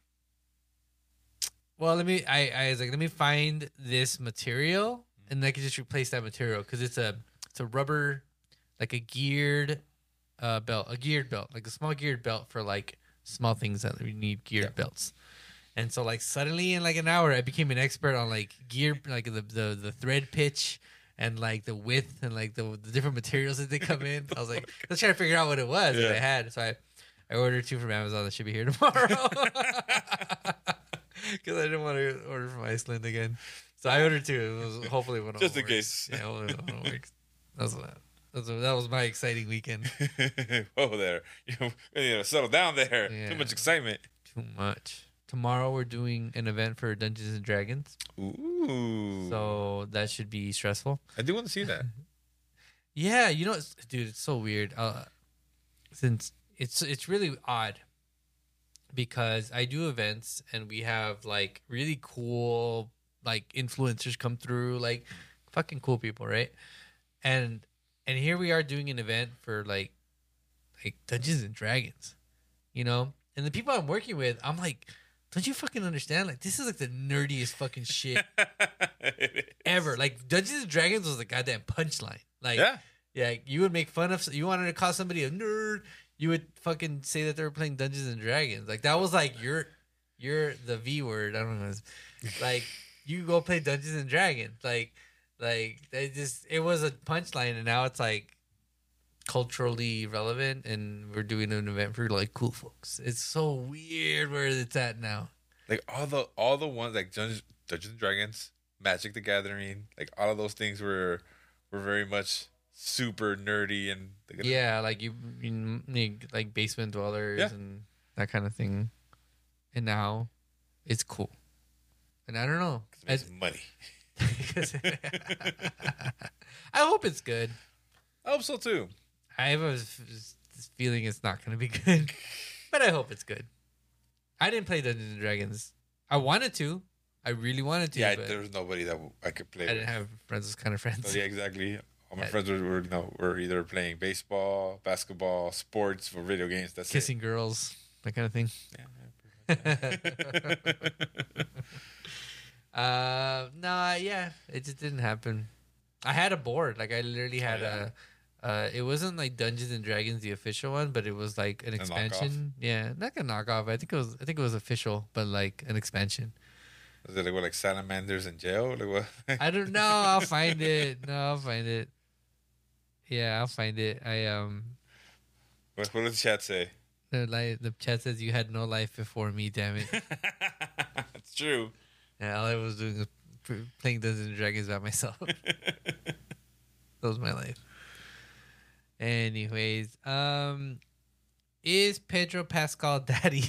well, 1.78 1.96
let 1.96 2.06
me. 2.06 2.24
I 2.26 2.50
I 2.50 2.70
was 2.70 2.80
like, 2.80 2.90
let 2.90 3.00
me 3.00 3.08
find 3.08 3.70
this 3.78 4.20
material, 4.20 5.06
and 5.30 5.44
I 5.44 5.52
could 5.52 5.64
just 5.64 5.78
replace 5.78 6.10
that 6.12 6.24
material 6.24 6.60
because 6.62 6.82
it's 6.82 6.98
a 6.98 7.16
it's 7.50 7.60
a 7.60 7.66
rubber, 7.66 8.24
like 8.80 8.94
a 8.94 9.00
geared, 9.00 9.82
uh, 10.42 10.62
belt, 10.62 10.88
a 10.90 10.98
geared 10.98 11.30
belt, 11.30 11.50
like 11.54 11.68
a 11.68 11.70
small 11.70 11.94
geared 11.94 12.24
belt 12.24 12.46
for 12.50 12.64
like 12.64 12.98
small 13.24 13.56
things 13.56 13.82
that 13.82 14.00
we 14.02 14.14
need 14.14 14.44
geared 14.44 14.66
Yeah. 14.66 14.70
belts. 14.84 15.14
And 15.78 15.92
so 15.92 16.04
like 16.04 16.22
suddenly 16.22 16.74
in 16.74 16.84
like 16.84 16.96
an 16.96 17.08
hour, 17.08 17.34
I 17.34 17.42
became 17.42 17.70
an 17.72 17.78
expert 17.78 18.16
on 18.16 18.30
like 18.30 18.56
gear, 18.70 18.98
like 19.08 19.26
the 19.26 19.42
the 19.42 19.78
the 19.82 19.92
thread 19.92 20.32
pitch 20.32 20.80
and 21.18 21.38
like 21.40 21.66
the 21.66 21.76
width 21.76 22.24
and 22.24 22.34
like 22.34 22.54
the, 22.56 22.80
the 22.82 22.92
different 22.92 23.16
materials 23.16 23.58
that 23.58 23.70
they 23.70 23.80
come 23.80 24.02
in. 24.04 24.26
I 24.38 24.40
was 24.40 24.50
like, 24.50 24.70
let's 24.90 25.02
try 25.02 25.10
to 25.10 25.16
figure 25.16 25.36
out 25.36 25.48
what 25.48 25.60
it 25.60 25.68
was 25.68 25.96
that 25.98 26.12
I 26.12 26.20
had. 26.20 26.54
So 26.54 26.62
I, 26.62 26.76
I 27.30 27.36
ordered 27.36 27.66
two 27.66 27.80
from 27.80 27.92
Amazon 27.92 28.24
that 28.26 28.34
should 28.34 28.46
be 28.46 28.54
here 28.54 28.66
tomorrow. 28.72 29.08
Because 31.32 31.58
I 31.58 31.64
didn't 31.64 31.82
want 31.82 31.98
to 31.98 32.22
order 32.30 32.50
from 32.50 32.64
Iceland 32.64 33.04
again. 33.04 33.38
So 33.78 33.90
I 33.90 34.04
ordered 34.04 34.26
two. 34.26 34.60
It 34.62 34.66
was 34.66 34.88
hopefully 34.88 35.22
one 35.22 35.34
of 35.34 35.42
Just 35.42 35.56
in 35.56 35.64
works. 35.64 35.70
case. 35.72 36.10
Yeah, 36.12 36.30
one 36.30 36.50
of 36.52 36.66
them 36.66 36.84
works. 36.84 37.12
That's 37.58 37.74
what, 37.76 38.62
that 38.62 38.74
was 38.74 38.90
my 38.90 39.04
exciting 39.04 39.48
weekend. 39.48 39.88
Whoa 40.76 40.96
there. 40.98 41.22
You, 41.48 41.72
to 41.96 42.24
settle 42.24 42.50
down 42.50 42.76
there. 42.76 43.12
Yeah. 43.12 43.30
Too 43.30 43.36
much 43.38 43.52
excitement. 43.52 44.00
Too 44.36 44.44
much. 44.56 45.06
Tomorrow 45.28 45.72
we're 45.72 45.84
doing 45.86 46.32
an 46.36 46.48
event 46.48 46.78
for 46.78 46.94
Dungeons 46.94 47.34
and 47.36 47.44
Dragons, 47.44 47.98
Ooh. 48.20 49.28
so 49.30 49.88
that 49.90 50.12
should 50.12 50.30
be 50.30 50.52
stressful. 50.52 51.00
I 51.18 51.24
do 51.24 51.34
want 51.34 51.48
to 51.48 51.52
see 51.52 51.64
that. 51.64 51.86
Yeah, 52.94 53.30
you 53.30 53.46
know, 53.46 53.54
it's, 53.54 53.74
dude, 53.90 54.10
it's 54.10 54.22
so 54.22 54.38
weird. 54.38 54.74
Uh, 54.78 55.06
since 55.92 56.32
it's 56.58 56.82
it's 56.82 57.08
really 57.08 57.36
odd 57.46 57.80
because 58.94 59.52
I 59.54 59.66
do 59.66 59.90
events 59.90 60.42
and 60.52 60.70
we 60.70 60.82
have 60.82 61.26
like 61.26 61.62
really 61.68 62.00
cool 62.02 62.92
like 63.26 63.52
influencers 63.54 64.18
come 64.18 64.38
through, 64.38 64.80
like 64.80 65.06
fucking 65.52 65.80
cool 65.80 65.98
people, 65.98 66.28
right? 66.28 66.52
And 67.24 67.62
and 68.08 68.18
here 68.18 68.38
we 68.38 68.52
are 68.52 68.64
doing 68.64 68.90
an 68.90 69.00
event 69.00 69.32
for 69.42 69.66
like 69.66 69.92
like 70.84 70.96
Dungeons 71.08 71.44
and 71.44 71.54
Dragons, 71.54 72.16
you 72.74 72.84
know. 72.84 73.14
And 73.36 73.46
the 73.46 73.52
people 73.52 73.74
I'm 73.74 73.88
working 73.88 74.16
with, 74.16 74.40
I'm 74.44 74.58
like, 74.58 74.88
don't 75.32 75.46
you 75.46 75.54
fucking 75.54 75.84
understand? 75.84 76.28
Like 76.28 76.40
this 76.40 76.60
is 76.60 76.66
like 76.66 76.78
the 76.78 76.88
nerdiest 76.88 77.54
fucking 77.56 77.84
shit 77.84 78.24
ever. 79.66 79.98
Like 79.98 80.28
Dungeons 80.28 80.62
and 80.62 80.70
Dragons 80.70 81.06
was 81.06 81.18
the 81.18 81.26
goddamn 81.26 81.62
punchline. 81.62 82.22
Like 82.42 82.60
yeah. 82.60 82.78
yeah, 83.14 83.34
you 83.46 83.62
would 83.62 83.74
make 83.74 83.90
fun 83.90 84.12
of 84.12 84.34
you 84.34 84.46
wanted 84.46 84.68
to 84.68 84.74
call 84.74 84.94
somebody 84.94 85.24
a 85.24 85.32
nerd. 85.32 85.82
You 86.18 86.30
would 86.30 86.48
fucking 86.56 87.04
say 87.04 87.26
that 87.26 87.36
they 87.36 87.44
were 87.44 87.52
playing 87.52 87.76
Dungeons 87.76 88.08
and 88.08 88.22
Dragons. 88.22 88.68
Like 88.68 88.84
that 88.84 89.00
was 89.00 89.14
like 89.14 89.42
your 89.42 89.68
you're 90.18 90.54
the 90.66 90.78
V 90.78 91.02
word. 91.02 91.36
I 91.36 91.40
don't 91.40 91.60
know. 91.60 91.74
Like 92.42 92.64
you 93.06 93.24
go 93.24 93.42
play 93.42 93.60
Dungeons 93.60 93.96
and 93.96 94.10
Dragons. 94.10 94.64
Like 94.64 94.94
like 95.40 95.82
they 95.92 96.10
just 96.10 96.46
it 96.50 96.62
was 96.62 96.84
a 96.84 96.92
punchline, 96.92 97.56
and 97.56 97.66
now 97.66 97.86
it's 97.86 98.00
like 98.00 98.38
culturally 99.28 100.08
relevant, 100.08 100.66
and 100.66 101.14
we're 101.14 101.24
doing 101.24 101.52
an 101.52 101.68
event 101.68 101.96
for 101.96 102.10
like 102.10 102.34
cool 102.34 102.52
folks. 102.52 103.00
It's 103.04 103.22
so 103.22 103.54
weird 103.54 104.32
where 104.32 104.48
it's 104.48 104.76
at 104.76 105.00
now. 105.00 105.30
Like 105.68 105.84
all 105.94 106.06
the 106.06 106.28
all 106.38 106.58
the 106.58 106.68
ones 106.68 106.96
like 106.96 107.14
Dungeons, 107.14 107.44
Dungeons 107.68 107.92
and 107.92 108.00
Dragons, 108.00 108.52
Magic 108.80 109.14
the 109.14 109.22
Gathering, 109.22 109.88
like 109.98 110.10
all 110.18 110.32
of 110.32 110.38
those 110.38 110.54
things 110.54 110.82
were 110.82 111.22
were 111.72 111.80
very 111.80 112.06
much 112.06 112.46
super 112.78 113.36
nerdy 113.38 113.90
and 113.92 114.10
Yeah, 114.44 114.82
like 114.82 115.02
you, 115.02 115.14
you 115.42 115.82
need 115.88 116.28
like 116.34 116.54
basement 116.54 116.92
dwellers 116.92 117.40
Yeah. 117.40 117.50
and 117.50 117.84
that 118.18 118.30
kind 118.30 118.46
of 118.46 118.54
thing. 118.54 118.92
And 119.74 119.86
now 119.86 120.28
it's 120.86 121.04
cool. 121.04 121.32
And 122.28 122.38
I 122.38 122.46
don't 122.46 122.60
know. 122.60 122.84
it 123.02 123.08
makes 123.08 123.32
money. 123.32 123.62
I 126.74 126.80
hope 126.80 127.06
it's 127.06 127.22
good. 127.22 127.50
I 128.26 128.32
hope 128.32 128.44
so 128.44 128.58
too. 128.58 128.90
I 129.38 129.48
have 129.50 129.62
a 129.62 129.78
feeling 130.78 131.06
it's 131.06 131.24
not 131.24 131.44
going 131.44 131.52
to 131.52 131.60
be 131.60 131.68
good, 131.86 132.12
but 132.72 132.82
I 132.82 132.90
hope 132.90 133.12
it's 133.12 133.24
good. 133.24 133.46
I 134.40 134.50
didn't 134.50 134.66
play 134.68 134.82
Dungeons 134.82 135.12
and 135.14 135.20
Dragons. 135.22 135.74
I 136.10 136.18
wanted 136.18 136.54
to. 136.56 136.82
I 137.26 137.30
really 137.32 137.62
wanted 137.62 137.92
to. 137.94 138.00
Yeah, 138.00 138.16
but 138.16 138.28
there 138.28 138.40
was 138.40 138.54
nobody 138.54 138.84
that 138.84 138.98
I 139.24 139.32
could 139.32 139.50
play. 139.52 139.66
I 139.66 139.72
with. 139.72 139.78
didn't 139.82 139.90
have 139.90 140.08
friends 140.28 140.46
as 140.48 140.56
kind 140.56 140.74
of 140.76 140.82
friends. 140.82 141.10
So, 141.12 141.18
yeah, 141.18 141.24
exactly. 141.26 141.80
All 142.12 142.18
my 142.18 142.26
friends 142.28 142.50
were, 142.50 142.62
were, 142.62 142.82
you 142.82 142.90
know, 142.90 143.14
were 143.20 143.40
either 143.40 143.64
playing 143.64 143.98
baseball, 143.98 144.80
basketball, 144.84 145.52
sports, 145.52 146.14
or 146.16 146.22
video 146.22 146.48
games. 146.48 146.74
That's 146.74 146.92
Kissing 146.92 147.18
girls, 147.18 147.76
that 148.04 148.14
kind 148.14 148.26
of 148.26 148.34
thing. 148.34 148.50
it. 149.50 150.94
Uh, 152.76 153.48
no, 153.56 153.96
yeah, 153.98 154.32
it 154.52 154.66
just 154.66 154.78
didn't 154.78 155.00
happen. 155.00 155.48
I 156.04 156.12
had 156.12 156.34
a 156.34 156.38
board, 156.38 156.78
like 156.78 156.92
I 156.92 157.00
literally 157.02 157.40
had 157.40 157.62
yeah? 157.62 157.90
a. 158.44 158.48
Uh, 158.48 158.70
it 158.74 158.84
wasn't 158.84 159.18
like 159.18 159.38
Dungeons 159.38 159.72
and 159.72 159.84
Dragons, 159.84 160.22
the 160.22 160.32
official 160.32 160.74
one, 160.74 160.92
but 160.92 161.08
it 161.08 161.14
was 161.14 161.38
like 161.38 161.66
an 161.66 161.74
expansion. 161.74 162.54
Yeah, 162.60 162.92
not 162.98 163.14
a 163.16 163.24
knockoff. 163.24 163.70
I 163.70 163.78
think 163.78 163.94
it 163.94 163.96
was. 163.96 164.18
I 164.22 164.26
think 164.26 164.38
it 164.38 164.42
was 164.42 164.54
official, 164.54 165.08
but 165.14 165.26
like 165.26 165.64
an 165.68 165.78
expansion. 165.78 166.34
Was 167.08 167.16
it 167.16 167.26
like 167.26 167.34
what, 167.34 167.44
like 167.44 167.54
salamanders 167.54 168.26
in 168.26 168.38
jail? 168.38 168.76
Like 168.78 169.08
what? 169.28 169.40
I 169.42 169.52
don't 169.52 169.72
know. 169.72 169.82
I'll 169.82 170.22
find 170.22 170.62
it. 170.62 171.08
No, 171.08 171.14
I'll 171.14 171.38
find 171.38 171.66
it. 171.66 171.90
Yeah, 173.08 173.40
I'll 173.40 173.48
find 173.48 173.78
it. 173.78 174.02
I 174.06 174.26
um, 174.26 174.64
what, 175.76 175.88
what 175.94 176.04
did 176.04 176.14
the 176.14 176.18
chat 176.18 176.42
say? 176.42 176.70
the 177.12 177.28
li- 177.28 177.58
the 177.60 177.74
chat 177.80 178.02
says 178.02 178.22
you 178.22 178.32
had 178.32 178.52
no 178.52 178.66
life 178.66 178.96
before 178.96 179.32
me. 179.32 179.50
Damn 179.50 179.78
it. 179.78 179.88
That's 180.96 181.34
true. 181.34 181.72
Yeah, 182.20 182.40
all 182.40 182.46
I 182.46 182.56
was 182.56 182.78
doing 182.78 183.00
was 183.00 183.08
p- 183.44 183.66
playing 183.82 184.00
Dungeons 184.00 184.28
and 184.28 184.36
Dragons 184.36 184.68
by 184.68 184.80
myself. 184.80 185.18
that 185.20 186.16
was 187.02 187.20
my 187.20 187.34
life. 187.34 187.58
Anyways, 189.00 189.98
um, 190.06 190.80
is 191.64 192.00
Pedro 192.00 192.44
Pascal 192.44 193.00
daddy? 193.02 193.44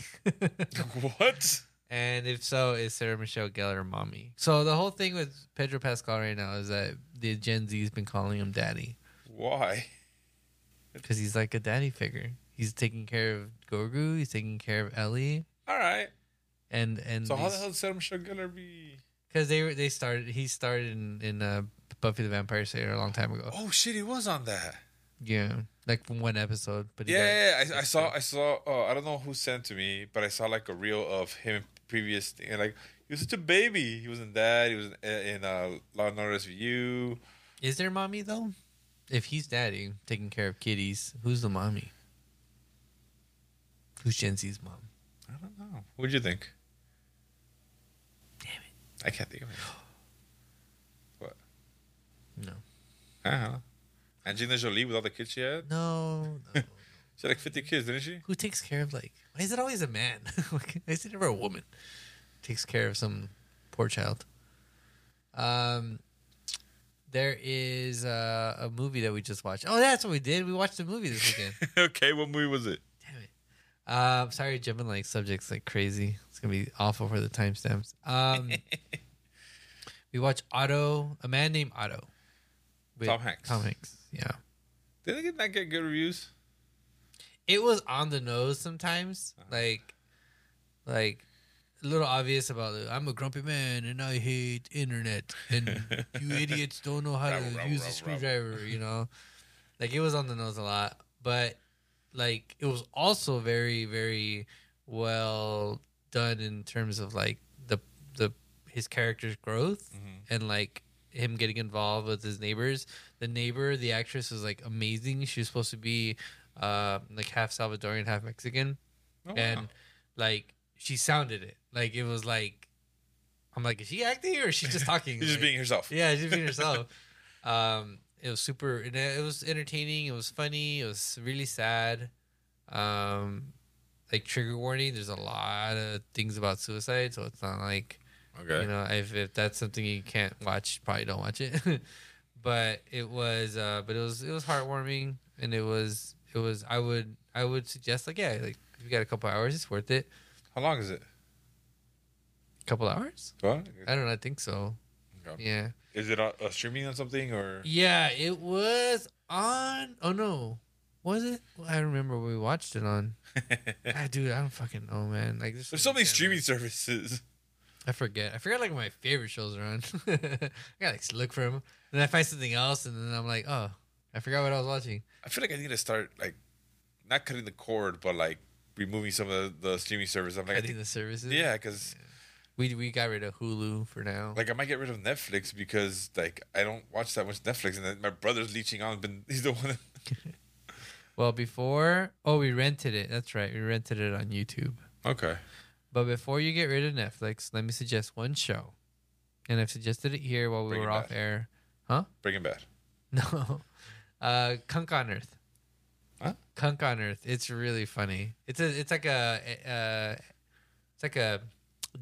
what? 1.19 1.61
and 1.89 2.27
if 2.27 2.43
so, 2.43 2.75
is 2.75 2.95
Sarah 2.95 3.17
Michelle 3.17 3.49
Gellar 3.49 3.89
mommy? 3.89 4.33
So 4.37 4.65
the 4.65 4.75
whole 4.75 4.91
thing 4.91 5.15
with 5.15 5.35
Pedro 5.55 5.79
Pascal 5.79 6.19
right 6.19 6.37
now 6.37 6.55
is 6.55 6.69
that 6.69 6.95
the 7.19 7.37
Gen 7.37 7.69
Z's 7.69 7.91
been 7.91 8.05
calling 8.05 8.41
him 8.41 8.51
daddy 8.51 8.97
Why? 9.37 9.87
because 10.93 11.19
he's 11.19 11.37
like 11.37 11.53
a 11.55 11.61
daddy 11.61 11.91
figure. 11.91 12.33
He's 12.57 12.73
taking 12.73 13.05
care 13.05 13.37
of 13.37 13.51
Grogu. 13.71 14.17
He's 14.17 14.31
taking 14.31 14.59
care 14.59 14.87
of 14.87 14.97
Ellie, 14.97 15.45
All 15.69 15.77
right. 15.77 16.09
and 16.71 16.99
and 16.99 17.27
So 17.27 17.37
how 17.37 17.51
the 17.51 17.57
hell 17.59 17.71
did 17.71 17.95
Michelle 17.95 18.19
Gellar 18.19 18.53
be? 18.55 18.97
because 19.29 19.49
they 19.49 19.63
were 19.63 19.75
they 19.75 19.91
started 19.91 20.29
he 20.29 20.47
started 20.47 20.91
in 20.93 21.21
in 21.23 21.43
uh, 21.43 21.63
Buffy 22.01 22.23
the 22.23 22.31
Vampire 22.31 22.65
Slayer 22.65 22.93
a 22.93 22.99
long 22.99 23.13
time 23.13 23.33
ago. 23.33 23.51
Oh 23.53 23.69
shit, 23.71 23.95
he 23.95 24.03
was 24.03 24.27
on 24.27 24.45
that. 24.47 24.77
Yeah, 25.23 25.53
like 25.87 26.07
from 26.07 26.21
one 26.21 26.37
episode. 26.39 26.89
But 26.97 27.09
Yeah, 27.09 27.19
yeah, 27.19 27.65
yeah. 27.69 27.75
I, 27.77 27.79
I 27.79 27.83
saw, 27.83 28.11
I 28.11 28.19
saw. 28.21 28.59
Oh, 28.67 28.83
I 28.85 28.95
don't 28.95 29.05
know 29.05 29.19
who 29.19 29.33
sent 29.35 29.65
to 29.67 29.75
me, 29.75 30.07
but 30.13 30.23
I 30.25 30.29
saw 30.29 30.47
like 30.47 30.69
a 30.69 30.75
reel 30.75 31.07
of 31.07 31.35
him 31.35 31.65
previous 31.89 32.33
thing. 32.33 32.49
And 32.51 32.59
like 32.59 32.75
he 33.09 33.13
was 33.15 33.21
such 33.21 33.33
a 33.35 33.39
baby. 33.39 33.99
He 34.01 34.09
was 34.09 34.21
in 34.21 34.33
that. 34.35 34.71
He 34.71 34.77
was 34.77 34.87
in, 35.03 35.11
in 35.11 35.45
uh, 35.45 35.71
Law 35.95 36.09
and 36.09 36.19
Order 36.19 36.37
SVU. 36.39 37.19
Is 37.63 37.77
there 37.77 37.91
mommy 37.91 38.23
though? 38.23 38.53
If 39.11 39.27
he's 39.27 39.47
daddy 39.47 39.93
taking 40.07 40.31
care 40.31 40.49
of 40.49 40.59
kitties, 40.61 41.15
who's 41.23 41.43
the 41.43 41.49
mommy? 41.49 41.93
Who's 44.03 44.17
Gen 44.17 44.37
Z's 44.37 44.61
mom? 44.63 44.89
I 45.29 45.35
don't 45.41 45.59
know. 45.59 45.81
What'd 45.97 46.13
you 46.13 46.21
think? 46.21 46.53
Damn 48.41 48.51
it! 48.51 49.07
I 49.07 49.11
can't 49.11 49.29
think 49.29 49.43
of 49.43 49.51
it. 49.51 49.57
What? 51.19 51.35
No, 52.37 52.53
I 53.25 53.31
don't 53.31 53.41
know. 53.41 53.63
Angelina 54.27 54.59
Jolie 54.59 54.85
with 54.85 54.97
all 54.97 55.03
the 55.03 55.11
kids 55.11 55.31
she 55.31 55.41
had. 55.41 55.71
no, 55.71 56.23
no. 56.55 56.63
She 57.17 57.27
had 57.27 57.29
like 57.31 57.39
fifty 57.39 57.63
kids, 57.63 57.87
didn't 57.87 58.03
she? 58.03 58.21
Who 58.27 58.35
takes 58.35 58.61
care 58.61 58.83
of 58.83 58.93
like? 58.93 59.13
Why 59.35 59.45
is 59.45 59.53
it 59.53 59.59
always 59.59 59.81
a 59.83 59.87
man? 59.87 60.21
why 60.51 60.61
is 60.89 61.07
it 61.07 61.13
never 61.13 61.27
a 61.27 61.33
woman? 61.33 61.63
Takes 62.43 62.65
care 62.67 62.89
of 62.89 62.97
some 62.97 63.31
poor 63.71 63.89
child. 63.89 64.27
Um, 65.35 66.01
there 67.11 67.37
is 67.41 68.05
uh, 68.05 68.57
a 68.61 68.71
movie 68.71 69.03
that 69.03 69.13
we 69.13 69.23
just 69.23 69.45
watched. 69.45 69.65
Oh, 69.69 69.79
that's 69.79 70.05
what 70.05 70.11
we 70.11 70.21
did. 70.21 70.47
We 70.47 70.53
watched 70.53 70.79
a 70.81 70.85
movie 70.85 71.09
this 71.09 71.37
weekend. 71.37 71.55
okay, 71.79 72.13
what 72.13 72.29
movie 72.29 72.47
was 72.47 72.67
it? 72.67 72.81
Damn 73.03 73.23
it. 73.23 73.99
Um, 73.99 74.31
sorry, 74.31 74.59
jumping 74.59 74.89
like 74.89 75.05
subjects 75.05 75.51
like 75.51 75.65
crazy. 75.65 76.17
It's 76.29 76.41
gonna 76.41 76.53
be 76.53 76.69
awful 76.79 77.09
for 77.09 77.21
the 77.21 77.29
timestamps. 77.29 77.95
Um, 78.05 78.51
we 80.13 80.19
watched 80.19 80.43
Otto, 80.53 81.17
a 81.23 81.29
man 81.29 81.53
named 81.53 81.73
Otto. 81.77 82.07
with 82.99 83.09
Tom 83.09 83.21
Hanks. 83.21 83.49
Tom 83.49 83.63
Hanks. 83.63 83.97
Yeah. 84.13 84.33
Did 85.05 85.25
it 85.25 85.37
not 85.37 85.53
get 85.53 85.71
good 85.71 85.83
reviews? 85.83 86.31
It 87.47 87.63
was 87.63 87.81
on 87.87 88.11
the 88.11 88.21
nose 88.21 88.59
sometimes, 88.59 89.35
like, 89.53 89.95
like 90.85 91.25
a 91.83 91.87
little 91.87 92.07
obvious 92.07 92.51
about. 92.51 92.75
it. 92.75 92.89
I'm 92.91 93.07
a 93.09 93.13
grumpy 93.13 93.43
man 93.43 93.85
and 93.85 94.01
I 94.03 94.19
hate 94.19 94.69
internet, 94.73 95.35
and 95.51 95.83
you 96.21 96.35
idiots 96.37 96.81
don't 96.81 97.05
know 97.05 97.15
how 97.17 97.31
to 97.31 97.37
row, 97.37 97.65
use 97.67 97.83
row, 97.83 97.89
a 97.89 97.91
screwdriver. 97.91 98.67
You 98.67 98.79
know, 98.79 99.09
like 99.81 99.93
it 99.93 100.01
was 100.01 100.15
on 100.15 100.27
the 100.27 100.35
nose 100.37 100.57
a 100.59 100.63
lot, 100.63 100.99
but 101.23 101.59
like 102.15 102.57
it 102.59 102.67
was 102.67 102.85
also 102.95 103.39
very, 103.39 103.85
very 103.85 104.47
well 104.87 105.81
done 106.11 106.41
in 106.41 106.63
terms 106.65 106.99
of 106.99 107.15
like 107.15 107.39
the 107.67 107.79
the 108.17 108.33
his 108.69 108.89
character's 108.89 109.37
growth 109.37 109.91
Mm-hmm. 109.95 110.35
and 110.35 110.49
like 110.49 110.83
him 111.11 111.37
getting 111.37 111.57
involved 111.57 112.07
with 112.09 112.23
his 112.23 112.41
neighbors. 112.41 112.87
The 113.21 113.29
neighbor, 113.29 113.77
the 113.77 113.93
actress, 113.93 114.31
was 114.31 114.45
like 114.45 114.63
amazing. 114.67 115.25
She 115.25 115.41
was 115.41 115.47
supposed 115.49 115.71
to 115.71 115.77
be 115.79 116.17
uh, 116.61 116.99
like 117.15 117.29
half 117.31 117.51
Salvadorian, 117.53 118.07
half 118.07 118.23
Mexican, 118.23 118.77
Oh, 119.29 119.35
and 119.35 119.61
wow. 119.61 119.67
like 120.17 120.55
she 120.77 120.97
sounded 120.97 121.43
it. 121.43 121.57
Like 121.77 121.95
it 121.95 122.03
was 122.05 122.25
like 122.25 122.67
I'm 123.57 123.63
like, 123.63 123.81
is 123.81 123.87
she 123.89 124.03
acting 124.03 124.37
or 124.39 124.49
is 124.49 124.55
she 124.57 124.67
just 124.67 124.85
talking? 124.93 125.21
She's 125.21 125.29
just 125.29 125.33
Like, 125.35 125.43
being 125.43 125.59
herself. 125.59 125.93
yeah, 125.93 126.15
she's 126.17 126.31
being 126.31 126.47
herself. 126.53 126.87
um, 127.45 127.99
it 128.21 128.31
was 128.31 128.41
super. 128.41 128.81
It, 128.81 128.97
it 128.97 129.23
was 129.23 129.45
entertaining. 129.45 130.07
It 130.07 130.13
was 130.13 130.31
funny. 130.31 130.81
It 130.81 130.87
was 130.87 131.19
really 131.23 131.45
sad. 131.45 132.11
Um, 132.71 133.53
like 134.13 134.25
trigger 134.25 134.57
warning. 134.59 134.95
There's 134.95 135.09
a 135.11 135.15
lot 135.17 135.77
of 135.77 136.01
things 136.15 136.37
about 136.37 136.59
suicide, 136.59 137.15
so 137.15 137.25
it's 137.25 137.43
not 137.43 137.61
like 137.61 138.01
Okay. 138.41 138.63
you 138.63 138.69
know 138.69 138.83
if, 138.91 139.15
if 139.15 139.33
that's 139.33 139.57
something 139.59 139.85
you 139.85 140.03
can't 140.03 140.35
watch, 140.45 140.83
probably 140.85 141.05
don't 141.05 141.21
watch 141.21 141.41
it. 141.41 141.61
but 142.43 142.83
it 142.91 143.09
was, 143.09 143.57
uh, 143.57 143.83
but 143.87 143.97
it 143.97 144.01
was 144.01 144.23
it 144.23 144.31
was 144.31 144.45
heartwarming, 144.45 145.17
and 145.41 145.55
it 145.55 145.63
was 145.63 146.15
it 146.35 146.39
was. 146.39 146.65
I 146.69 146.79
would 146.79 147.17
I 147.35 147.45
would 147.45 147.69
suggest 147.69 148.07
like 148.07 148.19
yeah, 148.19 148.39
like 148.43 148.57
if 148.79 148.85
you 148.85 148.91
got 148.91 149.03
a 149.03 149.07
couple 149.07 149.31
hours, 149.31 149.55
it's 149.55 149.71
worth 149.71 149.91
it. 149.91 150.09
How 150.55 150.61
long 150.63 150.79
is 150.79 150.91
it? 150.91 151.03
Couple 152.67 152.89
hours? 152.89 153.35
What? 153.41 153.67
I 153.87 153.95
don't 153.95 154.07
know. 154.07 154.13
I 154.13 154.17
think 154.17 154.41
so. 154.41 154.75
Okay. 155.27 155.43
Yeah. 155.45 155.69
Is 155.95 156.11
it 156.11 156.21
uh, 156.21 156.33
uh, 156.45 156.51
streaming 156.51 156.87
on 156.87 156.95
something 156.95 157.33
or? 157.33 157.63
Yeah, 157.65 158.11
it 158.11 158.39
was 158.39 159.09
on. 159.31 159.97
Oh 160.03 160.13
no, 160.13 160.59
was 161.03 161.25
it? 161.25 161.41
Well, 161.57 161.69
I 161.69 161.79
remember 161.79 162.19
we 162.19 162.37
watched 162.37 162.77
it 162.77 162.85
on. 162.85 163.15
ah, 163.51 164.07
dude, 164.11 164.31
I 164.31 164.41
don't 164.41 164.53
fucking 164.53 164.87
know, 164.91 165.07
man. 165.07 165.39
Like 165.41 165.55
There's 165.55 165.81
so 165.81 165.93
many 165.93 166.05
streaming 166.05 166.41
services. 166.41 167.23
I 167.87 167.93
forget. 167.93 168.35
I 168.35 168.39
forget 168.39 168.61
like 168.61 168.75
my 168.75 168.91
favorite 168.91 169.31
shows 169.31 169.57
are 169.57 169.63
on. 169.63 169.83
I 170.07 170.51
gotta 170.81 170.93
like 170.93 171.13
look 171.15 171.33
for 171.33 171.41
them, 171.43 171.55
and 171.55 171.63
then 171.93 172.03
I 172.03 172.07
find 172.09 172.27
something 172.27 172.53
else, 172.53 172.85
and 172.85 172.95
then 172.97 173.17
I'm 173.19 173.27
like, 173.27 173.47
oh, 173.49 173.71
I 174.15 174.21
forgot 174.21 174.43
what 174.43 174.53
I 174.53 174.59
was 174.59 174.67
watching. 174.67 175.03
I 175.25 175.29
feel 175.29 175.43
like 175.43 175.53
I 175.53 175.57
need 175.57 175.71
to 175.71 175.77
start 175.77 176.11
like, 176.21 176.35
not 177.09 177.25
cutting 177.25 177.45
the 177.45 177.53
cord, 177.53 178.01
but 178.01 178.15
like 178.17 178.39
removing 178.77 179.13
some 179.13 179.31
of 179.31 179.61
the, 179.63 179.71
the 179.71 179.79
streaming 179.79 180.07
services. 180.09 180.37
I'm 180.37 180.45
like, 180.47 180.53
I 180.53 180.61
Cutting 180.61 180.69
think, 180.73 180.79
the 180.81 180.85
services. 180.85 181.33
yeah, 181.33 181.55
because 181.55 181.95
we 182.57 182.75
we 182.75 182.91
got 182.91 183.11
rid 183.11 183.23
of 183.23 183.39
Hulu 183.39 183.87
for 183.87 184.03
now. 184.03 184.35
like 184.37 184.51
I 184.51 184.55
might 184.55 184.69
get 184.69 184.79
rid 184.79 184.91
of 184.91 184.99
Netflix 184.99 185.55
because 185.55 186.11
like 186.17 186.43
I 186.55 186.65
don't 186.65 186.85
watch 186.93 187.15
that 187.15 187.27
much 187.27 187.43
Netflix, 187.43 187.77
and 187.77 187.85
then 187.85 188.01
my 188.01 188.11
brother's 188.11 188.55
leeching 188.55 188.83
on. 188.83 189.01
But 189.01 189.11
he's 189.29 189.43
the 189.43 189.53
one. 189.53 189.79
well, 191.17 191.33
before 191.33 192.13
oh, 192.25 192.39
we 192.39 192.53
rented 192.53 192.95
it. 192.95 193.11
That's 193.11 193.35
right, 193.35 193.53
we 193.53 193.61
rented 193.61 194.01
it 194.01 194.15
on 194.15 194.27
YouTube. 194.27 194.75
okay. 195.05 195.37
But 195.93 196.05
before 196.05 196.41
you 196.41 196.53
get 196.53 196.67
rid 196.67 196.85
of 196.85 196.93
Netflix, 196.93 197.55
let 197.55 197.65
me 197.65 197.73
suggest 197.73 198.17
one 198.17 198.35
show. 198.35 198.75
And 199.49 199.59
I've 199.61 199.71
suggested 199.71 200.13
it 200.13 200.21
here 200.21 200.51
while 200.51 200.65
we 200.65 200.71
Breaking 200.71 200.85
were 200.85 200.91
off 200.91 201.09
Bad. 201.09 201.17
air. 201.17 201.49
Huh? 201.89 202.05
Breaking 202.23 202.43
Bad. 202.43 202.65
No. 203.13 203.61
Uh, 204.21 204.57
Cunk 204.67 204.93
on 204.93 205.11
Earth. 205.11 205.37
Huh? 206.21 206.35
Cunk 206.55 206.83
on 206.83 207.01
Earth. 207.01 207.21
It's 207.25 207.49
really 207.49 207.87
funny. 207.87 208.35
It's 208.47 208.61
a. 208.61 208.79
It's 208.79 208.91
like 208.91 209.07
a. 209.07 209.41
Uh, 209.65 210.23
it's 210.95 211.03
like 211.03 211.17
a 211.17 211.41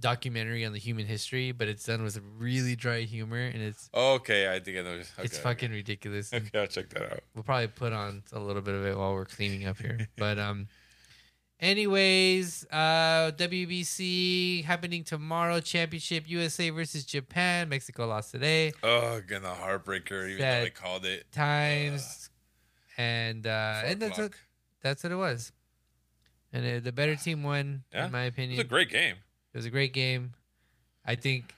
documentary 0.01 0.64
on 0.64 0.72
the 0.72 0.78
human 0.78 1.07
history, 1.07 1.53
but 1.53 1.68
it's 1.68 1.84
done 1.84 2.03
with 2.03 2.20
really 2.38 2.76
dry 2.76 3.01
humor, 3.03 3.38
and 3.40 3.62
it's 3.62 3.88
Okay, 3.95 4.53
I 4.55 4.61
think 4.61 4.78
I 4.78 4.82
know. 4.82 4.90
Okay, 4.90 5.03
it's 5.18 5.34
okay. 5.34 5.42
fucking 5.42 5.70
ridiculous. 5.70 6.30
Okay, 6.34 6.59
I'll 6.59 6.66
check 6.66 6.88
that 6.90 7.03
out. 7.12 7.20
We'll 7.34 7.45
probably 7.45 7.68
put 7.68 7.92
on 7.92 8.22
a 8.32 8.38
little 8.40 8.62
bit 8.62 8.74
of 8.74 8.84
it 8.86 8.97
while 8.97 9.14
we're 9.14 9.24
cleaning 9.24 9.66
up 9.66 9.78
here. 9.78 10.09
but 10.16 10.38
um 10.38 10.68
anyways, 11.61 12.66
uh 12.70 13.30
WBC 13.36 14.64
happening 14.64 15.05
tomorrow, 15.05 15.61
championship 15.61 16.24
USA 16.28 16.70
versus 16.70 17.05
Japan. 17.05 17.68
Mexico 17.68 18.07
lost 18.07 18.32
today. 18.32 18.72
Oh, 18.82 19.16
again, 19.16 19.45
a 19.45 19.55
heartbreaker, 19.55 20.28
even 20.28 20.38
though 20.40 20.64
they 20.64 20.70
called 20.70 21.05
it. 21.05 21.30
Times 21.32 22.30
and 22.97 23.47
uh 23.47 23.82
and 23.84 24.01
that's 24.01 24.18
what, 24.18 24.32
that's 24.82 25.03
what 25.03 25.12
it 25.12 25.16
was. 25.16 25.53
And 26.53 26.64
uh, 26.64 26.84
the 26.84 26.92
better 26.92 27.16
team 27.16 27.42
won 27.42 27.82
Yeah. 27.92 28.07
in 28.07 28.12
my 28.12 28.24
It 28.26 28.28
opinion. 28.28 28.59
was 28.59 28.64
a 28.66 28.68
great 28.68 28.88
game. 28.90 29.16
It 29.55 29.59
was 29.59 29.66
a 29.66 29.70
great 29.70 29.92
game. 29.92 30.34
I 31.07 31.14
think 31.14 31.55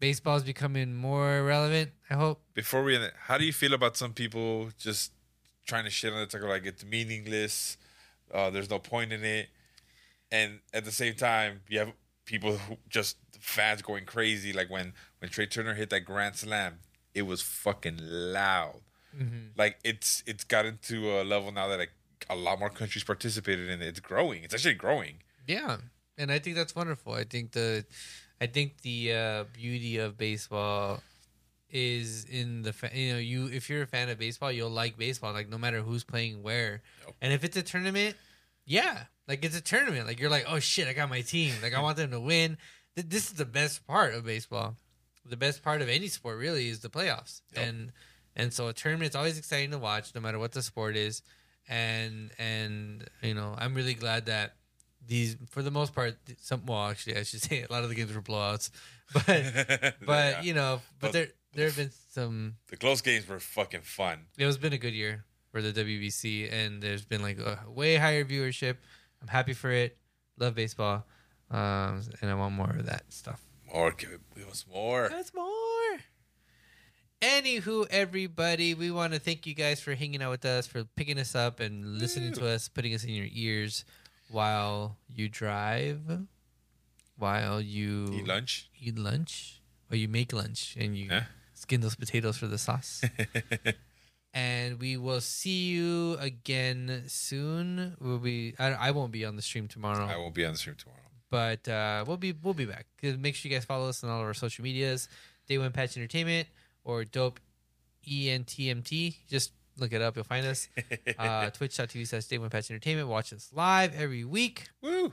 baseball 0.00 0.36
is 0.36 0.42
becoming 0.42 0.94
more 0.94 1.42
relevant, 1.42 1.90
I 2.08 2.14
hope. 2.14 2.40
Before 2.54 2.82
we 2.82 2.94
end 2.94 3.04
it, 3.04 3.12
how 3.18 3.36
do 3.36 3.44
you 3.44 3.52
feel 3.52 3.74
about 3.74 3.98
some 3.98 4.14
people 4.14 4.70
just 4.78 5.12
trying 5.66 5.84
to 5.84 5.90
shit 5.90 6.12
on 6.12 6.20
the 6.20 6.26
ticker 6.26 6.48
like 6.48 6.64
it's 6.64 6.84
meaningless? 6.84 7.76
Uh, 8.32 8.48
there's 8.48 8.70
no 8.70 8.78
point 8.78 9.12
in 9.12 9.22
it, 9.24 9.48
and 10.32 10.60
at 10.72 10.86
the 10.86 10.90
same 10.90 11.14
time, 11.14 11.60
you 11.68 11.78
have 11.78 11.92
people 12.24 12.56
who 12.56 12.78
just 12.88 13.18
fans 13.38 13.82
going 13.82 14.06
crazy. 14.06 14.54
Like 14.54 14.70
when 14.70 14.94
when 15.18 15.30
Trey 15.30 15.46
Turner 15.46 15.74
hit 15.74 15.90
that 15.90 16.00
grand 16.00 16.36
slam, 16.36 16.78
it 17.14 17.22
was 17.22 17.42
fucking 17.42 17.98
loud. 18.00 18.80
Like 19.56 19.78
it's 19.84 20.24
it's 20.26 20.44
gotten 20.44 20.78
to 20.84 21.20
a 21.20 21.22
level 21.22 21.52
now 21.52 21.68
that 21.68 21.78
like 21.78 21.92
a 22.28 22.34
lot 22.34 22.58
more 22.58 22.70
countries 22.70 23.04
participated 23.04 23.68
in 23.68 23.82
it. 23.82 23.86
It's 23.86 24.00
growing. 24.00 24.42
It's 24.42 24.54
actually 24.54 24.74
growing. 24.74 25.18
Yeah, 25.46 25.76
and 26.18 26.30
I 26.30 26.38
think 26.38 26.56
that's 26.56 26.74
wonderful. 26.74 27.12
I 27.12 27.24
think 27.24 27.52
the, 27.52 27.84
I 28.40 28.46
think 28.46 28.82
the 28.82 29.12
uh, 29.12 29.44
beauty 29.52 29.98
of 29.98 30.16
baseball 30.16 31.02
is 31.70 32.24
in 32.26 32.62
the 32.62 32.72
fa- 32.72 32.90
you 32.94 33.12
know 33.12 33.18
you 33.18 33.46
if 33.46 33.68
you're 33.68 33.82
a 33.82 33.86
fan 33.86 34.08
of 34.08 34.16
baseball 34.16 34.52
you'll 34.52 34.70
like 34.70 34.96
baseball 34.96 35.32
like 35.32 35.48
no 35.48 35.58
matter 35.58 35.80
who's 35.80 36.04
playing 36.04 36.42
where. 36.42 36.82
And 37.20 37.32
if 37.32 37.42
it's 37.42 37.56
a 37.56 37.62
tournament 37.62 38.16
yeah 38.64 39.04
like 39.26 39.44
it's 39.44 39.56
a 39.56 39.60
tournament. 39.60 40.06
Like 40.06 40.20
you're 40.20 40.30
like 40.30 40.44
oh 40.48 40.60
shit 40.60 40.86
I 40.86 40.92
got 40.92 41.10
my 41.10 41.22
team. 41.22 41.52
Like 41.62 41.74
I 41.74 41.82
want 41.82 41.96
them 41.96 42.12
to 42.12 42.20
win. 42.20 42.58
Th- 42.94 43.08
this 43.08 43.26
is 43.26 43.32
the 43.34 43.44
best 43.44 43.86
part 43.86 44.14
of 44.14 44.24
baseball. 44.24 44.76
The 45.24 45.36
best 45.36 45.64
part 45.64 45.82
of 45.82 45.88
any 45.88 46.08
sport 46.08 46.38
really 46.38 46.68
is 46.68 46.80
the 46.80 46.90
playoffs. 46.90 47.40
Yep. 47.56 47.66
and 47.66 47.92
and 48.36 48.52
so 48.52 48.68
a 48.68 48.72
tournament's 48.72 49.16
always 49.16 49.38
exciting 49.38 49.70
to 49.72 49.78
watch 49.78 50.14
no 50.14 50.20
matter 50.20 50.38
what 50.38 50.52
the 50.52 50.62
sport 50.62 50.96
is. 50.96 51.22
And 51.68 52.30
and 52.38 53.04
you 53.22 53.34
know 53.34 53.54
I'm 53.58 53.74
really 53.74 53.94
glad 53.94 54.26
that 54.26 54.54
these 55.06 55.36
for 55.50 55.62
the 55.62 55.70
most 55.70 55.94
part 55.94 56.16
some 56.40 56.64
well 56.66 56.88
actually 56.88 57.16
I 57.16 57.22
should 57.24 57.42
say 57.42 57.62
a 57.68 57.72
lot 57.72 57.82
of 57.82 57.88
the 57.88 57.94
games 57.94 58.14
were 58.14 58.22
blowouts 58.22 58.70
but 59.14 59.26
but 60.06 60.32
Yeah. 60.34 60.42
you 60.42 60.54
know 60.54 60.80
but 61.00 61.08
But- 61.08 61.12
there 61.12 61.28
there 61.54 61.66
have 61.66 61.76
been 61.76 61.90
some 62.10 62.56
the 62.68 62.76
close 62.76 63.00
games 63.00 63.28
were 63.28 63.38
fucking 63.40 63.82
fun. 63.82 64.26
it 64.38 64.44
has 64.44 64.58
been 64.58 64.72
a 64.72 64.78
good 64.78 64.94
year 64.94 65.24
for 65.52 65.62
the 65.62 65.72
WBC 65.72 66.52
and 66.52 66.82
there's 66.82 67.04
been 67.04 67.22
like 67.22 67.38
a 67.38 67.60
way 67.70 67.94
higher 67.96 68.24
viewership. 68.24 68.76
I'm 69.22 69.28
happy 69.28 69.52
for 69.52 69.70
it. 69.70 69.96
Love 70.38 70.54
baseball. 70.56 71.04
Um 71.50 72.02
and 72.20 72.30
I 72.30 72.34
want 72.34 72.54
more 72.54 72.70
of 72.70 72.86
that 72.86 73.04
stuff. 73.12 73.40
More, 73.72 73.92
give 73.92 74.10
it, 74.10 74.20
give 74.36 74.48
us 74.48 74.64
more. 74.72 75.08
that's 75.08 75.32
more. 75.34 75.98
Anywho, 77.20 77.86
everybody, 77.90 78.74
we 78.74 78.90
want 78.90 79.14
to 79.14 79.18
thank 79.18 79.46
you 79.46 79.54
guys 79.54 79.80
for 79.80 79.94
hanging 79.94 80.22
out 80.22 80.30
with 80.30 80.44
us, 80.44 80.66
for 80.66 80.84
picking 80.96 81.18
us 81.18 81.34
up 81.34 81.58
and 81.60 81.98
listening 81.98 82.32
to 82.34 82.46
us, 82.46 82.68
putting 82.68 82.94
us 82.94 83.02
in 83.04 83.10
your 83.14 83.28
ears 83.32 83.84
while 84.34 84.98
you 85.08 85.28
drive, 85.28 86.00
while 87.16 87.60
you 87.60 88.10
Eat 88.12 88.26
lunch. 88.26 88.68
eat 88.78 88.98
lunch, 88.98 89.62
or 89.90 89.96
you 89.96 90.08
make 90.08 90.32
lunch 90.32 90.76
and 90.78 90.96
you 90.98 91.06
Yeah. 91.10 91.24
skin 91.54 91.80
those 91.80 91.94
potatoes 91.94 92.36
for 92.36 92.46
the 92.48 92.58
sauce. 92.58 93.02
and 94.34 94.80
we 94.80 94.96
will 94.96 95.20
see 95.20 95.66
you 95.70 96.16
again 96.18 97.04
soon. 97.06 97.96
We'll 98.00 98.18
be. 98.18 98.54
I, 98.58 98.72
I 98.72 98.90
won't 98.90 99.12
be 99.12 99.24
on 99.24 99.36
the 99.36 99.42
stream 99.42 99.68
tomorrow 99.68 100.06
I 100.06 100.16
won't 100.16 100.34
be 100.34 100.44
on 100.44 100.52
the 100.52 100.58
stream 100.58 100.76
tomorrow. 100.76 101.00
but 101.30 101.66
uh, 101.68 102.04
we'll 102.06 102.16
be 102.16 102.32
we'll 102.32 102.54
be 102.54 102.64
back. 102.66 102.86
Make 103.02 103.34
sure 103.36 103.48
you 103.50 103.56
guys 103.56 103.64
follow 103.64 103.88
us 103.88 104.02
on 104.04 104.10
all 104.10 104.20
of 104.20 104.26
our 104.26 104.34
social 104.34 104.62
medias, 104.64 105.08
Day 105.48 105.58
One 105.58 105.72
Patch 105.72 105.96
Entertainment 105.96 106.48
or 106.84 107.04
Dope 107.04 107.38
E 108.06 108.26
ENTMT. 108.28 109.16
Just 109.30 109.52
look 109.78 109.92
it 109.92 110.00
up, 110.02 110.16
you'll 110.16 110.24
find 110.24 110.46
us. 110.46 110.68
Uh, 111.18 111.50
Twitch.tv 111.50 112.06
slash 112.06 112.24
Day 112.26 112.38
One 112.38 112.50
Patch 112.50 112.70
Entertainment. 112.70 113.08
Watch 113.08 113.32
us 113.32 113.50
live 113.52 113.94
every 113.94 114.24
week, 114.24 114.68
Woo! 114.82 115.12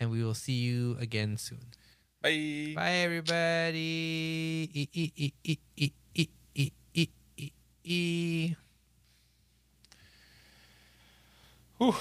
and 0.00 0.10
we 0.10 0.22
will 0.22 0.34
see 0.34 0.52
you 0.52 0.96
again 1.00 1.36
soon. 1.36 1.60
Bye. 2.22 2.72
Bye, 2.74 2.92
everybody. 3.06 4.70
E- 4.74 4.88
e- 4.92 5.12
e- 5.16 5.32
e- 5.44 5.58
e- 5.76 5.90
e- 6.16 6.30
e- 6.54 6.72
e- 6.94 7.08
e- 7.36 7.52
e. 7.84 8.54
Whew. 11.78 11.94